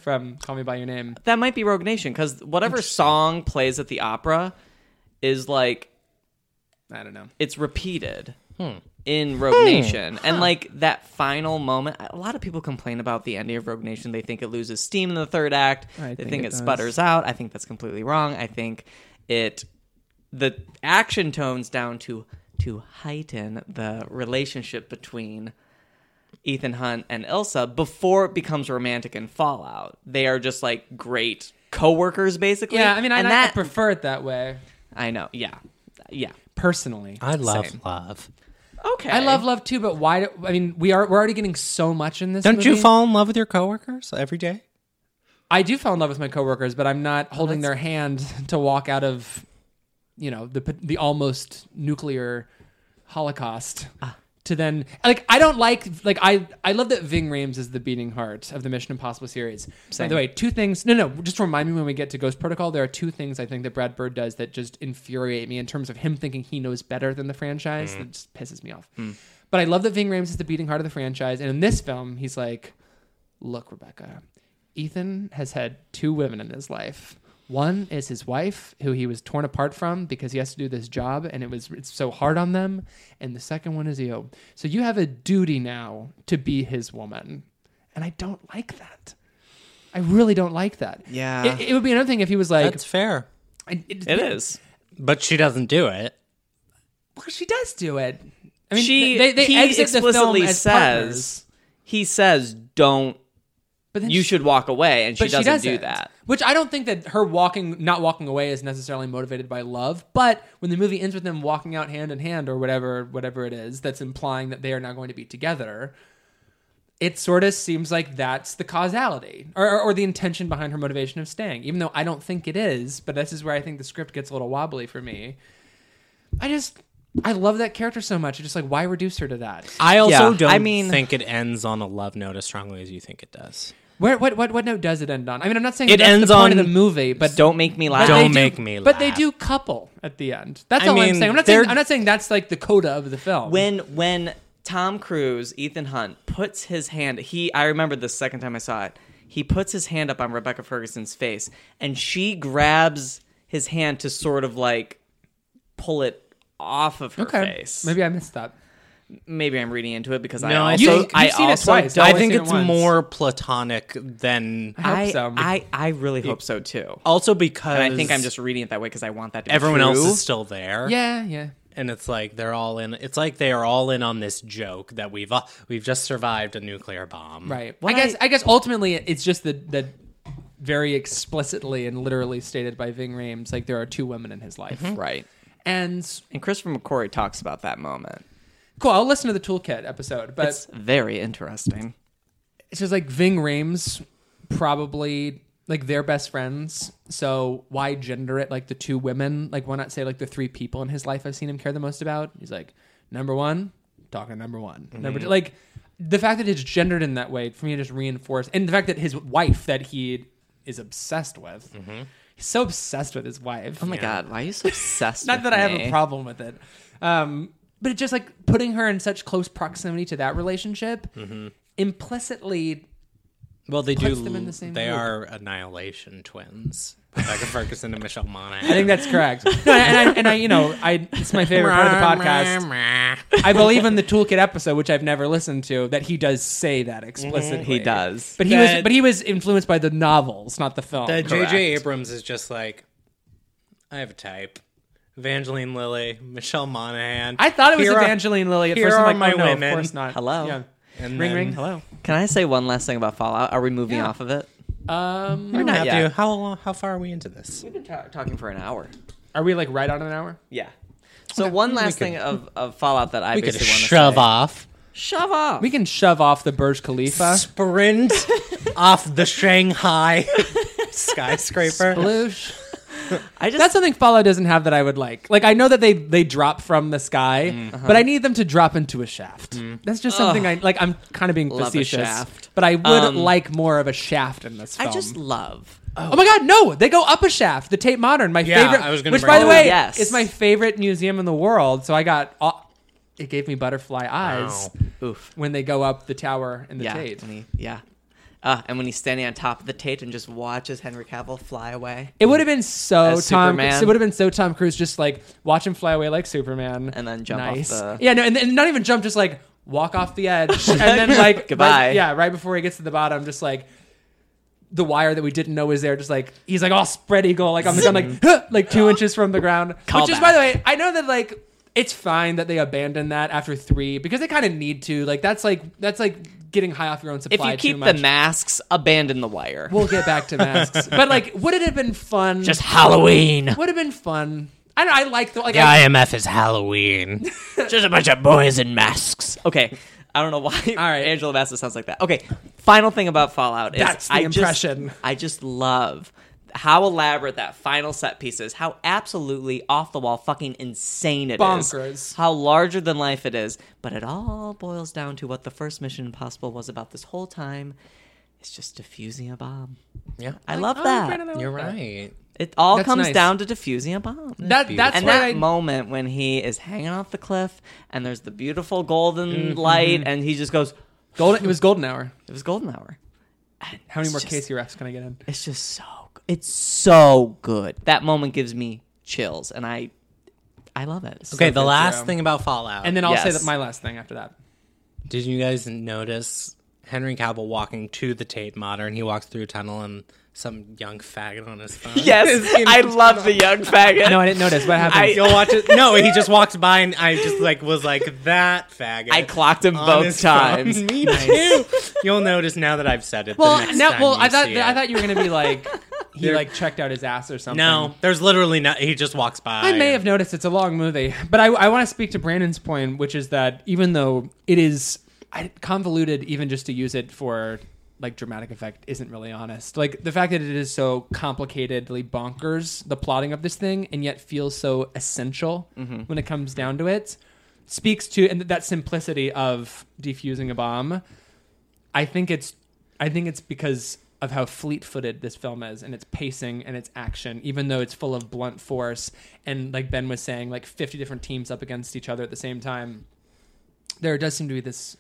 [0.01, 1.16] from Call Me by Your Name.
[1.24, 4.53] that might be Rogue Nation because whatever song plays at the opera
[5.22, 5.91] is like
[6.93, 7.26] I don't know.
[7.41, 8.78] it's repeated Hmm.
[9.05, 9.42] In hmm.
[9.42, 10.18] Rogue Nation.
[10.24, 13.84] And like that final moment, a lot of people complain about the ending of Rogue
[13.84, 14.12] Nation.
[14.12, 15.86] They think it loses steam in the third act.
[15.98, 17.26] I they think think it it, sputters out.
[17.26, 18.34] I think that's completely wrong.
[18.34, 18.84] I think
[19.28, 19.64] it
[20.32, 22.26] the action tones down to
[22.62, 25.52] to heighten the relationship between
[26.44, 29.98] Ethan Hunt and Ilsa before it becomes romantic in Fallout.
[30.07, 32.78] They are just like great coworkers basically.
[32.78, 34.59] Yeah, I mean, I, and I that prefer it that way.
[34.94, 35.28] I know.
[35.32, 35.59] Yeah.
[36.11, 36.32] Yeah.
[36.55, 37.18] personally.
[37.20, 37.80] I love Same.
[37.84, 38.30] love.
[38.85, 39.11] Okay.
[39.11, 40.20] I love love too, but why?
[40.20, 42.45] Do, I mean, we are we're already getting so much in this.
[42.45, 44.62] Don't you fall in love with your coworkers every day?
[45.51, 48.24] I do fall in love with my coworkers, but I'm not oh, holding their hand
[48.49, 49.45] to walk out of,
[50.16, 52.49] you know, the the almost nuclear
[53.07, 53.89] holocaust.
[54.03, 54.16] Ah.
[54.45, 57.80] To then, like, I don't like, like, I I love that Ving Rhames is the
[57.80, 59.66] beating heart of the Mission Impossible series.
[59.97, 60.84] By the way, two things.
[60.84, 62.70] No, no, just remind me when we get to Ghost Protocol.
[62.70, 65.64] There are two things I think that Brad Bird does that just infuriate me in
[65.64, 67.95] terms of him thinking he knows better than the franchise.
[67.95, 68.01] Hmm.
[68.01, 68.86] That just pisses me off.
[68.97, 69.12] Hmm.
[69.51, 71.61] But I love that Ving Rhames is the beating heart of the franchise, and in
[71.61, 72.74] this film, he's like,
[73.40, 74.20] look, Rebecca,
[74.74, 77.18] Ethan has had two women in his life.
[77.47, 80.68] One is his wife, who he was torn apart from because he has to do
[80.68, 82.86] this job, and it was it's so hard on them.
[83.20, 84.30] And the second one is you.
[84.55, 87.42] So you have a duty now to be his woman,
[87.95, 89.14] and I don't like that.
[89.95, 91.03] I really don't like that.
[91.09, 91.45] Yeah.
[91.45, 93.28] it, it would be another thing if he was like, That's fair.
[93.68, 94.59] I- it, It is.
[94.99, 96.16] But she doesn't do it.
[97.16, 98.20] Well, she does do it.
[98.70, 101.47] I mean, she they, they he exit the film explicitly as says partners,
[101.82, 103.16] he says don't
[103.95, 106.11] but then you she- should walk away and she doesn't, she doesn't do that.
[106.26, 110.05] Which I don't think that her walking, not walking away, is necessarily motivated by love.
[110.12, 113.47] But when the movie ends with them walking out hand in hand, or whatever, whatever
[113.47, 115.95] it is, that's implying that they are now going to be together.
[117.01, 120.78] It sort of seems like that's the causality, or, or, or the intention behind her
[120.78, 121.64] motivation of staying.
[121.64, 124.14] Even though I don't think it is, but this is where I think the script
[124.14, 125.36] gets a little wobbly for me.
[126.40, 126.78] I just,
[127.24, 128.38] I love that character so much.
[128.40, 129.68] It's just like, why reduce her to that?
[129.80, 132.80] I also Yeah, don't I mean- think it ends on a love note as strongly
[132.80, 133.74] as you think it does.
[134.05, 135.40] Where, what, what, what note does it end on?
[135.40, 137.34] I mean, I'm not saying It that's ends the point on- of the movie, but
[137.36, 138.07] Don't make me laugh.
[138.07, 138.84] But they Don't do- make me laugh.
[138.84, 139.16] But they laugh.
[139.16, 140.62] do couple at the end.
[140.68, 141.30] That's I all I'm mean, saying.
[141.30, 143.50] I'm not saying they're- I'm not saying that's like the coda of the film.
[143.50, 148.55] when when Tom Cruise, Ethan Hunt puts his hand he I remember the second time
[148.55, 148.98] I saw it.
[149.26, 151.48] He puts his hand up on Rebecca Ferguson's face
[151.80, 155.00] and she grabs his hand to sort of like
[155.76, 156.22] pull it
[156.61, 157.84] off of her okay, face.
[157.84, 158.55] maybe I missed that.
[159.26, 161.50] Maybe I'm reading into it because I No, I also think- I you've seen it
[161.50, 161.94] also twice.
[161.94, 162.66] don't- I only think seen it it's once.
[162.66, 165.32] more platonic than hope I, so.
[165.36, 166.98] I I really hope so too.
[167.05, 169.44] also because And I think I'm just reading it that way because I want that
[169.44, 170.11] to be everyone else true.
[170.11, 170.88] is still there.
[170.88, 171.48] Yeah, yeah.
[171.76, 172.94] and it's like they're all in.
[172.94, 176.57] It's like they are all in on this joke that we've uh, we've just survived
[176.57, 177.50] a nuclear bomb.
[177.50, 177.76] Right.
[177.80, 179.86] What I guess I- I, guess ultimately it's just that that
[180.61, 184.59] very explicitly and literally stated by Ving Rhames, like there are two women in his
[184.59, 184.80] life.
[184.96, 185.26] right.
[185.66, 188.24] And And Christopher McQuarrie talks about that moment.
[188.81, 190.35] Cool, I'll listen to the toolkit episode.
[190.35, 191.95] But It's very interesting.
[192.70, 194.05] it's just like Ving Rhames
[194.49, 196.93] probably like they're best friends.
[197.09, 199.49] So why gender it like the two women?
[199.53, 201.72] Like why not say like the three people in his life I've seen him care
[201.72, 202.31] the most about?
[202.39, 202.75] He's like
[203.11, 203.72] number one,
[204.11, 205.29] talking number one, number two.
[205.29, 205.55] Like
[205.99, 208.89] the fact that it's gendered in that way for me just reinforce, and the fact
[208.89, 210.27] that his wife that he
[210.66, 211.75] is obsessed with.
[212.37, 213.79] He's so obsessed with his wife.
[213.83, 215.27] Oh my god, why are you so obsessed?
[215.29, 216.57] Not with that I have a problem with it.
[217.01, 217.51] Um,
[217.85, 221.49] but it's just like putting her in such close proximity to that relationship mm-hmm.
[221.76, 222.89] implicitly
[223.68, 224.24] Well, they Puts do.
[224.24, 224.99] them in the same they group.
[224.99, 226.97] are annihilation twins.
[227.14, 228.68] Rebecca Ferguson and Michelle Monaghan.
[228.68, 229.45] I think that's correct.
[229.45, 233.45] No, and I, and I, you know, I it's my favorite part of the podcast.
[233.45, 236.85] I believe in the toolkit episode, which I've never listened to, that he does say
[236.85, 237.09] that mm-hmm.
[237.11, 237.64] explicitly.
[237.64, 238.35] He does.
[238.37, 241.07] but he was, but he was influenced by the novels, not the film.
[241.07, 241.74] That J.J.
[241.74, 242.85] Abrams is just like,
[243.93, 244.59] I have a type.
[245.16, 247.36] Evangeline Lilly, Michelle Monaghan.
[247.38, 248.96] I thought it was Here are- Evangeline Lilly at here first.
[248.98, 249.68] I'm are like, my oh, no, women.
[249.70, 250.12] of course not.
[250.14, 250.46] Hello.
[250.46, 250.62] Yeah.
[250.98, 251.52] And ring, then- ring.
[251.52, 251.82] Hello.
[252.02, 253.52] Can I say one last thing about Fallout?
[253.52, 254.06] Are we moving Yeah.
[254.08, 254.48] off of it?
[254.88, 256.12] Um, We're not not yet.
[256.12, 257.62] How long- how far are we into this?
[257.62, 258.88] We've been ta- talking for an hour.
[259.34, 260.36] are we like right on an hour?
[260.50, 260.68] Yeah.
[261.32, 264.14] So one last thing of, of Fallout that I We could basically want to shove
[264.14, 264.20] say.
[264.20, 265.60] off, Shove off.
[265.62, 267.36] We can shove off the Burj Khalifa.
[267.38, 268.12] sprint
[268.76, 270.24] off the Shanghai
[270.92, 271.94] skyscraper.
[271.96, 272.52] Sploosh.
[273.38, 275.28] I just That's something Fallout doesn't have that I would like.
[275.30, 277.74] Like I know that they they drop from the sky, Mm.
[277.74, 277.86] Uh-huh.
[277.86, 279.59] but I need them to drop into a shaft.
[279.84, 280.76] That's just something I like.
[280.80, 282.51] I'm kind of being Love a facetious, shaft.
[282.55, 284.88] but I would Um, like more of a shaft in this film.
[284.88, 285.80] I just love.
[285.97, 286.74] oh my god, no!
[286.74, 287.70] They go up a shaft.
[287.70, 288.84] The Tate Modern, my Yeah, favorite.
[288.86, 289.66] I was which, by the way, up.
[289.66, 289.99] Yes.
[290.01, 291.84] is my favorite museum in the world.
[291.84, 292.34] So I got.
[292.40, 292.62] All,
[293.16, 294.70] it gave me butterfly eyes
[295.01, 295.11] Wow.
[295.11, 295.30] Oof.
[295.36, 296.95] when they go up the tower in the Yeah.
[296.95, 297.22] Tate.
[297.22, 297.78] When he, yeah.
[298.45, 301.40] Uh, and when he's standing on top of the Tate and just watches Henry Cavill
[301.40, 302.12] fly away.
[302.20, 303.55] It would have been so As Tom.
[303.55, 303.82] Superman.
[303.82, 306.90] It would have been so Tom Cruise, just like watch him fly away like Superman,
[306.95, 309.95] And then jump off the- Yeah, no, and, and not even jump, just like walk
[309.95, 311.86] off the edge, and then like Goodbye.
[311.86, 313.66] right- yeah, right before he gets to the bottom, just like
[314.70, 317.53] the wire that we didn't know was there, just like he's like all spread eagle,
[317.53, 319.74] like on the ground, like huh, like two inches from the ground.
[319.86, 320.22] Call Which is, back.
[320.22, 321.38] by the way, I know that like
[321.74, 325.07] it's fine that they abandoned that after three because they kind of need to.
[325.07, 326.16] Like that's like that's like
[326.55, 327.50] getting high off your own If supply.
[327.52, 328.00] you too keep the much.
[328.00, 329.68] masks, abandon the wire.
[329.70, 330.88] We'll get back to masks.
[330.90, 332.42] but like, would it have been fun?
[332.42, 333.55] Just Halloween.
[333.59, 334.48] would have been fun.
[334.76, 334.94] I don't.
[334.94, 335.55] I like the like.
[335.55, 337.24] The I, IMF is Halloween.
[337.57, 339.36] Just a bunch of boys in masks.
[339.44, 339.76] Okay.
[340.14, 341.07] I don't know why All right.
[341.07, 342.00] Angela Bassett sounds like that.
[342.00, 342.20] Okay.
[342.59, 344.88] Final thing about Fallout is That's the I impression.
[344.88, 346.12] Just, I just love
[346.55, 348.52] how elaborate that final set piece is.
[348.52, 351.40] How absolutely off the wall, fucking insane it is.
[351.40, 352.14] Bonkers.
[352.14, 353.59] How larger than life it is.
[353.82, 357.26] But it all boils down to what the first Mission Impossible was about this whole
[357.26, 357.74] time.
[358.40, 359.76] It's just defusing a bomb.
[360.18, 361.07] yeah, I love Oh, that.
[361.09, 361.74] Brandon, I you're that.
[361.74, 362.12] right.
[362.38, 363.14] It all That's comes nice.
[363.14, 364.34] down to defusing a bomb.
[364.38, 368.20] That that's and that I, moment when he is hanging off the cliff and there's
[368.20, 369.59] the beautiful golden Mm-hmm.
[369.59, 370.74] light and he just goes,
[371.16, 371.44] golden.
[371.44, 372.12] It was golden hour.
[372.28, 372.98] it was golden hour.
[373.61, 375.16] How many It's more just- Kacey refs can I get in?
[375.26, 376.03] It's just so good.
[376.29, 377.77] It's so good.
[377.85, 379.91] That moment gives me chills and I
[380.77, 381.29] I love it.
[381.35, 382.07] Okay, the good, last Jerome.
[382.07, 382.87] thing about Fallout.
[382.87, 383.39] And then I'll say Yes.
[383.41, 384.33] that my last thing after that.
[385.07, 386.57] Did you guys notice
[386.87, 388.95] Henry Cavill walking to the Tate Modern?
[388.95, 390.03] He walks through a tunnel and
[390.33, 391.93] some young faggot on his phone.
[391.95, 394.11] Yes, I love the young faggot.
[394.11, 394.66] No, I didn't notice.
[394.66, 395.03] What happened?
[395.05, 395.66] I- You'll watch it.
[395.68, 399.12] No, he just walks by and I just like was like that faggot.
[399.12, 400.33] I clocked him on both his phone.
[400.41, 400.83] times.
[400.91, 401.64] Me too.
[402.03, 403.39] You'll notice now that I've said it.
[403.39, 405.14] well, the next now, time well, you I thought see I thought you were gonna
[405.22, 405.68] be like
[406.14, 407.58] he There- like checked out his ass or something.
[407.58, 408.78] No, there's literally not.
[408.78, 409.62] He just walks by.
[409.62, 412.18] I may have noticed it's a long movie, but I, I want to speak to
[412.18, 415.00] Brandon's point, which is that even though it is
[415.60, 417.58] convoluted, even just to use it for
[418.00, 419.76] like dramatic effect isn't really honest.
[419.76, 424.04] Like the fact that it is so complicatedly bonkers, the plotting of this thing, and
[424.04, 426.02] yet feels so essential mm-hmm.
[426.02, 427.16] when it comes down to it,
[427.66, 431.02] speaks to and that simplicity of defusing a bomb.
[431.94, 432.54] I think it's
[433.00, 436.90] I think it's because of how fleet-footed this film is and its pacing and its
[436.96, 439.10] action even though it's full of blunt force
[439.44, 442.36] and like Ben was saying like 50 different teams up against each other at the
[442.36, 443.04] same time
[444.00, 444.96] there does seem to be this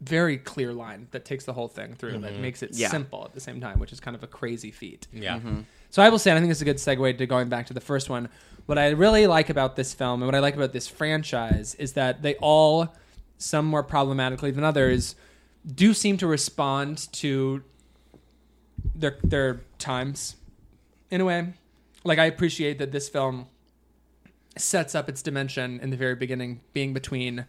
[0.00, 2.42] very clear line that takes the whole thing through that mm-hmm.
[2.42, 2.88] makes it Yeah.
[2.88, 5.36] simple at the same time which is kind of a crazy feat Yeah.
[5.38, 5.60] Mm-hmm.
[5.90, 7.66] so I will say, and I think this is a good segue to going back
[7.66, 8.28] to the first one.
[8.66, 11.94] What I really like about this film and what I like about this franchise is
[11.94, 12.94] that they all,
[13.38, 15.14] some more problematically than others,
[15.74, 17.62] do seem to respond to
[18.94, 20.36] their their times
[21.10, 21.52] in a way.
[22.04, 23.46] Like I appreciate that this film
[24.56, 27.46] sets up its dimension in the very beginning, being between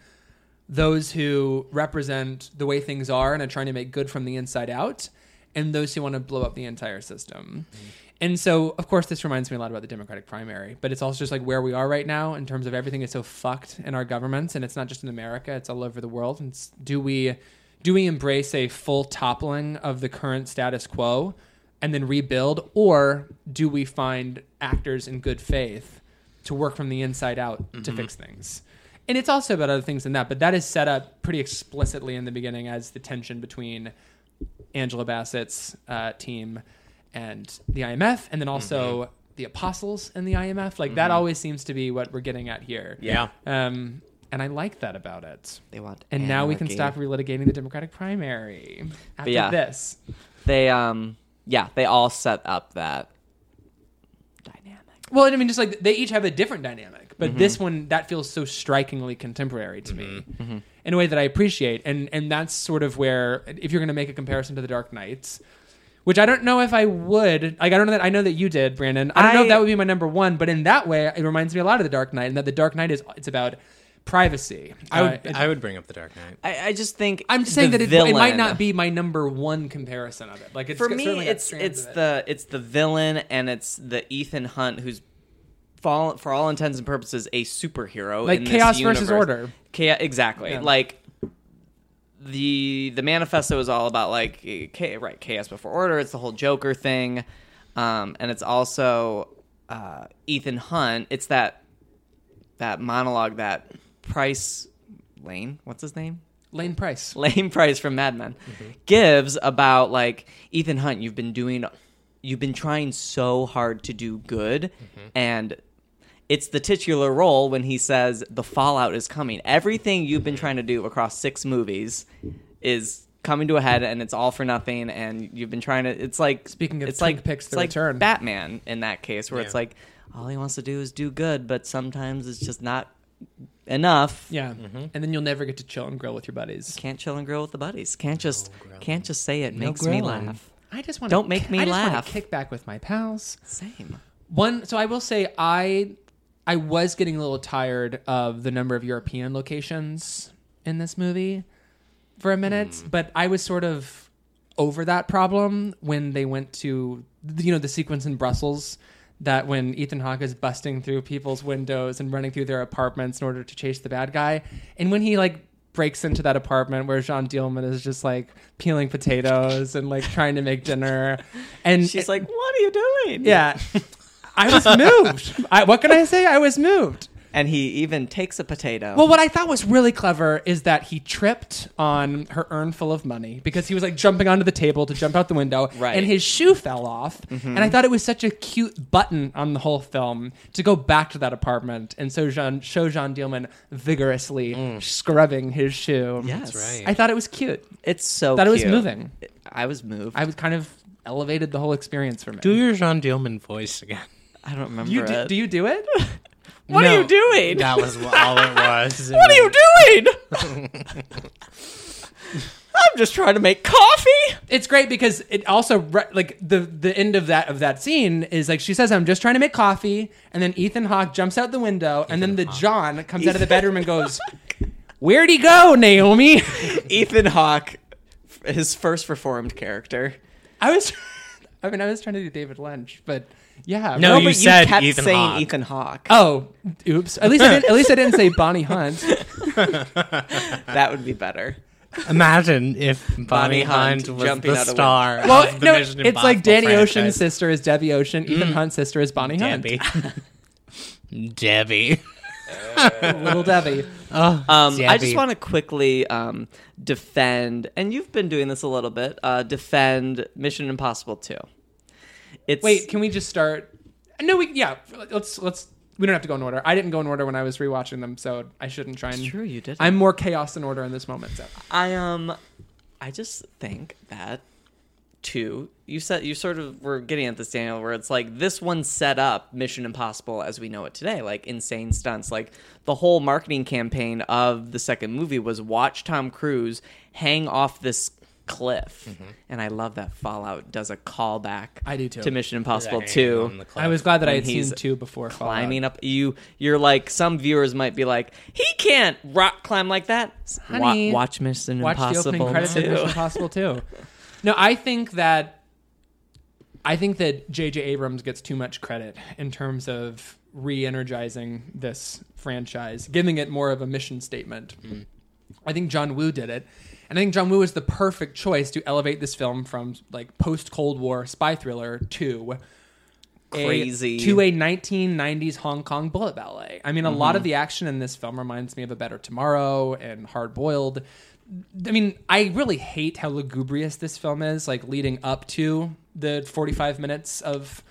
[0.67, 4.35] those who represent the way things are and are trying to make good from the
[4.35, 5.09] inside out,
[5.55, 7.65] and those who want to blow up the entire system.
[7.73, 7.85] Mm-hmm.
[8.21, 11.01] And so, of course, this reminds me a lot about the Democratic primary, but it's
[11.01, 13.79] also just like where we are right now in terms of everything is so fucked
[13.79, 16.41] in our governments, and it's not just in America; it's all over the world.
[16.41, 17.35] And it's, do we
[17.83, 21.33] do we embrace a full toppling of the current status quo
[21.81, 26.01] and then rebuild, or do we find actors in good faith
[26.43, 28.63] to work from the inside out to fix things?
[29.07, 32.15] And it's also about other things than that, but that is set up pretty explicitly
[32.15, 33.91] in the beginning as the tension between
[34.75, 36.61] Angela Bassett's uh, team
[37.13, 40.79] and the IMF, and then also the apostles and the IMF.
[40.79, 42.97] Like that always seems to be what we're getting at here.
[43.01, 43.29] Yeah.
[43.47, 44.01] Um,
[44.31, 45.59] and I like that about it.
[45.71, 49.49] They want And now we can stop relitigating the Democratic primary after yeah.
[49.49, 49.97] this.
[50.45, 53.09] They um yeah, they all set up that
[54.43, 54.83] dynamic.
[55.11, 57.63] Well, I mean, just like they each have a different dynamic, but this mm-hmm.
[57.63, 60.43] one that feels so strikingly contemporary to me mm-hmm.
[60.43, 60.57] Mm-hmm.
[60.85, 63.87] in a way that I appreciate, and and that's sort of where if you're going
[63.87, 65.41] to make a comparison to the Dark Knights,
[66.03, 68.33] which I don't know if I would, like I don't know that I know that
[68.33, 69.11] you did, Brandon.
[69.15, 71.23] I don't know if that would be my number one, but in that way, it
[71.23, 73.27] reminds me a lot of the Dark Knight, and that the Dark Knight is it's
[73.27, 73.55] about
[74.05, 74.73] privacy.
[74.91, 75.27] I would.
[75.27, 76.37] Uh, I would bring up the Dark Knight.
[76.43, 79.27] I, I just think I'm just saying that it, it might not be my number
[79.27, 80.53] one comparison of it.
[80.55, 81.93] Like it's for me it's it's of it.
[81.95, 85.01] the it's the villain and it's the Ethan Hunt who's
[85.81, 89.51] for all, for all intents and purposes a superhero Like in this chaos versus order.
[89.71, 90.59] Cha- exactly Yeah.
[90.61, 91.01] like
[92.21, 94.41] the the manifesto is all about like
[94.99, 97.23] right chaos before order it's the whole joker thing
[97.77, 99.29] um and it's also
[99.69, 101.63] uh ethan hunt it's that
[102.57, 103.71] that monologue that
[104.09, 104.67] price
[105.23, 106.19] lane what's his name
[106.51, 107.15] Lane Pryce.
[107.15, 108.71] Lane Pryce from Mad Men mm-hmm.
[108.85, 111.65] gives about like Ethan Hunt, you've been doing
[112.21, 115.07] you've been trying so hard to do good mm-hmm.
[115.15, 115.55] and
[116.27, 119.41] it's the titular role when he says the fallout is coming.
[119.45, 122.05] Everything you've been trying to do across 6 movies
[122.61, 125.89] is coming to a head and it's all for nothing and you've been trying to
[125.89, 127.97] it's like Speaking of it's like it's The like Return.
[127.97, 129.75] Batman in that case where it's like
[130.15, 132.89] all he wants to do is do good but sometimes it's just not
[133.67, 134.77] enough Yeah, Mm-hmm.
[134.93, 136.75] and then you'll never get to chill and grill with your buddies.
[136.79, 137.95] can't chill and grill with the buddies.
[137.95, 140.25] Can't just can't just say it makes me grilling.
[140.27, 140.49] laugh.
[140.71, 141.93] I just want to Don't make me I just laugh.
[141.93, 143.37] Want to kick back with my pals.
[143.43, 143.99] Same.
[144.29, 145.91] One, so I will say I
[146.47, 150.31] I was getting a little tired of the number of European locations
[150.65, 151.43] in this movie
[152.19, 152.87] for a minute, Hmm.
[152.89, 154.09] but I was sort of
[154.57, 157.03] over that problem when they went to
[157.37, 158.77] you know the sequence in Brussels
[159.21, 163.25] that when Ethan Hawke is busting through people's windows and running through their apartments in
[163.25, 164.43] order to chase the bad guy,
[164.77, 168.89] and when he like breaks into that apartment where Jeanne Dielman is just like peeling
[168.89, 171.17] potatoes and like trying to make dinner,
[171.63, 173.59] and She's like, "What are you doing?" yeah,
[174.35, 175.45] I was moved.
[175.51, 176.25] I, what can I say?
[176.25, 177.08] I was moved.
[177.33, 178.95] And he even takes a potato.
[178.97, 182.91] Well, what I thought was really clever is that he tripped on her urn full
[182.91, 185.69] of money because he was like jumping onto the table to jump out the window,
[185.77, 185.95] Right.
[185.95, 187.21] and his shoe fell off.
[187.21, 187.49] Mm-hmm.
[187.49, 190.75] And I thought it was such a cute button on the whole film to go
[190.75, 194.81] back to that apartment and so Jean, show Jeanne Dielman vigorously mm.
[194.81, 196.21] scrubbing his shoe.
[196.25, 196.83] yes, right.
[196.87, 197.63] I thought it was cute.
[197.83, 198.35] It's so.
[198.35, 199.11] Thought it was moving.
[199.51, 200.15] I was moved.
[200.15, 200.69] I was kind of
[201.05, 202.39] elevated the whole experience for me.
[202.39, 204.01] Do your Jeanne Dielman voice again.
[204.43, 205.85] I don't remember you do, do you do it?
[206.69, 207.57] what No, are you doing?
[207.57, 209.11] That was all it was.
[209.11, 210.07] What are you doing?
[212.81, 214.09] I'm just trying to make coffee.
[214.47, 218.23] it's great because it also re- like the the end of that of that scene
[218.23, 221.37] is like she says I'm just trying to make coffee and then Ethan Hawke jumps
[221.37, 224.19] out the window and then the John comes out of the bedroom and goes
[224.99, 226.35] Where'd he go, Naomi?
[226.89, 227.77] Ethan Hawke,
[228.45, 230.15] his first reformed character.
[230.61, 230.93] I was
[231.61, 233.27] I mean I was trying to do David Lynch, but
[233.69, 233.97] yeah.
[233.97, 235.41] No, well, you but said kept Ethan saying Hawke.
[235.41, 236.07] Ethan Hawke.
[236.09, 236.47] Oh,
[236.87, 237.17] oops.
[237.21, 238.99] At least I didn't at least I didn't say Bonnie Hunt.
[239.55, 241.57] That would be better.
[242.07, 245.21] Imagine if Bonnie, Bonnie Hunt, Hunt was jumping the out a star.
[245.25, 247.15] Well, of the no, Mission it's like Impossible Danny Ocean's franchise.
[247.15, 249.63] sister is Debbie Ocean, Ethan Hunt's sister is Bonnie Hunt.
[249.63, 249.79] Debbie.
[251.33, 251.99] Debbie.
[253.01, 253.85] Little Debbie.
[254.11, 256.47] Oh, Um, I just want to quickly um,
[256.83, 259.17] defend, and you've been doing this a little bit.
[259.23, 261.37] Uh, defend Mission Impossible Two.
[262.49, 263.69] It's Wait, can we just start?
[264.19, 264.77] No, we yeah.
[265.11, 265.67] Let's let's.
[265.99, 266.63] We don't have to go in order.
[266.65, 269.23] I didn't go in order when I was rewatching them, so I shouldn't try and.
[269.23, 269.79] True, you didn't.
[269.79, 271.33] I'm more chaos than order in this moment.
[271.33, 272.35] So I um,
[272.99, 274.41] I just think that
[275.21, 275.69] two.
[275.85, 278.83] You said you sort of were getting at this, Daniel, where it's like this one
[278.83, 282.31] set up Mission Impossible as we know it today, like insane stunts.
[282.31, 282.51] Like
[282.85, 286.81] the whole marketing campaign of the second movie was watch Tom Cruise
[287.11, 288.09] hang off this
[288.49, 289.31] cliff, mm-hmm.
[289.47, 291.67] and I love that Fallout does a callback.
[291.85, 292.21] I do Two.
[292.21, 293.43] to Mission Impossible Hanging Two.
[293.45, 293.85] on the cliff.
[293.85, 295.97] I was glad that I had seen two before climbing Fallout.
[295.97, 300.33] up you you're like some viewers might be like he can't rock climb like that
[300.69, 302.83] Wa- Honey, watch mission Watch the opening credits of.
[302.83, 303.81] Mission Impossible too.
[304.41, 305.63] No, I think that
[306.85, 307.81] I think that J.J.
[307.81, 313.81] Abrams gets too much credit in terms of re-energizing this franchise, giving it more of
[313.81, 314.75] a mission statement.
[314.81, 315.01] Mm-hmm.
[315.65, 316.65] I think John Woo did it.
[317.09, 320.37] And I think John Woo is the perfect choice to elevate this film from like
[320.37, 322.57] post Cold War spy thriller to
[323.51, 324.19] a- Crazy.
[324.19, 326.81] to a 1990s Hong Kong bullet ballet.
[326.85, 327.45] I mean, a lot of mm-hmm.
[327.45, 331.01] the action in this film reminds me of A Better Tomorrow and Hard Boiled.
[331.85, 336.47] I mean, I really hate how lugubrious this film is, like leading up to the
[336.47, 337.83] 45 minutes of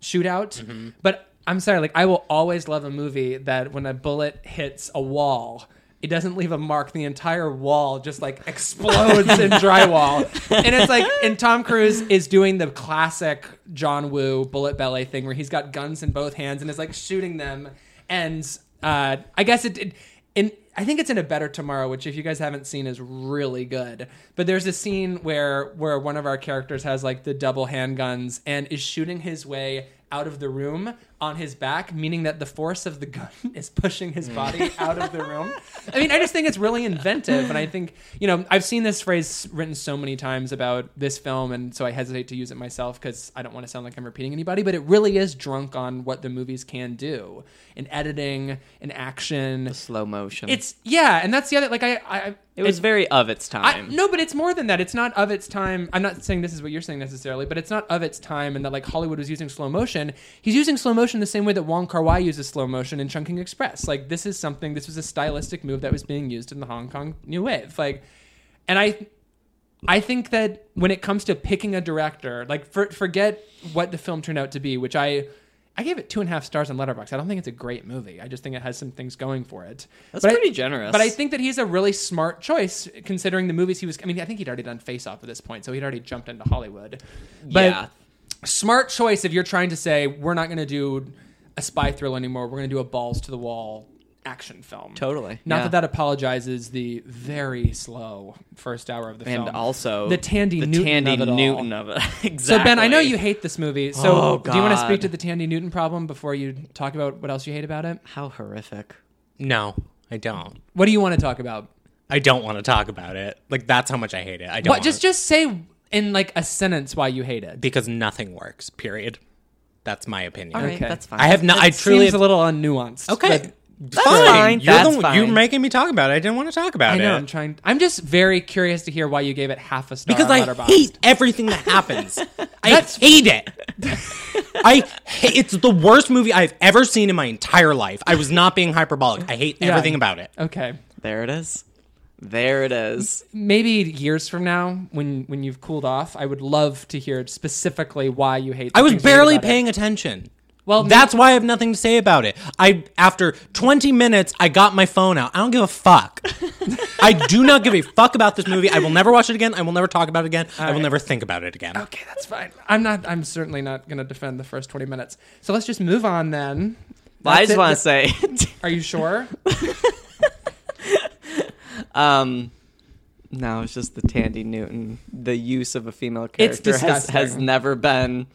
[0.00, 0.62] shootout.
[0.62, 0.90] Mm-hmm.
[1.02, 4.88] But I'm sorry, like I will always love a movie that when a bullet hits
[4.94, 5.68] a wall,
[6.02, 6.92] it doesn't leave a mark.
[6.92, 12.26] The entire wall just like explodes in drywall, and it's like, and Tom Cruise is
[12.26, 16.62] doing the classic John Woo bullet ballet thing where he's got guns in both hands
[16.62, 17.68] and is like shooting them.
[18.08, 18.46] And
[18.82, 19.94] uh, I guess it, it
[20.34, 23.00] in I think it's in a Better Tomorrow, which if you guys haven't seen is
[23.00, 24.08] really good.
[24.36, 28.40] But there's a scene where where one of our characters has like the double handguns
[28.46, 32.46] and is shooting his way out of the room on his back, meaning that the
[32.46, 34.34] force of the gun is pushing his mm.
[34.34, 35.52] body out of the room.
[35.92, 38.82] I mean, I just think it's really inventive, and I think you know I've seen
[38.82, 42.50] this phrase written so many times about this film, and so I hesitate to use
[42.50, 44.62] it myself because I don't want to sound like I'm repeating anybody.
[44.62, 47.44] But it really is drunk on what the movies can do
[47.76, 49.72] in editing, in action.
[49.74, 53.28] slow motion It's yeah, and that's the other like I I it was very of
[53.28, 54.80] its I, time no, but it's more than that.
[54.80, 55.88] It's not of its time.
[55.92, 58.56] I'm not saying this is what you're saying necessarily, but it's not of its time,
[58.56, 60.12] and that like Hollywood was using slow motion.
[60.40, 63.08] He's using slow motion the same way that Wong Kar Wai uses slow motion in
[63.08, 63.88] Chungking Express.
[63.88, 64.74] Like this is something.
[64.74, 67.78] This was a stylistic move that was being used in the Hong Kong New Wave.
[67.78, 68.02] Like,
[68.68, 69.06] and I,
[69.88, 73.98] I think that when it comes to picking a director, like for, forget what the
[73.98, 75.26] film turned out to be, which I.
[75.76, 77.12] I gave it two and a half stars on Letterboxd.
[77.12, 78.20] I don't think it's a great movie.
[78.20, 79.86] I just think it has some things going for it.
[80.12, 80.92] That's But I- pretty generous.
[80.92, 83.98] But I think that he's a really smart choice considering the movies he was.
[84.02, 86.00] I mean, I think he'd already done Face Off at this point, so he'd already
[86.00, 87.02] jumped into Hollywood.
[87.44, 87.86] But yeah
[88.44, 91.12] smart choice if you're trying to say we're not going to do
[91.58, 92.46] a spy thriller anymore.
[92.46, 93.86] We're going to do a balls to the wall
[94.26, 94.94] action film.
[94.94, 95.62] Totally, Not yeah.
[95.64, 99.48] that that apologizes the very slow first hour of the and film.
[99.48, 101.36] And also the Thandie the Newton Thandie of it all.
[101.36, 103.92] Newton of it exactly So Ben, I know you hate this movie.
[103.92, 106.94] So Oh, do you want to speak to the Thandie Newton problem before you talk
[106.94, 107.98] about what else you hate about it?
[108.04, 108.94] how horrific
[109.38, 109.74] No,
[110.10, 110.58] I don't.
[110.74, 111.68] What do you want to talk about?
[112.10, 113.38] I don't want to talk about it.
[113.48, 114.48] Like that's how much I hate it.
[114.50, 114.70] I don't.
[114.70, 114.78] What?
[114.80, 115.56] wanna- Just just say
[115.92, 117.60] in like a sentence why you hate it.
[117.60, 118.68] because nothing works.
[118.70, 119.18] Period.
[119.82, 120.56] That's my opinion.
[120.56, 120.88] All right, Okay.
[120.88, 121.20] that's fine.
[121.20, 121.58] I have not.
[121.58, 123.08] I It truly see's a little unnuanced.
[123.08, 123.52] Okay.
[123.80, 124.26] But- That's fine.
[124.26, 124.60] fine.
[124.60, 125.16] You're That's the, fine.
[125.16, 126.14] You're making me talk about it.
[126.14, 127.14] I didn't want to talk about I know.
[127.14, 127.18] it.
[127.18, 127.58] I'm trying.
[127.64, 130.14] I'm just very curious to hear why you gave it half a star.
[130.14, 130.66] because on I Letterboxd.
[130.66, 132.18] hate everything that happens.
[132.62, 133.50] I That's- hate it.
[134.62, 138.02] I hate, it's the worst movie I've ever seen in my entire life.
[138.06, 139.30] I was not being hyperbolic.
[139.30, 139.68] I hate Yeah.
[139.68, 140.30] everything about it.
[140.38, 140.74] Okay.
[141.00, 141.64] There it is.
[142.22, 143.24] There it is.
[143.32, 148.10] Maybe years from now, when when you've cooled off, I would love to hear specifically
[148.10, 148.72] why you hate.
[148.74, 149.48] I was things you hate barely about it.
[149.48, 150.28] paying attention.
[150.70, 152.36] Well, That's why I have nothing to say about it.
[152.56, 155.32] I after 20 minutes, I got my phone out.
[155.34, 156.24] I don't give a fuck.
[157.02, 158.70] I do not give a fuck about this movie.
[158.70, 159.52] I will never watch it again.
[159.54, 160.46] I will never talk about it again.
[160.60, 160.82] I will right.
[160.82, 161.76] never think about it again.
[161.76, 162.52] Okay, that's fine.
[162.68, 163.04] I'm not.
[163.08, 165.18] I'm certainly not going to defend the first 20 minutes.
[165.40, 166.76] So let's just move on then.
[167.24, 168.12] Well, I just want to say,
[168.62, 169.26] Are you sure?
[171.96, 172.52] um,
[173.32, 175.00] no, it's just the Thandie Newton.
[175.12, 178.28] The use of a female character has, has never been.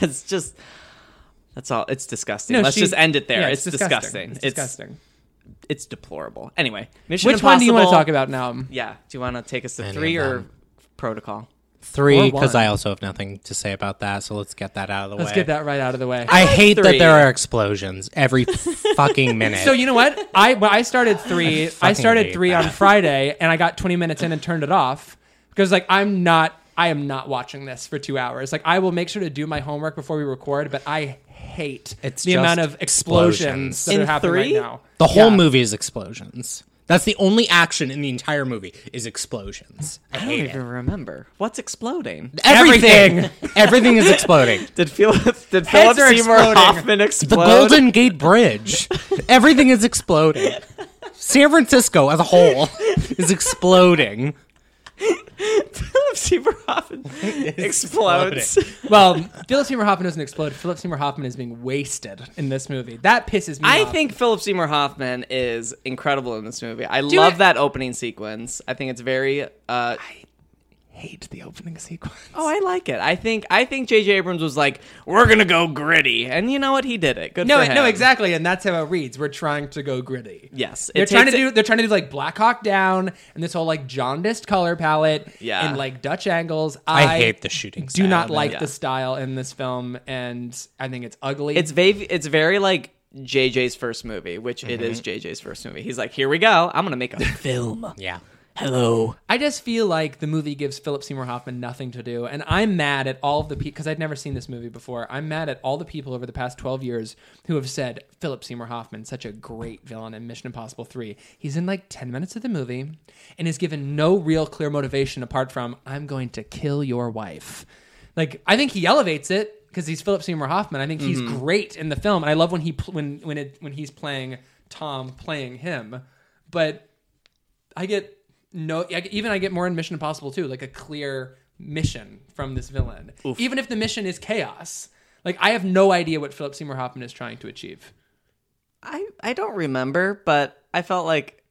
[0.00, 0.56] It's just.
[1.58, 1.86] That's all.
[1.88, 2.54] It's disgusting.
[2.54, 3.40] No, Let's she- just end it there.
[3.40, 4.30] yeah, it's, disgusting.
[4.30, 4.96] It's disgusting.
[5.68, 6.52] It's deplorable.
[6.56, 8.62] Anyway, Mission Which one do you want to talk about now?
[8.70, 8.92] Yeah.
[8.92, 10.44] Do you want to take us to Any three or
[10.96, 11.48] protocol?
[11.82, 12.54] Three, because.
[12.54, 14.22] I also have nothing to say about that.
[14.22, 15.24] So let's get that out of the way.
[15.24, 16.24] Let's get that right out of the way.
[16.28, 18.44] I hate that there are explosions every
[18.94, 19.64] fucking minute.
[19.64, 20.30] so you know what?
[20.32, 21.64] I when I started three.
[21.64, 22.70] I fucking started hate three on.
[22.70, 25.16] Friday, and I got 20 minutes in and turned it off
[25.50, 26.54] because like I'm not.
[26.76, 28.52] I am not watching this for two hours.
[28.52, 31.18] Like I will make sure to do my homework before we record, but I
[31.58, 33.84] hate It's the amount of explosions, explosions.
[33.86, 34.54] that In are happening three?
[34.58, 34.80] right now.
[34.98, 35.36] the whole Yeah.
[35.36, 36.62] movie is explosions.
[36.86, 40.00] That's the only action in the entire movie is explosions.
[40.10, 40.64] I, I don't hate even it.
[40.64, 42.30] remember what's exploding.
[42.44, 44.66] Everything, everything is exploding.
[44.74, 46.62] Did Philip did Philip are Seymour exploding.
[46.62, 47.44] Hoffman The explode?
[47.46, 48.88] Golden Gate Bridge.
[49.28, 50.50] Everything is exploding.
[51.12, 52.68] San Francisco as a whole
[53.18, 54.32] is exploding.
[54.98, 57.04] Philip Seymour Hoffman
[57.56, 58.58] explodes.
[58.88, 59.14] Well,
[59.48, 60.52] Philip Seymour Hoffman doesn't explode.
[60.52, 62.96] Philip Seymour Hoffman is being wasted in this movie.
[63.02, 63.74] That pisses me off.
[63.74, 63.92] I off.
[63.92, 66.84] think Philip Seymour Hoffman is incredible in this movie.
[66.84, 67.38] I Do love it.
[67.38, 68.60] that opening sequence.
[68.66, 69.96] I think it's very uh
[70.98, 72.14] hate the opening sequence.
[72.34, 73.00] Oh, I like it.
[73.00, 76.58] I think I think JJ Abrams was like, "We're going to go gritty." And you
[76.58, 76.84] know what?
[76.84, 77.34] He did it.
[77.34, 77.74] Good No, for him.
[77.74, 79.18] no, exactly, and that's how it reads.
[79.18, 80.50] We're trying to go gritty.
[80.52, 80.90] Yes.
[80.94, 81.50] They're trying to do.
[81.50, 85.28] They're trying to do like Black Hawk Down and this whole like jaundiced color palette.
[85.40, 85.66] Yeah.
[85.66, 86.76] and like Dutch angles.
[86.86, 87.84] I, I, hate the shooting.
[87.84, 88.58] Do style not like Yeah.
[88.58, 91.56] the style in this film, and I think it's ugly.
[91.56, 94.90] It's very it's very like JJ's first movie, which it mm-hmm.
[94.90, 95.82] is JJ's first movie.
[95.82, 96.70] He's like, "Here we go.
[96.72, 98.18] I'm going to make a film." Yeah.
[98.58, 99.14] Hello.
[99.28, 102.76] I just feel like the movie gives Philip Seymour Hoffman nothing to do, and I'm
[102.76, 105.06] mad at all of the people because I'd never seen this movie before.
[105.12, 107.14] I'm mad at all the people over the past 12 years
[107.46, 111.16] who have said Philip Seymour Hoffman such a great villain in Mission Impossible 3.
[111.38, 112.90] He's in like 10 minutes of the movie
[113.38, 117.64] and is given no real clear motivation apart from I'm going to kill your wife.
[118.16, 120.80] Like I think he elevates it because he's Philip Seymour Hoffman.
[120.80, 121.38] I think he's mm-hmm.
[121.38, 123.92] great in the film, and I love when he pl- when when it when he's
[123.92, 126.02] playing Tom playing him,
[126.50, 126.88] but
[127.76, 128.17] I get
[128.52, 132.68] no, even I get more in Mission Impossible Two, like a clear mission from this
[132.70, 133.12] villain.
[133.36, 134.88] Even if the mission is chaos,
[135.24, 137.92] like I have no idea what Philip Seymour Hoffman is trying to achieve.
[138.82, 141.42] I I don't remember, but I felt like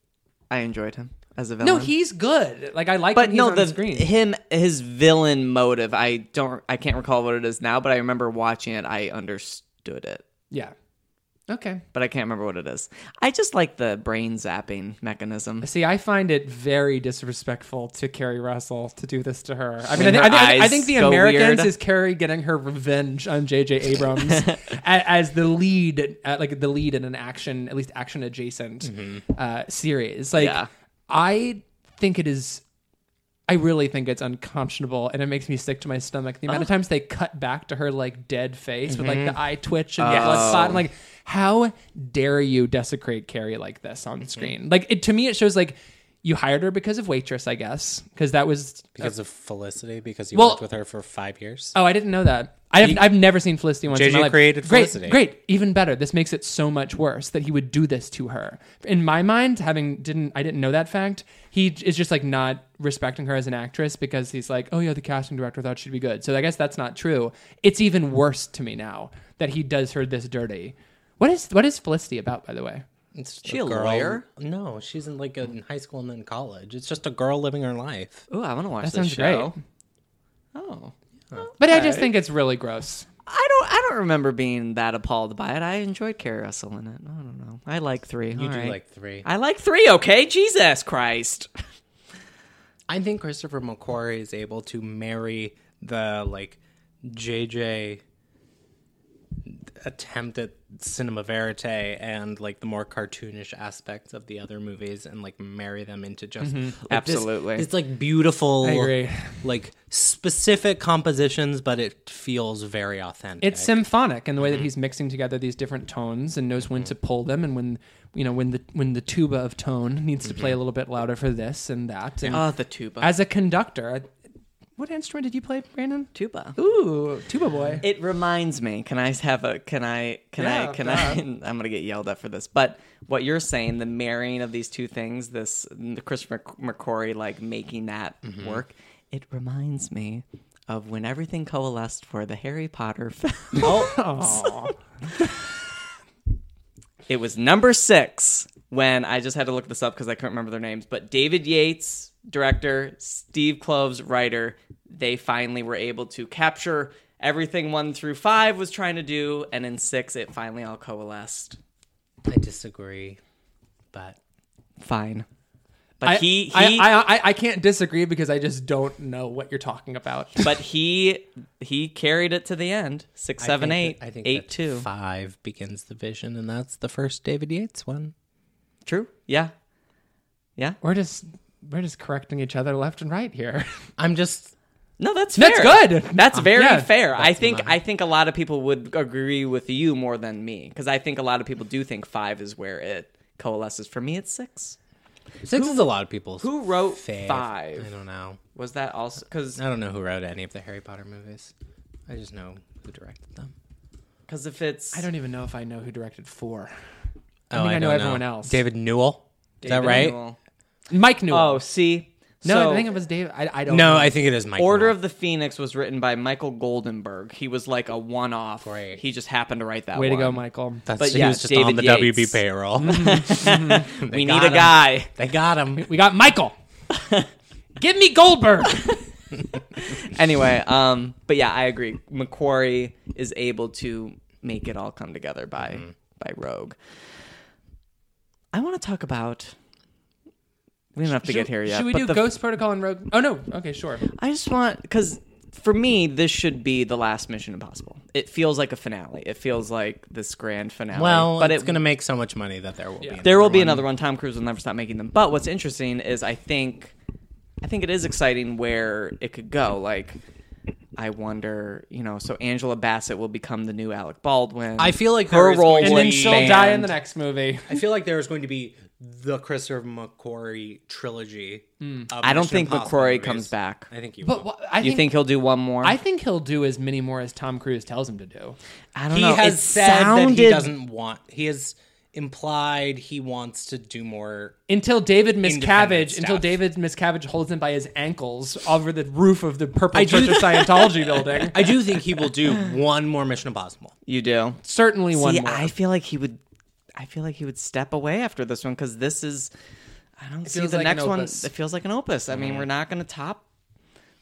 [0.49, 1.73] I enjoyed him as a villain.
[1.73, 2.71] No, he's good.
[2.73, 3.15] Like I like, him.
[3.15, 3.97] but when he's no, on the screen.
[3.97, 5.93] him his villain motive.
[5.93, 6.63] I don't.
[6.67, 8.85] I can't recall what it is now, but I remember watching it.
[8.85, 10.73] I understood it, yeah.
[11.49, 11.81] Okay.
[11.93, 12.89] but I can't remember what it is.
[13.21, 15.65] I just like the brain zapping mechanism.
[15.65, 19.81] See, I find it very disrespectful to Keri Russell to do this to her.
[19.87, 21.67] I mean, I, think, I, think, I think the Americans weird.
[21.67, 23.75] is Keri getting her revenge on J.J.
[23.81, 24.43] Abrams
[24.83, 28.91] as the lead, uh, like the lead in an action, at least action adjacent
[29.37, 30.33] uh, series.
[30.33, 30.67] Like, Yeah.
[31.09, 31.61] I
[31.97, 32.61] think it is.
[33.49, 36.41] I really think it's unconscionable, and it makes me sick to my stomach.
[36.41, 36.73] The amount of oh.
[36.73, 39.39] times they cut back to her like dead face with like the mm-hmm.
[39.39, 40.23] eye twitch and the oh.
[40.25, 40.69] blood spot.
[40.69, 40.91] I'm like,
[41.23, 41.71] how
[42.11, 44.27] dare you desecrate Keri like this on mm-hmm.
[44.27, 44.69] screen?
[44.69, 45.75] Like, it, to me, it shows like
[46.27, 48.83] you hired her because of waitress, I guess, because that was.
[48.93, 51.71] Because of Felicity, because you Well- worked with her for five years.
[51.73, 52.55] Oh, I didn't know that.
[52.69, 54.31] I have, I've never seen Felicity once in my JJ life.
[54.31, 55.07] created great, Felicity.
[55.09, 55.95] Great, even better.
[55.95, 58.59] This makes it so much worse that he would do this to her.
[58.83, 61.23] In my mind, having didn't I didn't know that fact.
[61.49, 64.91] He is just like not respecting her as an actress because he's like, oh yeah,
[64.91, 66.25] the casting director thought she'd be good.
[66.25, 67.31] So I guess that's not true.
[67.63, 70.75] It's even worse to me now that he does her this dirty.
[71.19, 72.83] What is what is Felicity about, by the way?
[73.17, 74.25] It's She a girl- lawyer?
[74.37, 76.75] No, she's in like in high school and then college.
[76.75, 78.27] It's just a girl living her life.
[78.33, 79.49] Ooh, I want to watch That this sounds show.
[79.49, 79.63] great.
[80.55, 80.93] Oh,
[81.59, 83.05] But I just think it's really gross.
[83.29, 83.71] I don't.
[83.73, 85.61] I don't remember being that appalled by it.
[85.61, 87.01] I enjoyed Keri Russell in it.
[87.05, 87.59] I don't know.
[87.65, 88.31] I like three.
[88.33, 88.69] You All do right.
[88.69, 89.21] like three.
[89.25, 89.89] I like three.
[89.89, 91.49] Okay, Jesus Christ.
[92.89, 96.57] I think Christopher McQuarrie is able to marry the like
[97.05, 97.99] JJ
[99.87, 105.23] attempt at cinema verite and like the more cartoonish aspects of the other movies and
[105.23, 106.65] like marry them into just mm-hmm.
[106.91, 107.55] like, this- Absolutely.
[107.55, 109.09] it's like beautiful I agree.
[109.45, 114.63] like specific compositions but it feels very authentic It's symphonic in the way that mm-hmm.
[114.63, 116.89] he's mixing together these different tones and knows when mm-hmm.
[116.89, 117.79] to pull them and when
[118.13, 120.89] you know when the when the tuba of tone needs to play a little bit
[120.89, 122.23] louder for this and that.
[122.23, 123.03] And Oh, the tuba.
[123.03, 124.03] as a conductor,
[124.77, 126.07] what instrument did you play, Brandon?
[126.13, 126.55] tuba.
[126.57, 127.79] Ooh, tuba boy.
[127.83, 128.83] It reminds me.
[128.83, 129.59] Can I have a?
[129.59, 130.19] Can I?
[130.31, 130.73] Can Yeah, I?
[130.73, 131.11] Can I?
[131.19, 132.47] I'm gonna get yelled at for this.
[132.47, 137.41] But what you're saying, the marrying of these two things, this the Christopher McQuarrie like
[137.41, 138.45] making that Mm-hmm.
[138.47, 138.73] work,
[139.11, 140.23] it reminds me
[140.67, 143.33] of when everything coalesced for the Harry Potter film.
[143.63, 144.69] Oh,
[147.09, 150.31] It was number six when I just had to look this up because I couldn't
[150.31, 150.85] remember their names.
[150.85, 154.57] But David Yates, director, Steve Kloves, writer,
[154.89, 159.65] they finally were able to capture everything one through five was trying to do, and
[159.65, 161.57] in six it finally all coalesced.
[162.25, 163.17] i disagree
[163.91, 164.17] but
[164.79, 165.25] Fine.
[165.99, 169.27] But I, he he I, I, I, I can't disagree because I just don't know
[169.27, 170.29] what you're talking about.
[170.43, 171.25] but he
[171.59, 173.07] he carried it to the end.
[173.15, 174.75] Six, seven, I eight, think that- I think eight, that two.
[174.77, 178.13] five begins the vision and that's the first david yates one
[178.85, 179.07] True.
[179.25, 179.49] Yeah.
[180.55, 180.73] Yeah.
[180.81, 181.25] We're just
[181.69, 183.65] we're just correcting each other left and right here.
[183.97, 184.55] i'm just
[184.99, 185.49] No, that's fair.
[185.51, 186.03] That's good.
[186.15, 186.79] That's uh, very Yeah.
[186.81, 187.15] fair.
[187.15, 190.69] I think I think a lot of people would agree with you more than me
[190.69, 193.87] because I think a lot of people do think five is where it coalesces.
[193.87, 194.77] For me, it's six.
[195.43, 197.27] six is a lot of people's Who wrote fave.
[197.27, 197.85] five?
[197.85, 200.61] i don't know Was that also because I don't know who wrote any of the
[200.61, 201.53] Harry Potter movies.
[202.09, 203.53] I just know who directed them.
[204.25, 206.69] because if it's I don't even know if I know who directed four.
[207.51, 208.49] Oh, think I know don't everyone else.
[208.49, 209.25] David Newell.
[209.61, 210.09] Is that right?
[210.11, 210.39] Newell.
[210.91, 211.37] Mike Newell.
[211.39, 212.09] Oh, see,
[212.45, 213.31] no, so I think it was David.
[213.35, 213.75] I, I don't.
[213.77, 213.99] No, know.
[213.99, 214.61] I think it is Mike.
[214.61, 214.95] Order Newell.
[214.95, 217.31] of the Phoenix was written by Michael Goldenberg.
[217.31, 218.63] He was like a one-off.
[218.63, 218.99] Great.
[218.99, 219.99] He just happened to write that.
[219.99, 220.23] Way to one.
[220.23, 220.75] go, Michael.
[220.85, 222.17] That's, but he yeah, was just David on the Yates.
[222.19, 222.79] WB payroll.
[224.11, 224.53] We need got a him.
[224.53, 225.07] guy.
[225.15, 225.85] they got him.
[225.89, 226.53] We got Michael.
[227.79, 228.65] Give me Goldberg.
[230.19, 231.99] anyway, um, but yeah, I agree.
[232.11, 235.89] McQuarrie is able to make it all come together by Mm-hmm.
[236.19, 236.73] by Rogue.
[238.53, 239.53] I want to talk about.
[240.97, 241.77] We don't have to get here yet.
[241.77, 243.09] Should we but do the- Ghost Protocol and Rogue?
[243.13, 243.39] Oh no.
[243.53, 243.99] Okay, sure.
[244.19, 245.21] I just want because
[245.51, 247.97] for me, this should be the last Mission Impossible.
[248.13, 249.21] It feels like a finale.
[249.25, 251.01] It feels like this grand finale.
[251.01, 253.09] Well, but it's it, going to make so much money that there will be.
[253.09, 253.67] there will be one.
[253.67, 253.95] another one.
[253.95, 255.09] Tom Cruise will never stop making them.
[255.09, 256.95] But what's interesting is I think
[257.63, 259.79] I think it is exciting where it could go.
[259.79, 260.13] Like
[260.97, 264.77] I wonder, you know, so Angela Bassett will become the new Alec Baldwin.
[264.79, 266.49] I feel like her role And will then she'll expand.
[266.49, 267.59] die in the next movie.
[267.69, 271.63] I feel like there is going to be the Christopher McQuarrie trilogy.
[271.79, 272.03] Hmm.
[272.11, 273.25] Of I don't think Impossible McQuarrie movies.
[273.25, 273.87] comes back.
[273.91, 274.25] I think you.
[274.25, 274.51] But will.
[274.53, 275.85] what, I you think, think he'll do one more?
[275.85, 278.55] I think he'll do as many more as Tom Cruise tells him to do.
[278.95, 279.15] I don't know.
[279.15, 279.35] he know.
[279.35, 281.19] has It said that he doesn't want.
[281.29, 281.75] He has
[282.13, 284.55] implied he wants to do more.
[284.69, 285.63] Until David Independent
[286.11, 286.37] Miscavige, until.
[286.39, 290.25] David Miscavige holds him by his ankles over the roof of the Purple I do-
[290.25, 291.51] Church of Scientology building.
[291.53, 293.93] I do think he will do one more Mission Impossible.
[294.05, 294.55] You do.
[294.63, 295.51] Certainly one See, more.
[295.51, 296.39] I feel like he would.
[296.97, 299.51] I feel like he would step away after this one because this is.
[300.19, 301.19] I don't see the like next one.
[301.21, 302.27] It feels like an opus.
[302.27, 303.45] I mean, we're not going to top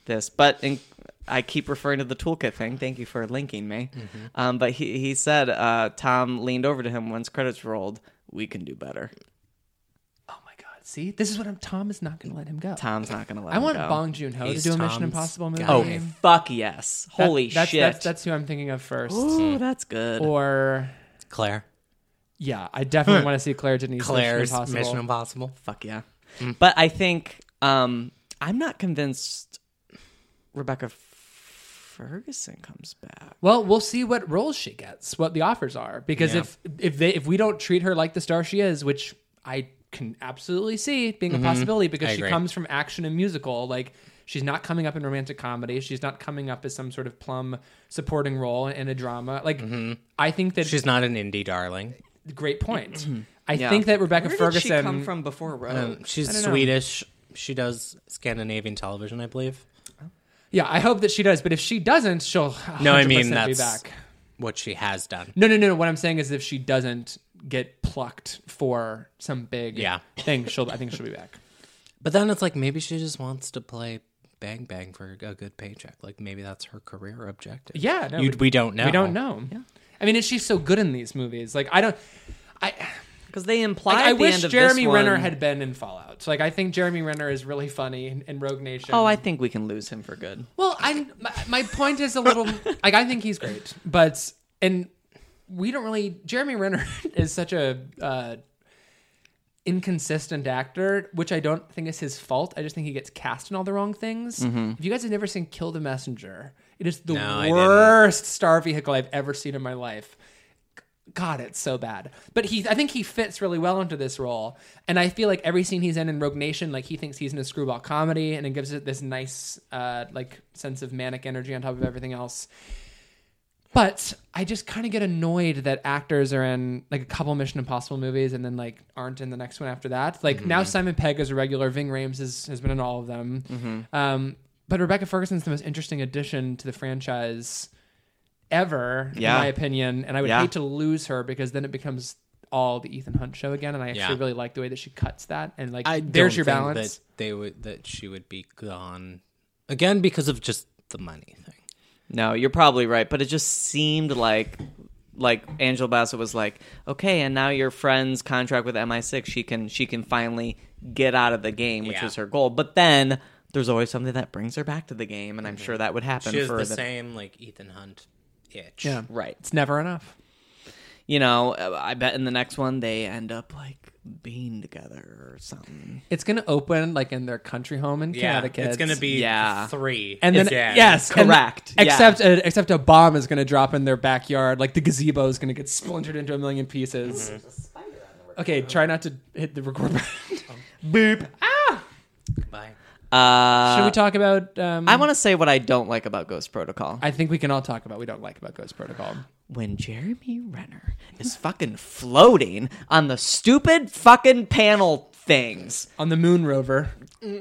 [0.06, 0.80] this, but in,
[1.26, 2.78] I keep referring to the toolkit thing.
[2.78, 3.90] Thank you for linking me.
[3.96, 4.26] Mm-hmm.
[4.36, 8.02] Um, but he he said uh, Tom leaned over to him once credits rolled.
[8.30, 9.10] We can do better.
[10.28, 10.80] oh my God!
[10.84, 11.56] See, this is what I'm.
[11.56, 12.76] Tom is not going to let him go.
[12.76, 13.54] Tom's not going to let.
[13.54, 13.88] I him want go.
[13.88, 15.64] Bong Joon Ho to He's do a Mission Impossible movie.
[15.66, 15.84] Oh
[16.22, 17.08] fuck yes!
[17.18, 17.80] That- Holy that's, shit!
[17.80, 19.16] That's, that's who I'm thinking of first.
[19.16, 20.22] Ooh, that's good.
[20.22, 20.90] Or
[21.30, 21.64] Claire.
[22.38, 24.04] Yeah, I definitely want to see Claire Denis.
[24.04, 24.80] Claire's Mission Impossible.
[24.80, 25.52] Mission Impossible.
[25.64, 26.02] Fuck yeah.
[26.40, 26.52] Hmm.
[26.60, 29.60] But I think um, I'm not convinced
[30.54, 33.38] Rebecca Ferguson comes back.
[33.42, 36.42] Well, we'll see what roles she gets, what the offers are, because Yeah.
[36.42, 39.70] if if they if we don't treat her like the star she is, which I
[39.92, 41.46] can absolutely see being a mm-hmm.
[41.46, 42.30] possibility, because I she agree.
[42.30, 43.94] comes from action and musical, like
[44.26, 47.18] she's not coming up in romantic comedy, she's not coming up as some sort of
[47.18, 49.42] plum supporting role in a drama.
[49.46, 49.94] Like mm-hmm.
[50.20, 51.94] I think that She's not an indie darling.
[52.34, 53.08] Great point.
[53.48, 53.70] I Yeah.
[53.70, 54.62] think that Rebecca Where Ferguson.
[54.78, 55.76] she come from before Rogue?
[56.00, 56.50] Um, she's I don't know.
[56.50, 57.04] Swedish.
[57.34, 59.66] She does Scandinavian television, I believe.
[60.52, 63.48] Yeah, I hope that she does, but if she doesn't, she'll No, I mean 100%
[63.48, 63.92] be that's back.
[64.38, 65.34] what she has done.
[65.36, 65.76] No, no, no, no.
[65.76, 70.00] What I'm saying is, if she doesn't get plucked for some big Yeah.
[70.18, 70.72] thing, she'll.
[70.72, 71.38] I think she'll be back.
[72.02, 74.00] But then it's like maybe she just wants to play
[74.40, 75.96] Bang Bang for a good paycheck.
[76.04, 77.76] Like maybe that's her career objective.
[77.78, 78.86] Yeah, no, You- we- we don't know.
[78.86, 79.44] We don't know.
[80.02, 81.56] I mean, is she so good in these movies?
[81.56, 81.96] Like, I don't.
[82.62, 82.74] I
[83.28, 85.62] Because they imply like, I the wish end of Jeremy this Renner one- had been
[85.62, 86.22] in Fallout.
[86.22, 88.92] So, like, I think Jeremy Renner is really funny in, in Rogue Nation.
[88.94, 90.46] Oh, I think we can lose him for good.
[90.58, 92.46] well, I my, my point is a little
[92.84, 94.32] like I think he's great, but
[94.62, 94.88] and
[95.50, 96.18] we don't really.
[96.26, 98.38] Jeremy Renner is such a uh,
[99.66, 102.54] inconsistent actor, which I don't think is his fault.
[102.56, 104.44] I just think he gets cast in all the wrong things.
[104.44, 108.62] If you guys have never seen Kill the Messenger, it is the No, worst star
[108.62, 110.18] vehicle I've ever seen in my life.
[111.14, 112.10] God, it's so bad.
[112.34, 114.58] But he, I think he fits really well into this role,
[114.88, 117.32] and I feel like every scene he's in in Rogue Nation, like he thinks he's
[117.32, 121.26] in a screwball comedy, and it gives it this nice, uh, like sense of manic
[121.26, 122.48] energy on top of everything else.
[123.72, 127.60] But I just kind of get annoyed that actors are in like a couple Mission
[127.60, 130.24] Impossible movies and then like aren't in the next one after that.
[130.24, 131.70] Like now Simon Pegg is a regular.
[131.70, 133.86] Ving Rhames has, has been in all of them.
[133.92, 137.70] Um, but Rebecca Ferguson's the most interesting addition to the franchise
[138.52, 139.36] ever, Yeah.
[139.36, 140.06] in my opinion.
[140.06, 140.42] And I would Yeah.
[140.42, 142.16] hate to lose her because then it becomes
[142.52, 143.74] all the Ethan Hunt show again.
[143.76, 144.20] And I actually Yeah.
[144.20, 145.54] really like the way that she cuts that.
[145.58, 146.98] And like, I there's don't your think balance.
[146.98, 149.22] That they would that she would be gone
[149.68, 151.56] again because of just the money thing.
[152.10, 154.58] No, you're probably right, but it just seemed like
[155.18, 159.68] like Angela Bassett was like, okay, and now your friend's contract with MI6, she can
[159.70, 160.58] she can finally
[160.94, 162.04] get out of the game, which Yeah.
[162.04, 162.50] was her goal.
[162.52, 163.20] But then
[163.56, 166.04] there's always something that brings her back to the game, and I'm sure that would
[166.04, 168.06] happen She has for the the same like Ethan Hunt
[168.52, 168.86] itch.
[168.86, 169.02] yeah.
[169.10, 169.36] right.
[169.40, 170.16] It's never enough.
[171.08, 173.78] You know, I bet in the next one they end up like
[174.24, 174.98] being together
[175.34, 176.02] or something.
[176.10, 178.66] It's going to open like in their country home in Yeah, Connecticut.
[178.68, 179.68] it's gonna be Yeah.
[179.68, 180.76] three, and then again.
[180.76, 181.84] yes, and- Correct, yeah.
[181.84, 184.60] Except uh, except a bomb is going to drop in their backyard.
[184.60, 187.32] Like the gazebo is going to get splintered into a million pieces.
[188.38, 190.06] Okay, try not to hit the record button.
[190.86, 191.28] Boop.
[191.42, 191.84] Ah!
[192.52, 192.72] Bye.
[193.16, 194.58] Uh, Should we talk about?
[194.60, 197.00] Um, I want to say what I don't like about Ghost Protocol.
[197.02, 199.16] I think we can all talk about we don't like about Ghost Protocol.
[199.48, 205.88] when Jeremy Renner is fucking floating on the stupid fucking panel things.
[205.98, 206.90] On the Moon Rover,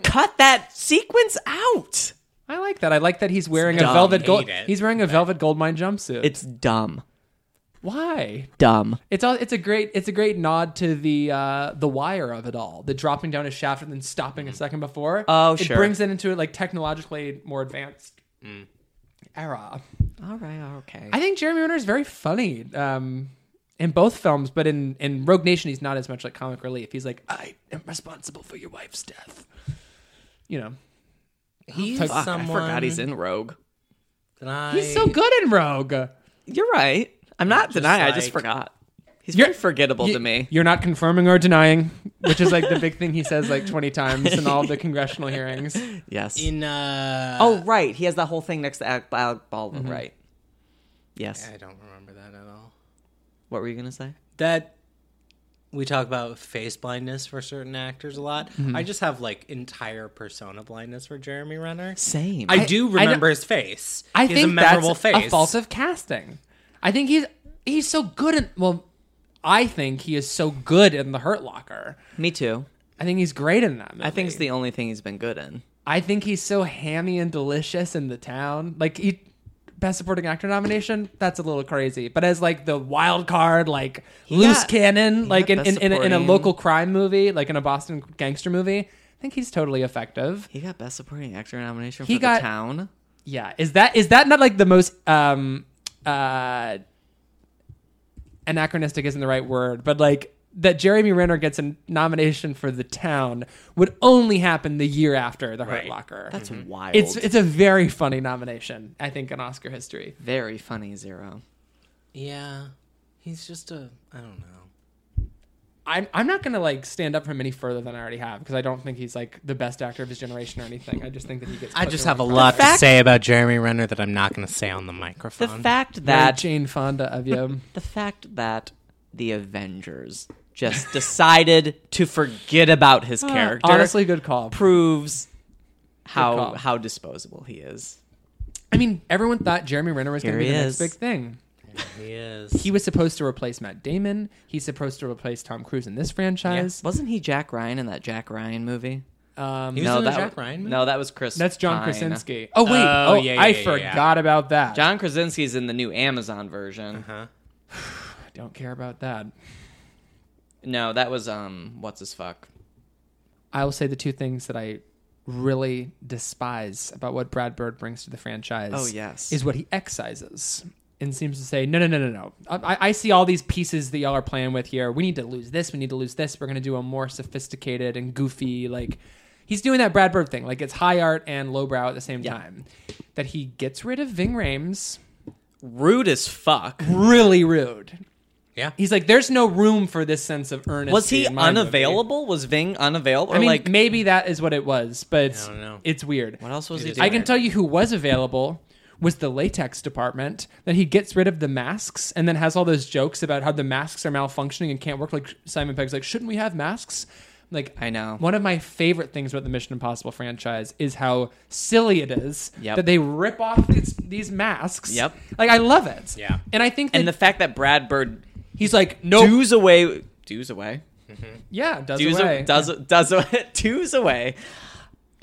[0.03, 2.13] Cut that sequence out.
[2.49, 2.93] I like that.
[2.93, 3.95] I like that he's wearing a dumb.
[3.95, 4.49] velvet gold.
[4.49, 6.25] It, He's wearing a Velvet Goldmine jumpsuit.
[6.25, 7.03] It's dumb.
[7.85, 8.49] Why?
[8.59, 8.99] Dumb.
[9.11, 9.35] It's all.
[9.35, 9.91] It's a great.
[9.95, 12.83] It's a great nod to the uh, the wire of it all.
[12.83, 15.25] The dropping down a shaft and then stopping a second before.
[15.29, 15.77] Oh, it sure.
[15.77, 18.21] brings it into a like technologically more advanced
[19.37, 19.83] era.
[20.27, 21.11] All right, okay.
[21.13, 23.29] I think Jeremy Renner is very funny um,
[23.79, 26.91] in both films, but in in Rogue Nation, he's not as much like comic relief.
[26.93, 29.47] He's like, I am responsible for your wife's death.
[30.49, 30.75] You know,
[31.67, 32.63] He's Fuck, Fuck, someone.
[32.63, 33.55] I forgot he's in Rogue.
[34.45, 35.95] I- he's so good in Rogue.
[36.47, 37.11] You're right.
[37.39, 38.03] I'm not denying.
[38.03, 38.75] I just like- forgot.
[39.23, 40.49] He's You're- very forgettable You- to me.
[40.51, 41.91] You're not confirming or denying,
[42.21, 45.31] which is like the big thing he says like 20 times in all the congressional
[45.31, 45.75] hearings.
[46.11, 46.39] Yes.
[46.39, 46.63] in.
[46.63, 47.95] uh oh, right.
[47.95, 49.89] He has that whole thing next to Alec Alec Baldwin.
[49.89, 50.13] Right.
[51.17, 51.49] Yes.
[51.53, 52.73] I don't remember that at all.
[53.49, 54.13] What were you gonna say?
[54.37, 54.75] That
[55.73, 58.51] we talk about face blindness for certain actors a lot.
[58.51, 58.77] Mm-hmm.
[58.77, 61.97] I just have like entire persona blindness for Jeremy Renner.
[61.97, 62.47] Same.
[62.51, 64.05] I, do I remember his face.
[64.15, 65.27] I he think has a memorable that's face.
[65.27, 66.39] a fault of casting.
[66.85, 67.25] I think he's
[67.67, 68.85] he's so good in well,
[69.43, 71.97] I think he is so good in the Hurt Locker.
[72.19, 72.67] me too.
[73.01, 73.97] I think he's great in that.
[73.97, 74.07] Movie.
[74.07, 75.63] I think it's the only thing he's been good in.
[75.87, 78.77] I think he's so hammy and delicious in the town.
[78.79, 79.21] Like he
[79.77, 82.09] best supporting actor nomination, that's a little crazy.
[82.09, 86.01] But as like the wild card, like loose got- cannon, like in, in, in, a,
[86.01, 88.87] in a local crime movie, like in a Boston gangster movie, I
[89.21, 90.49] think he's totally effective.
[90.51, 92.89] He got best supporting actor nomination He for got- the town.
[93.25, 93.53] Yeah.
[93.59, 95.67] Is that is that not like the most um
[96.07, 96.79] uh
[98.47, 102.85] anachronistic isn't the right word, but like that Jeremy Renner gets a nomination for the
[102.85, 103.45] town
[103.75, 105.89] would only happen the year after the Hurt Right.
[105.89, 106.29] Locker.
[106.31, 106.95] That's wild.
[106.95, 110.15] It's it's a very funny nomination, I think, in Oscar history.
[110.21, 110.95] very funny.
[110.97, 111.43] Zero.
[112.13, 112.69] Yeah,
[113.19, 113.91] he's just a.
[114.13, 114.64] I don't know.
[115.87, 118.39] I'm I'm not gonna like stand up for him any further than I already have
[118.39, 121.03] because I don't think he's like the best actor of his generation or anything.
[121.05, 121.75] I just think that he gets.
[121.75, 124.47] I just have a lot fact- to say about Jeremy Renner that I'm not going
[124.47, 125.47] to say on the microphone.
[125.47, 125.63] The microphone.
[125.63, 127.61] fact Very that Jane Fonda of you.
[127.75, 128.71] the fact that
[129.13, 134.51] the Avengers just decided to forget about his ah, character Honestly, good call.
[134.51, 135.29] proves
[136.07, 136.55] how call.
[136.55, 137.99] how disposable he is.
[138.73, 140.81] I mean, everyone thought Jeremy Renner was going to be he the is.
[140.81, 141.39] next big thing.
[141.99, 142.53] he is.
[142.53, 144.31] He was supposed to replace Matt Damon.
[144.47, 146.83] He's supposed to replace Tom Cruise in this franchise.
[146.85, 149.03] Wasn't he Jack Ryan in that Jack Ryan movie?
[149.37, 150.71] Um, He was no, in the that Jack wa- Ryan movie?
[150.71, 151.35] No, that was Chris.
[151.35, 151.85] that's John Pine.
[151.85, 152.49] Krasinski.
[152.55, 153.91] Oh wait, Oh, oh, yeah, yeah, I yeah, yeah.
[153.91, 154.77] forgot about that.
[154.77, 157.03] John Krasinski's in the new Amazon version.
[157.07, 157.27] Huh?
[157.73, 159.27] I don't care about that.
[160.63, 162.49] No, that was um, what's his fuck?
[163.53, 164.81] I will say the two things that I
[165.27, 168.73] really despise about what Brad Bird brings to the franchise.
[168.75, 169.33] Oh, yes.
[169.33, 170.65] is what he excises
[171.01, 172.33] and seems to say, no, no, no, no, no.
[172.49, 174.91] I, I see all these pieces that y'all are playing with here.
[174.93, 175.73] We need to lose this.
[175.73, 176.41] We need to lose this.
[176.41, 178.99] We're going to do a more sophisticated and goofy like.
[179.47, 182.23] He's doing that Brad Bird thing, like it's high art and lowbrow at the same
[182.23, 182.65] time.
[183.15, 184.99] That he gets rid of Ving Rhames,
[185.63, 186.83] rude as fuck.
[186.89, 187.99] really rude.
[188.55, 188.71] Yeah.
[188.77, 190.93] He's like, there's no room for this sense of earnest.
[190.93, 192.27] Was he unavailable?
[192.27, 193.35] Was Ving unavailable?
[193.35, 195.81] I mean, like, maybe that is what it was, but I don't know.
[195.83, 196.41] it's weird.
[196.41, 197.05] what else was he doing?
[197.05, 198.63] I can tell you who was available
[199.01, 200.47] was the latex department.
[200.65, 203.53] That he gets rid of the masks and then has all those jokes about how
[203.53, 205.13] the masks are malfunctioning and can't work.
[205.13, 207.07] Like Simon Pegg's like, shouldn't we have masks?
[207.51, 208.17] Like I know.
[208.19, 212.51] One of my favorite things about the Mission Impossible franchise is how silly it is
[212.61, 212.77] Yep.
[212.77, 214.91] that they rip off these, these masks.
[214.93, 215.15] Yep.
[215.39, 216.17] Like I love it.
[216.17, 216.39] Yeah.
[216.53, 218.23] And I think that and the fact that Brad Bird
[218.57, 220.81] he's like, no, doos away, doos away,
[221.51, 222.39] yeah, does doos away.
[222.41, 224.35] a- does does away, doos away.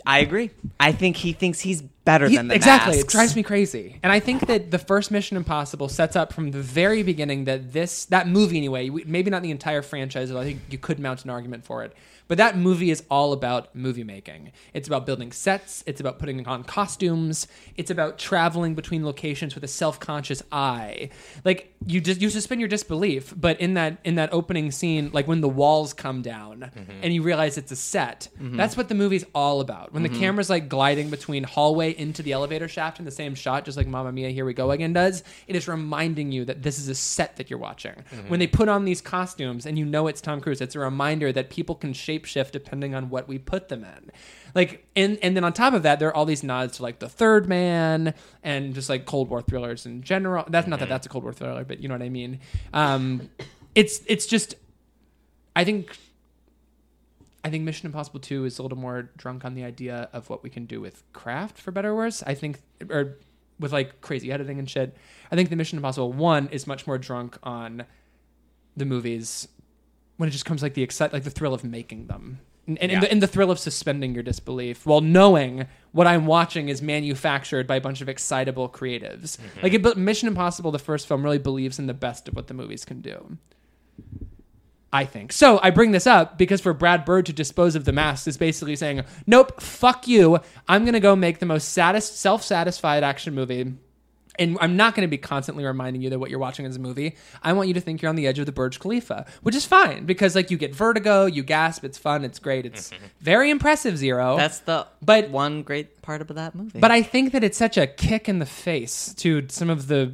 [0.05, 0.51] I agree.
[0.79, 2.95] I think he thinks he's better He- than the exactly.
[2.95, 3.03] masks.
[3.07, 3.97] It drives me crazy.
[4.03, 7.73] And I think that the first Mission Impossible sets up from the very beginning that
[7.73, 11.23] this that movie anyway, maybe not the entire franchise, but I think you could mount
[11.23, 11.95] an argument for it.
[12.31, 14.53] But that movie is all about movie making.
[14.73, 15.83] It's about building sets.
[15.85, 17.45] It's about putting on costumes.
[17.75, 21.09] It's about traveling between locations with a self-conscious eye.
[21.43, 25.27] Like you just you suspend your disbelief, but in that in that opening scene, like
[25.27, 26.99] when the walls come down mm-hmm.
[27.03, 28.55] and you realize it's a set, mm-hmm.
[28.55, 29.91] that's what the movie's all about.
[29.91, 30.19] When the mm-hmm.
[30.19, 33.87] camera's like gliding between hallway into the elevator shaft in the same shot, just like
[33.87, 36.95] Mamma Mia, Here We Go Again does, it is reminding you that this is a
[36.95, 38.05] set that you're watching.
[38.29, 41.33] When they put on these costumes and you know it's Tom Cruise, it's a reminder
[41.33, 41.91] that people can
[42.23, 44.11] shapeshift depending on what we put them in.
[44.53, 46.99] Like and and then on top of that, there are all these nods to like
[46.99, 50.45] the Third Man and just like Cold War thrillers in general.
[50.48, 52.39] That's not that that's a Cold War thriller, but you know what I mean.
[52.73, 53.30] Um,
[53.76, 54.56] it's it's just
[55.56, 55.98] I think
[57.43, 60.43] I think Mission Impossible 2 is a little more drunk on the idea of what
[60.43, 62.22] we can do with craft, for better or worse.
[62.26, 63.18] I think, or
[63.60, 64.95] with like crazy editing and shit.
[65.31, 67.85] I think the Mission Impossible 1 is much more drunk on
[68.77, 69.48] the movies
[70.22, 72.41] when it just comes like the excite, like the thrill of making them.
[72.68, 76.27] And, and, and, the, and the thrill of suspending your disbelief while knowing what I'm
[76.27, 79.38] watching is manufactured by a bunch of excitable creatives.
[79.38, 79.64] Mm-hmm.
[79.64, 82.45] Like it, but Mission Impossible, the first film, really believes in the best of what
[82.45, 83.39] the movies can do.
[84.93, 85.34] I think.
[85.34, 88.38] So I bring this up because for Brad Bird to dispose of the mask is
[88.38, 90.39] basically saying, nope, fuck you.
[90.68, 93.73] I'm going to go make the most satis- self satisfied action movie.
[94.39, 96.79] And I'm not going to be constantly reminding you that what you're watching is a
[96.79, 97.15] movie.
[97.43, 99.65] I want you to think you're on the edge of the Burj Khalifa, which is
[99.65, 103.05] fine because like you get vertigo, you gasp, it's fun, it's great, it's mm-hmm.
[103.19, 103.97] very impressive.
[103.97, 104.37] Zero.
[104.37, 106.79] That's the But- one great part of that movie.
[106.79, 110.13] But I think that it's such a kick in the face to some of the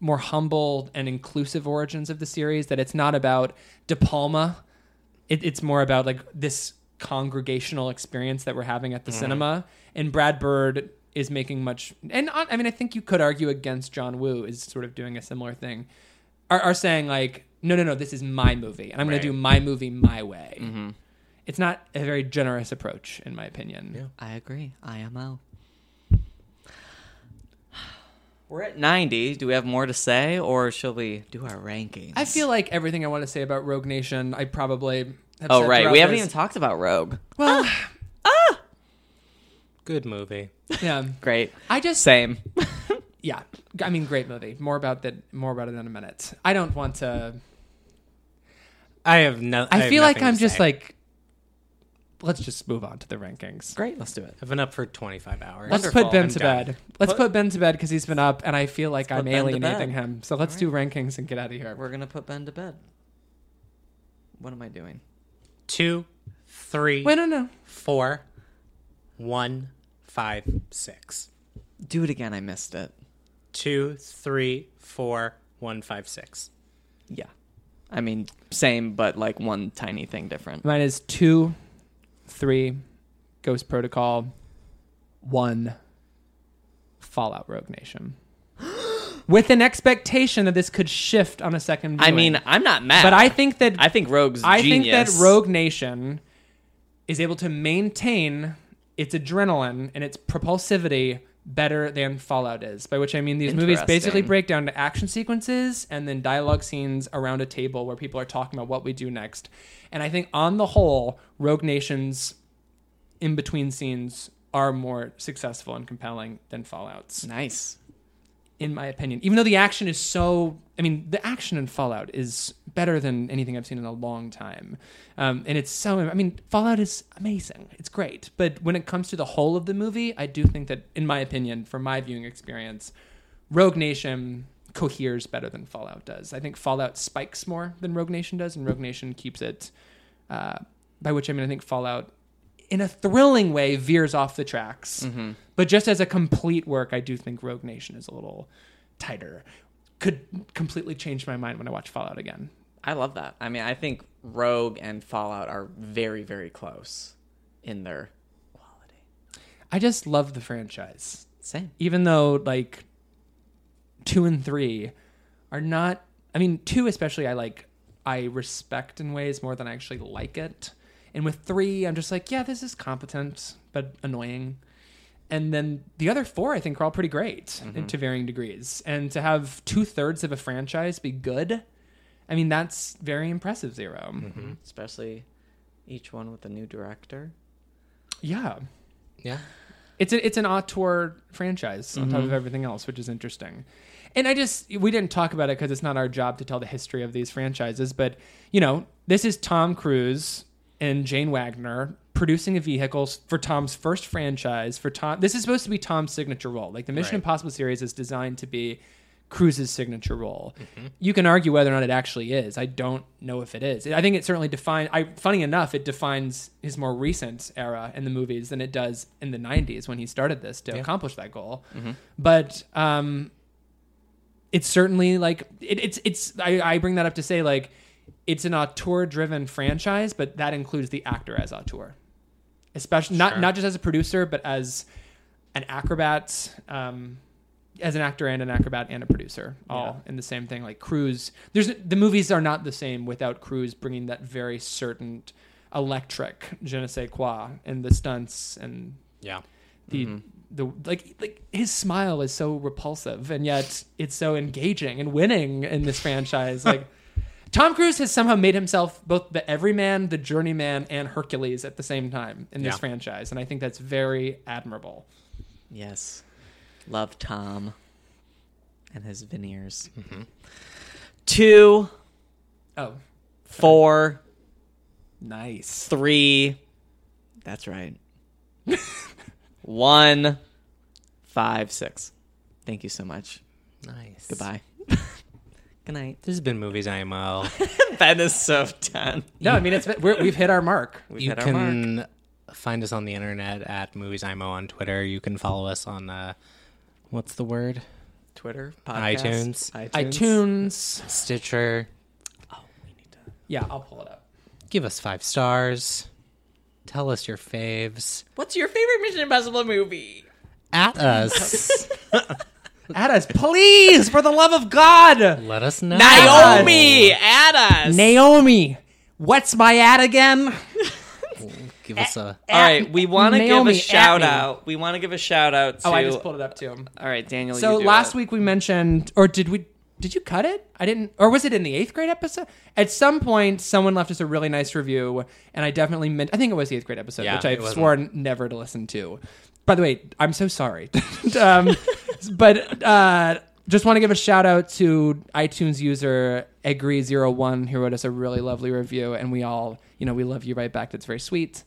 [0.00, 3.52] more humble and inclusive origins of the series that it's not about
[3.86, 4.64] De Palma.
[5.28, 9.20] It, it's more about like this congregational experience that we're having at the mm-hmm.
[9.20, 9.64] cinema.
[9.94, 13.48] And Brad Bird is making much, and I I mean, I think you could argue
[13.48, 15.86] against John Woo is sort of doing a similar thing.
[16.50, 19.26] Are, are saying like, no, no, no, this is my movie, and I'm going to
[19.26, 20.58] do my movie my way.
[20.60, 20.88] Mm-hmm.
[21.46, 24.10] It's not a very generous approach, in my opinion.
[24.18, 24.72] I agree.
[24.82, 25.40] IMO.
[28.48, 29.36] We're at 90.
[29.36, 32.12] Do we have more to say, or shall we do our rankings?
[32.16, 35.62] I feel like everything I want to say about Rogue Nation, I probably have Oh
[35.62, 36.24] said right, we haven't this.
[36.26, 37.16] even talked about Rogue.
[37.36, 37.66] Well,
[39.88, 40.50] Good movie.
[40.82, 41.02] yeah.
[41.22, 41.50] Great.
[41.70, 42.36] I just Same.
[43.22, 43.40] yeah.
[43.82, 44.54] I mean, great movie.
[44.58, 45.32] More about that.
[45.32, 46.34] More about it in a minute.
[46.44, 47.32] I don't want to.
[49.02, 49.66] I have no.
[49.72, 50.62] I, have feel like I'm just say.
[50.62, 50.94] like.
[52.20, 53.74] Let's just move on to the rankings.
[53.74, 53.98] Great.
[53.98, 54.36] Let's do it.
[54.42, 55.70] I've been up for 25 hours.
[55.70, 56.02] Let's Wonderful.
[56.02, 56.64] put Ben I'm to done.
[56.66, 56.76] bed.
[57.00, 59.24] Let's put, Ben to bed because he's been up, and I feel like I'm put
[59.24, 60.22] Ben to alienating him.
[60.22, 61.74] So let's do rankings and get out of here.
[61.74, 62.74] We're gonna put Ben to bed.
[64.38, 65.00] What am I doing?
[65.66, 66.04] Two,
[66.46, 67.48] three, Wait, no, no.
[67.64, 68.20] four,
[69.16, 69.70] one,
[70.08, 71.30] five, six.
[71.86, 72.34] Do it again.
[72.34, 72.92] I missed it.
[73.52, 76.50] Two, three, four, one, five, six.
[77.08, 77.26] Yeah.
[77.90, 80.64] I mean, same, but like one tiny thing different.
[80.64, 81.54] Mine is two,
[82.26, 82.76] three,
[83.42, 84.26] Ghost Protocol,
[85.20, 85.74] one,
[87.00, 88.14] Fallout Rogue Nation.
[89.28, 92.32] With an expectation that this could shift on a second I viewing.
[92.34, 93.02] mean, I'm not mad.
[93.02, 94.94] but I think that I think Rogue's I genius.
[94.94, 96.20] think that Rogue Nation
[97.06, 98.54] is able to maintain
[98.98, 102.86] its adrenaline and its propulsivity better than Fallout is.
[102.86, 106.62] By which I mean these movies basically break down to action sequences and then dialogue
[106.62, 109.48] scenes around a table where people are talking about what we do next.
[109.90, 112.34] And I think on the whole, Rogue Nation's
[113.20, 117.78] in between scenes are more successful and compelling than Fallout's nice.
[118.58, 119.20] In my opinion.
[119.22, 123.30] Even though the action is so, I mean, the action in Fallout is better than
[123.30, 124.76] anything I've seen in a long time,
[125.16, 126.00] um, and it's so.
[126.00, 127.68] I mean, Fallout is amazing.
[127.78, 130.68] It's great, but when it comes to the whole of the movie, I do think
[130.68, 132.92] that, in my opinion, from my viewing experience,
[133.50, 136.32] Rogue Nation coheres better than Fallout does.
[136.32, 139.70] I think Fallout spikes more than Rogue Nation does, and Rogue Nation keeps it.
[140.28, 140.58] Uh,
[141.00, 142.10] by which I mean, I think Fallout
[142.70, 145.04] in a thrilling way veers off the tracks.
[145.04, 145.32] Mm-hmm.
[145.56, 148.48] But just as a complete work, I do think Rogue Nation is a little
[148.98, 149.44] tighter.
[149.98, 150.20] could
[150.54, 152.50] completely change my mind when I watch Fallout again.
[152.84, 153.34] I love that.
[153.40, 157.14] I mean, I think Rogue and Fallout are very, very close
[157.62, 158.10] in their
[158.52, 159.02] quality.
[159.72, 161.26] I just love the franchise.
[161.40, 161.70] Same.
[161.78, 162.84] even though like
[164.04, 164.90] two and three
[165.50, 166.04] are not
[166.34, 167.64] i mean two especially i like
[168.04, 170.72] i respect in ways more than i actually like it
[171.14, 174.58] and with three i'm just like yeah this is competent but annoying
[175.30, 177.86] and then the other four i think are all pretty great mm-hmm.
[177.86, 181.62] to varying degrees and to have two-thirds of a franchise be good
[182.28, 184.26] i mean that's very impressive 0 mm-hmm.
[184.26, 184.52] Mm-hmm.
[184.64, 185.24] Especially
[185.88, 187.32] each one with a new director.
[188.20, 188.58] yeah
[189.18, 189.38] Yeah.
[189.98, 193.64] It's a, it's an auteur franchise on top of everything else, which is interesting.
[194.14, 196.60] And I just we didn't talk about it because it's not our job to tell
[196.60, 197.92] the history of these franchises.
[197.92, 198.16] But
[198.52, 200.44] you know, this is Tom Cruise
[200.80, 204.78] and Jane Wagner producing a vehicle for Tom's first franchise.
[204.78, 206.72] For Tom, this is supposed to be Tom's signature role.
[206.72, 207.14] Like the Mission Right.
[207.16, 208.80] Impossible series is designed to be
[209.28, 210.54] Cruise's signature role.
[210.98, 212.56] You can argue whether or not it actually is.
[212.56, 213.86] I don't know if it is.
[213.86, 214.88] I think it certainly defines.
[214.92, 219.06] I funny enough, it defines his more recent era in the movies than it does
[219.20, 221.62] in the '90s when he started this to accomplish that goal.
[222.18, 223.30] But um,
[224.50, 226.38] it's certainly like it, it's it's.
[226.40, 227.70] I, I bring that up to say like
[228.28, 231.94] it's an auteur-driven franchise, but that includes the actor as auteur,
[232.76, 234.84] especially not not just as a producer, but as
[235.56, 236.54] an acrobat.
[236.68, 237.18] Um,
[237.80, 240.64] as an actor and an acrobat and a producer, all in the same thing.
[240.64, 245.22] Like Cruise, there's the movies are not the same without Cruise bringing that very certain
[245.72, 249.42] electric je ne sais quoi in the stunts and Yeah.
[249.88, 250.08] the
[250.50, 255.62] the like like his smile is so repulsive and yet it's so engaging and winning
[255.62, 256.64] in this franchise.
[256.64, 256.84] Like
[257.52, 261.82] Tom Cruise has somehow made himself both the everyman, the journeyman, and Hercules at the
[261.82, 262.78] same time in this Yeah.
[262.78, 265.06] franchise, and I think that's very admirable.
[265.70, 266.22] Yes.
[266.86, 267.74] Love Tom
[268.94, 269.88] and his veneers.
[269.98, 270.22] Mm-hmm.
[271.26, 271.88] Two,
[272.76, 272.94] Oh,
[273.44, 274.20] four,
[275.20, 275.86] nice.
[275.88, 276.58] three.
[277.44, 277.96] That's right.
[279.62, 280.38] One,
[281.24, 282.12] five, six.
[282.66, 283.42] Thank you so much.
[283.86, 284.26] Nice.
[284.28, 284.60] Goodbye.
[285.88, 286.18] Good night.
[286.20, 287.46] This has been Movies IMO.
[287.96, 289.24] That is so done.
[289.40, 291.02] No, I mean it's we're, we've hit our mark.
[291.08, 291.56] We've you hit our mark.
[291.64, 292.06] can
[292.52, 295.02] find us on the internet at Movies IMO on Twitter.
[295.02, 296.34] You can follow us on uh,
[297.10, 297.82] what's the word?
[298.36, 299.90] Twitter, podcast, iTunes.
[299.90, 301.10] iTunes.
[301.10, 301.88] Stitcher.
[302.52, 303.18] Oh, we need to.
[303.48, 304.26] Yeah, I'll pull it up.
[304.70, 306.06] Give us five stars.
[306.86, 308.22] Tell us your faves.
[308.36, 310.24] What's your favorite Mission Impossible movie?
[310.72, 311.88] At us.
[312.94, 315.42] Add us, please, for the love of God.
[315.42, 315.96] Let us know.
[315.98, 317.54] Naomi, add
[317.88, 317.94] us.
[317.94, 318.78] Naomi,
[319.18, 320.54] what's my ad again?
[321.84, 322.38] Give us a.
[322.48, 324.26] All right, we want to give Naomi, a at shout me.
[324.26, 324.66] out.
[324.66, 325.88] We want to give a shout out to.
[325.88, 326.70] Oh, I just pulled it up too.
[326.98, 327.56] All right, Daniel.
[327.56, 328.18] So you do last it.
[328.18, 329.66] week we mentioned, or did we?
[330.00, 330.64] Did you cut it?
[330.78, 332.46] I didn't, or was it in the eighth grade episode?
[332.76, 335.24] At some point, someone left us a really nice review,
[335.54, 336.30] and I definitely meant.
[336.32, 337.74] I think it was the eighth grade episode, Yeah, which I've wasn't.
[337.74, 339.18] sworn never to listen to.
[339.66, 340.90] By the way, I'm so sorry,
[341.40, 341.74] um,
[342.32, 347.92] but uh, just want to give a shout out to iTunes user Agree01 who wrote
[347.92, 350.90] us a really lovely review, and we all, you know, we love you right back.
[350.90, 351.64] That's very sweet.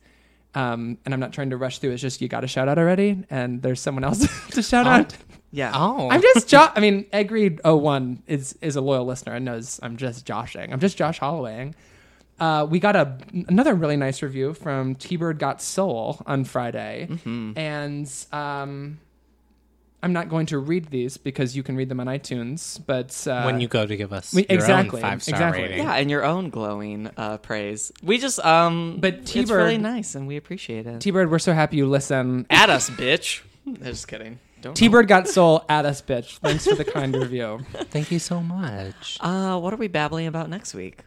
[0.53, 1.91] Um, and I'm not trying to rush through.
[1.91, 5.15] It's just you got a shout out already, and there's someone else to shout out.
[5.51, 5.71] yeah.
[5.73, 6.09] Oh.
[6.09, 9.95] I'm just jo- I mean, Agreed 01 is is a loyal listener and knows I'm
[9.95, 10.73] just joshing.
[10.73, 11.73] I'm just Josh Hollowaying.
[12.39, 13.17] Uh, we got a
[13.47, 17.07] another really nice review from T Bird Got Soul on Friday,
[17.55, 18.99] and um,
[20.03, 22.79] I'm not going to read these because you can read them on iTunes.
[22.85, 25.61] But uh, when you go to give us we- your exactly, five star exactly.
[25.63, 25.77] rating.
[25.79, 27.91] Yeah, and your own glowing uh, praise.
[28.01, 31.01] We just um, But T-Bird- really nice, and we appreciate it.
[31.01, 32.45] T Bird, we're so happy you listen.
[32.49, 33.41] At us, bitch.
[33.83, 34.39] Just kidding.
[34.61, 34.73] Don't.
[34.75, 36.37] T Bird Got Soul at us, bitch.
[36.39, 37.59] Thanks for the kind review.
[37.73, 39.17] Thank you so much.
[39.19, 41.03] Uh, what are we babbling about next week?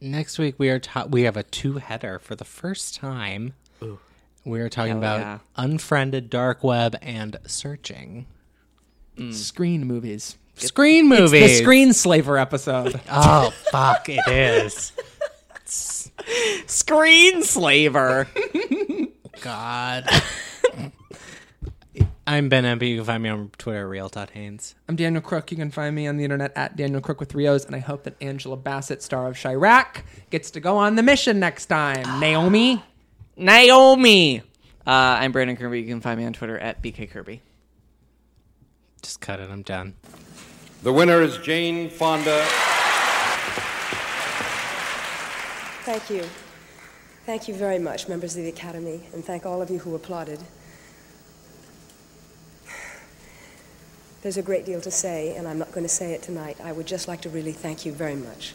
[0.00, 3.54] Next week we are ta- we have a two header for the first time.
[4.44, 5.38] We are talking Hell about yeah.
[5.56, 8.26] unfriended dark web and searching
[9.32, 10.36] Screen movies.
[10.56, 11.58] screen It's movies.
[11.58, 13.00] the Screen Slaver episode.
[13.10, 14.08] Oh fuck!
[14.08, 14.92] It is.
[16.66, 18.28] Screen Slaver.
[19.40, 20.04] God.
[22.28, 22.88] I'm Ben Empey.
[22.88, 24.74] You can find me on Twitter, real.haynes.
[24.88, 25.52] I'm Daniel Crook.
[25.52, 27.78] You can find me on the internet at Daniel Crook with three O's, and I
[27.78, 32.18] hope that Angela Bassett, star of Chi-Raq, gets to go on the mission next time.
[32.18, 32.82] Naomi.
[33.36, 34.40] Naomi.
[34.84, 35.80] Uh, I'm Brandon Kirby.
[35.82, 37.42] You can find me on Twitter at BK Kirby.
[39.06, 39.48] Just cut it.
[39.48, 39.94] I'm done.
[40.82, 42.42] The winner is Jane Fonda.
[45.84, 46.24] Thank you.
[47.24, 50.40] Thank you very much, members of the Academy, and thank all of you who applauded.
[54.22, 56.56] There's a great deal to say, and I'm not going to say it tonight.
[56.60, 58.54] I would just like to really thank you very much.